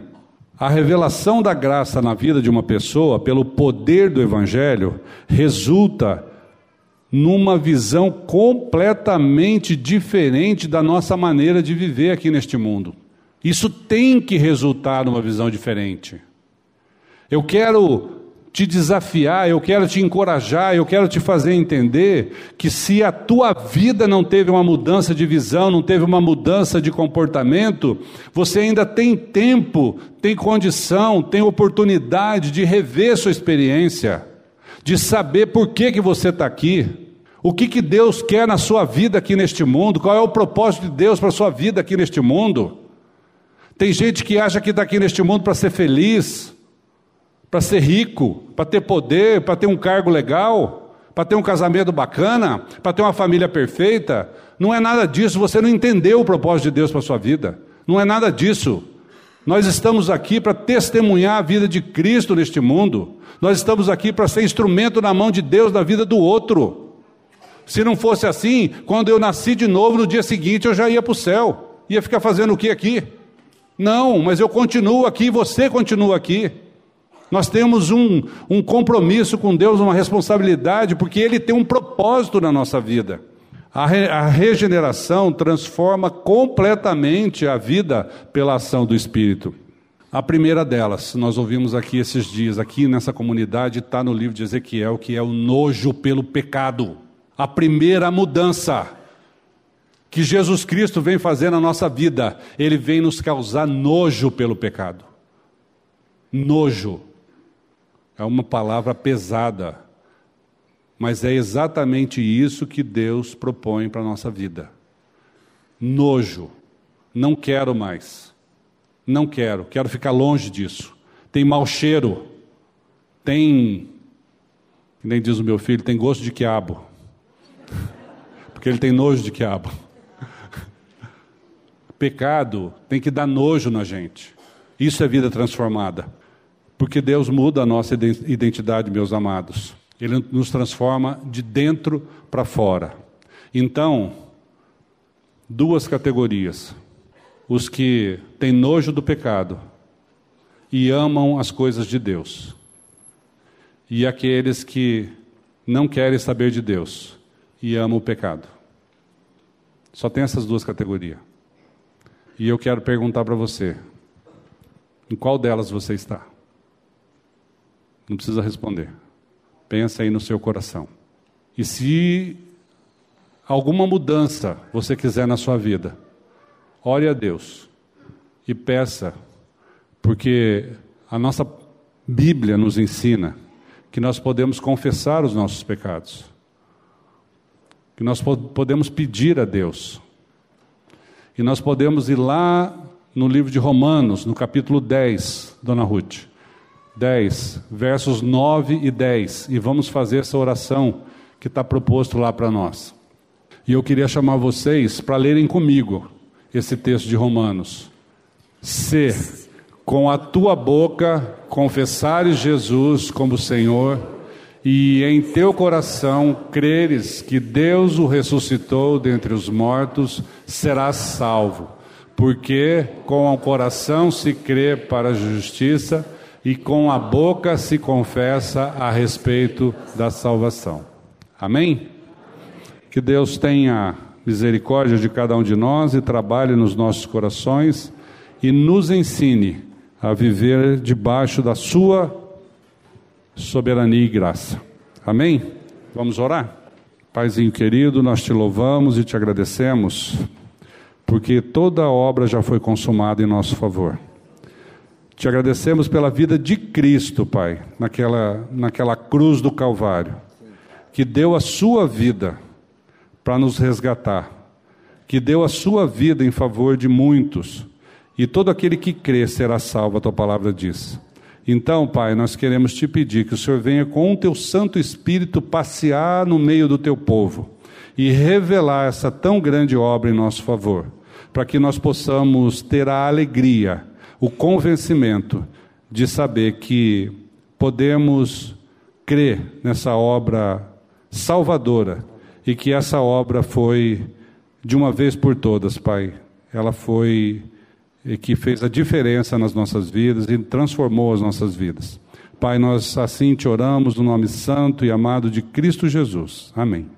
a 0.58 0.68
revelação 0.68 1.40
da 1.40 1.54
graça 1.54 2.02
na 2.02 2.14
vida 2.14 2.42
de 2.42 2.50
uma 2.50 2.62
pessoa, 2.62 3.18
pelo 3.18 3.44
poder 3.44 4.10
do 4.10 4.20
Evangelho, 4.20 5.00
resulta 5.26 6.24
numa 7.10 7.56
visão 7.56 8.10
completamente 8.10 9.74
diferente 9.74 10.68
da 10.68 10.82
nossa 10.82 11.16
maneira 11.16 11.62
de 11.62 11.74
viver 11.74 12.10
aqui 12.10 12.30
neste 12.30 12.56
mundo. 12.56 12.94
Isso 13.42 13.70
tem 13.70 14.20
que 14.20 14.36
resultar 14.36 15.04
numa 15.04 15.22
visão 15.22 15.50
diferente. 15.50 16.20
Eu 17.30 17.42
quero 17.42 18.18
te 18.52 18.66
desafiar, 18.66 19.48
eu 19.48 19.60
quero 19.60 19.86
te 19.86 20.00
encorajar, 20.00 20.74
eu 20.74 20.84
quero 20.84 21.06
te 21.06 21.20
fazer 21.20 21.52
entender 21.52 22.32
que 22.56 22.70
se 22.70 23.02
a 23.02 23.12
tua 23.12 23.52
vida 23.52 24.08
não 24.08 24.24
teve 24.24 24.50
uma 24.50 24.64
mudança 24.64 25.14
de 25.14 25.24
visão, 25.26 25.70
não 25.70 25.82
teve 25.82 26.04
uma 26.04 26.20
mudança 26.20 26.80
de 26.80 26.90
comportamento, 26.90 27.98
você 28.32 28.60
ainda 28.60 28.84
tem 28.84 29.16
tempo, 29.16 29.98
tem 30.20 30.34
condição, 30.34 31.22
tem 31.22 31.40
oportunidade 31.40 32.50
de 32.50 32.64
rever 32.64 33.16
sua 33.16 33.30
experiência, 33.30 34.26
de 34.82 34.98
saber 34.98 35.46
por 35.46 35.68
que, 35.68 35.92
que 35.92 36.00
você 36.00 36.28
está 36.28 36.46
aqui. 36.46 37.08
O 37.42 37.52
que, 37.52 37.68
que 37.68 37.80
Deus 37.80 38.20
quer 38.22 38.46
na 38.46 38.58
sua 38.58 38.84
vida 38.84 39.18
aqui 39.18 39.36
neste 39.36 39.64
mundo? 39.64 40.00
Qual 40.00 40.16
é 40.16 40.20
o 40.20 40.28
propósito 40.28 40.84
de 40.84 40.90
Deus 40.90 41.20
para 41.20 41.28
a 41.28 41.32
sua 41.32 41.50
vida 41.50 41.80
aqui 41.80 41.96
neste 41.96 42.20
mundo? 42.20 42.78
Tem 43.76 43.92
gente 43.92 44.24
que 44.24 44.38
acha 44.38 44.60
que 44.60 44.70
está 44.70 44.82
aqui 44.82 44.98
neste 44.98 45.22
mundo 45.22 45.44
para 45.44 45.54
ser 45.54 45.70
feliz, 45.70 46.52
para 47.50 47.60
ser 47.60 47.80
rico, 47.80 48.42
para 48.56 48.64
ter 48.64 48.80
poder, 48.80 49.42
para 49.42 49.54
ter 49.54 49.66
um 49.66 49.76
cargo 49.76 50.10
legal, 50.10 50.96
para 51.14 51.24
ter 51.24 51.36
um 51.36 51.42
casamento 51.42 51.92
bacana, 51.92 52.64
para 52.82 52.92
ter 52.92 53.02
uma 53.02 53.12
família 53.12 53.48
perfeita. 53.48 54.28
Não 54.58 54.74
é 54.74 54.80
nada 54.80 55.06
disso, 55.06 55.38
você 55.38 55.60
não 55.60 55.68
entendeu 55.68 56.20
o 56.20 56.24
propósito 56.24 56.64
de 56.64 56.70
Deus 56.72 56.90
para 56.90 56.98
a 56.98 57.02
sua 57.02 57.18
vida. 57.18 57.58
Não 57.86 58.00
é 58.00 58.04
nada 58.04 58.32
disso. 58.32 58.82
Nós 59.48 59.64
estamos 59.64 60.10
aqui 60.10 60.42
para 60.42 60.52
testemunhar 60.52 61.38
a 61.38 61.40
vida 61.40 61.66
de 61.66 61.80
Cristo 61.80 62.36
neste 62.36 62.60
mundo. 62.60 63.14
Nós 63.40 63.56
estamos 63.56 63.88
aqui 63.88 64.12
para 64.12 64.28
ser 64.28 64.44
instrumento 64.44 65.00
na 65.00 65.14
mão 65.14 65.30
de 65.30 65.40
Deus 65.40 65.72
na 65.72 65.82
vida 65.82 66.04
do 66.04 66.18
outro. 66.18 66.92
Se 67.64 67.82
não 67.82 67.96
fosse 67.96 68.26
assim, 68.26 68.68
quando 68.84 69.08
eu 69.08 69.18
nasci 69.18 69.54
de 69.54 69.66
novo, 69.66 69.96
no 69.96 70.06
dia 70.06 70.22
seguinte 70.22 70.66
eu 70.66 70.74
já 70.74 70.90
ia 70.90 71.00
para 71.00 71.12
o 71.12 71.14
céu. 71.14 71.80
Ia 71.88 72.02
ficar 72.02 72.20
fazendo 72.20 72.52
o 72.52 72.58
que 72.58 72.68
aqui? 72.68 73.02
Não, 73.78 74.18
mas 74.18 74.38
eu 74.38 74.50
continuo 74.50 75.06
aqui, 75.06 75.30
você 75.30 75.70
continua 75.70 76.14
aqui. 76.14 76.50
Nós 77.30 77.48
temos 77.48 77.90
um, 77.90 78.24
um 78.50 78.62
compromisso 78.62 79.38
com 79.38 79.56
Deus, 79.56 79.80
uma 79.80 79.94
responsabilidade, 79.94 80.94
porque 80.94 81.20
Ele 81.20 81.40
tem 81.40 81.54
um 81.54 81.64
propósito 81.64 82.38
na 82.38 82.52
nossa 82.52 82.78
vida. 82.78 83.18
A, 83.72 83.86
re, 83.86 84.08
a 84.08 84.26
regeneração 84.26 85.32
transforma 85.32 86.10
completamente 86.10 87.46
a 87.46 87.56
vida 87.56 88.04
pela 88.32 88.54
ação 88.54 88.86
do 88.86 88.94
Espírito. 88.94 89.54
A 90.10 90.22
primeira 90.22 90.64
delas, 90.64 91.14
nós 91.14 91.36
ouvimos 91.36 91.74
aqui 91.74 91.98
esses 91.98 92.24
dias, 92.26 92.58
aqui 92.58 92.88
nessa 92.88 93.12
comunidade, 93.12 93.80
está 93.80 94.02
no 94.02 94.12
livro 94.12 94.34
de 94.34 94.42
Ezequiel, 94.42 94.96
que 94.96 95.14
é 95.14 95.20
o 95.20 95.28
nojo 95.28 95.92
pelo 95.92 96.24
pecado. 96.24 96.96
A 97.36 97.46
primeira 97.46 98.10
mudança 98.10 98.98
que 100.10 100.22
Jesus 100.22 100.64
Cristo 100.64 101.02
vem 101.02 101.18
fazer 101.18 101.50
na 101.50 101.60
nossa 101.60 101.88
vida, 101.88 102.38
ele 102.58 102.78
vem 102.78 103.02
nos 103.02 103.20
causar 103.20 103.66
nojo 103.66 104.30
pelo 104.30 104.56
pecado. 104.56 105.04
Nojo. 106.32 107.02
É 108.16 108.24
uma 108.24 108.42
palavra 108.42 108.94
pesada, 108.94 109.78
mas 110.98 111.22
é 111.22 111.32
exatamente 111.32 112.20
isso 112.20 112.66
que 112.66 112.82
Deus 112.82 113.34
propõe 113.34 113.88
para 113.88 114.00
a 114.00 114.04
nossa 114.04 114.30
vida. 114.30 114.70
Nojo. 115.80 116.50
Não 117.14 117.36
quero 117.36 117.74
mais. 117.74 118.34
Não 119.06 119.26
quero. 119.26 119.64
Quero 119.64 119.88
ficar 119.88 120.10
longe 120.10 120.50
disso. 120.50 120.96
Tem 121.30 121.44
mau 121.44 121.64
cheiro. 121.64 122.26
Tem. 123.24 123.88
Nem 125.02 125.22
diz 125.22 125.38
o 125.38 125.44
meu 125.44 125.58
filho, 125.58 125.82
tem 125.82 125.96
gosto 125.96 126.22
de 126.22 126.32
quiabo. 126.32 126.84
Porque 128.52 128.68
ele 128.68 128.78
tem 128.78 128.90
nojo 128.90 129.22
de 129.22 129.30
quiabo. 129.30 129.70
Pecado 131.98 132.74
tem 132.88 133.00
que 133.00 133.10
dar 133.10 133.26
nojo 133.26 133.70
na 133.70 133.84
gente. 133.84 134.34
Isso 134.78 135.02
é 135.04 135.08
vida 135.08 135.30
transformada. 135.30 136.12
Porque 136.76 137.00
Deus 137.00 137.28
muda 137.28 137.62
a 137.62 137.66
nossa 137.66 137.94
identidade, 137.94 138.90
meus 138.90 139.12
amados. 139.12 139.74
Ele 140.00 140.24
nos 140.30 140.50
transforma 140.50 141.20
de 141.24 141.42
dentro 141.42 142.06
para 142.30 142.44
fora. 142.44 142.96
Então, 143.52 144.12
duas 145.48 145.88
categorias. 145.88 146.74
os 147.48 147.68
que 147.68 148.20
têm 148.38 148.52
nojo 148.52 148.92
do 148.92 149.02
pecado 149.02 149.58
e 150.70 150.90
amam 150.90 151.38
as 151.38 151.50
coisas 151.50 151.86
de 151.86 151.98
Deus, 151.98 152.54
e 153.88 154.06
aqueles 154.06 154.62
que 154.62 155.08
não 155.66 155.88
querem 155.88 156.18
saber 156.18 156.50
de 156.50 156.60
Deus 156.60 157.18
e 157.62 157.74
amam 157.74 157.96
o 157.96 158.02
pecado. 158.02 158.46
Só 159.94 160.10
tem 160.10 160.22
essas 160.22 160.44
duas 160.44 160.62
categorias. 160.62 161.18
E 162.38 162.46
eu 162.46 162.58
quero 162.58 162.82
perguntar 162.82 163.24
para 163.24 163.34
você: 163.34 163.76
em 165.10 165.16
qual 165.16 165.38
delas 165.38 165.70
você 165.70 165.94
está? 165.94 166.26
Não 168.08 168.16
precisa 168.16 168.42
responder. 168.42 168.90
Pensa 169.68 170.02
aí 170.02 170.10
no 170.10 170.20
seu 170.20 170.38
coração. 170.38 170.88
E 171.56 171.64
se 171.64 172.36
alguma 173.46 173.86
mudança 173.86 174.58
você 174.72 174.94
quiser 174.94 175.26
na 175.26 175.36
sua 175.36 175.56
vida, 175.56 175.98
ore 176.84 177.08
a 177.08 177.12
Deus 177.12 177.68
e 178.46 178.54
peça, 178.54 179.12
porque 180.00 180.70
a 181.10 181.18
nossa 181.18 181.46
Bíblia 182.06 182.56
nos 182.56 182.78
ensina 182.78 183.36
que 183.90 184.00
nós 184.00 184.18
podemos 184.18 184.60
confessar 184.60 185.24
os 185.24 185.34
nossos 185.34 185.62
pecados, 185.62 186.24
que 187.96 188.04
nós 188.04 188.22
podemos 188.22 188.88
pedir 188.88 189.40
a 189.40 189.44
Deus, 189.44 190.00
e 191.36 191.42
nós 191.42 191.60
podemos 191.60 192.08
ir 192.08 192.16
lá 192.16 192.76
no 193.14 193.26
livro 193.26 193.50
de 193.50 193.58
Romanos, 193.58 194.24
no 194.24 194.34
capítulo 194.34 194.80
10, 194.80 195.58
Dona 195.62 195.82
Ruth, 195.82 196.27
10, 196.98 197.60
versos 197.70 198.20
9 198.20 198.80
e 198.82 198.90
10, 198.90 199.46
e 199.50 199.58
vamos 199.60 199.88
fazer 199.88 200.18
essa 200.18 200.36
oração 200.36 201.02
que 201.38 201.46
está 201.46 201.62
proposto 201.62 202.18
lá 202.18 202.32
para 202.32 202.50
nós. 202.50 202.92
E 203.66 203.72
eu 203.72 203.84
queria 203.84 204.08
chamar 204.08 204.36
vocês 204.36 205.00
para 205.00 205.16
lerem 205.16 205.46
comigo 205.46 206.10
esse 206.52 206.76
texto 206.76 207.06
de 207.06 207.14
Romanos. 207.14 207.88
Se 208.60 209.14
com 209.84 210.10
a 210.10 210.18
tua 210.18 210.56
boca 210.56 211.20
confessares 211.48 212.38
Jesus 212.38 213.12
como 213.12 213.38
Senhor 213.38 214.00
e 214.64 215.04
em 215.04 215.22
teu 215.22 215.54
coração 215.54 216.36
creres 216.50 217.22
que 217.22 217.38
Deus 217.38 218.00
o 218.00 218.06
ressuscitou 218.06 218.98
dentre 218.98 219.32
os 219.32 219.48
mortos, 219.48 220.20
serás 220.46 220.96
salvo. 220.96 221.68
Porque 222.16 222.84
com 223.06 223.32
o 223.32 223.38
coração 223.38 224.10
se 224.10 224.34
crê 224.34 224.76
para 224.76 225.10
a 225.10 225.14
justiça 225.14 226.17
e 226.48 226.56
com 226.56 226.90
a 226.90 226.98
boca 226.98 227.58
se 227.58 227.76
confessa 227.76 228.74
a 228.78 228.90
respeito 228.90 229.74
da 229.94 230.10
salvação. 230.10 230.82
Amém? 231.38 231.88
Que 232.90 233.02
Deus 233.02 233.36
tenha 233.36 233.94
misericórdia 234.24 234.96
de 234.96 235.10
cada 235.10 235.36
um 235.36 235.42
de 235.42 235.54
nós 235.54 235.92
e 235.92 236.00
trabalhe 236.00 236.56
nos 236.56 236.74
nossos 236.74 237.04
corações 237.04 237.92
e 238.42 238.50
nos 238.50 238.90
ensine 238.90 239.62
a 240.00 240.14
viver 240.14 240.80
debaixo 240.80 241.42
da 241.42 241.54
Sua 241.54 242.18
soberania 243.34 244.06
e 244.06 244.08
graça. 244.08 244.58
Amém? 245.04 245.42
Vamos 245.94 246.18
orar? 246.18 246.56
Paizinho 247.12 247.52
querido, 247.52 248.02
nós 248.02 248.22
te 248.22 248.32
louvamos 248.32 248.96
e 248.96 249.04
te 249.04 249.14
agradecemos, 249.14 250.16
porque 251.04 251.42
toda 251.42 251.82
a 251.82 251.90
obra 251.90 252.26
já 252.26 252.40
foi 252.40 252.58
consumada 252.58 253.22
em 253.22 253.26
nosso 253.26 253.54
favor. 253.54 253.98
Te 255.18 255.26
agradecemos 255.26 255.88
pela 255.88 256.10
vida 256.10 256.38
de 256.38 256.56
Cristo, 256.56 257.26
Pai, 257.26 257.60
naquela, 257.76 258.48
naquela 258.52 258.94
cruz 258.94 259.40
do 259.40 259.50
Calvário, 259.50 260.14
que 260.92 261.04
deu 261.04 261.34
a 261.34 261.40
sua 261.40 261.88
vida 261.88 262.38
para 263.24 263.36
nos 263.36 263.58
resgatar, 263.58 264.30
que 265.08 265.18
deu 265.18 265.42
a 265.42 265.48
sua 265.48 265.88
vida 265.88 266.24
em 266.24 266.30
favor 266.30 266.76
de 266.76 266.86
muitos, 266.86 267.66
e 268.16 268.28
todo 268.28 268.48
aquele 268.48 268.76
que 268.76 268.92
crê 268.92 269.26
será 269.26 269.58
salvo, 269.58 269.98
a 269.98 270.00
tua 270.00 270.12
palavra 270.12 270.52
diz. 270.52 271.00
Então, 271.44 271.84
Pai, 271.84 272.14
nós 272.14 272.36
queremos 272.36 272.72
te 272.72 272.86
pedir 272.86 273.26
que 273.26 273.34
o 273.34 273.36
Senhor 273.36 273.58
venha 273.58 273.84
com 273.84 274.12
o 274.12 274.16
teu 274.16 274.36
Santo 274.36 274.78
Espírito 274.78 275.42
passear 275.42 276.26
no 276.26 276.38
meio 276.38 276.68
do 276.68 276.78
teu 276.78 276.96
povo 276.96 277.50
e 277.96 278.12
revelar 278.12 278.86
essa 278.86 279.10
tão 279.10 279.40
grande 279.40 279.76
obra 279.76 280.10
em 280.10 280.14
nosso 280.14 280.44
favor, 280.44 280.86
para 281.32 281.44
que 281.44 281.58
nós 281.58 281.76
possamos 281.76 282.62
ter 282.62 282.88
a 282.88 283.08
alegria, 283.08 283.84
o 284.20 284.30
convencimento 284.30 285.46
de 285.90 286.06
saber 286.06 286.58
que 286.58 287.10
podemos 287.58 288.54
crer 289.06 289.40
nessa 289.62 289.94
obra 289.94 290.66
salvadora 291.10 292.04
e 292.46 292.54
que 292.54 292.72
essa 292.72 293.00
obra 293.00 293.42
foi 293.42 294.06
de 294.64 294.76
uma 294.76 294.92
vez 294.92 295.16
por 295.16 295.34
todas, 295.34 295.78
Pai. 295.78 296.12
Ela 296.52 296.72
foi 296.72 297.42
que 298.20 298.36
fez 298.36 298.62
a 298.62 298.68
diferença 298.68 299.38
nas 299.38 299.54
nossas 299.54 299.90
vidas 299.90 300.26
e 300.28 300.38
transformou 300.38 301.12
as 301.12 301.20
nossas 301.20 301.54
vidas. 301.54 302.00
Pai, 302.40 302.58
nós 302.58 302.96
assim 302.96 303.34
te 303.34 303.48
oramos 303.48 303.96
no 303.96 304.04
nome 304.04 304.28
santo 304.28 304.84
e 304.84 304.90
amado 304.90 305.30
de 305.30 305.42
Cristo 305.42 305.88
Jesus. 305.88 306.52
Amém. 306.54 306.97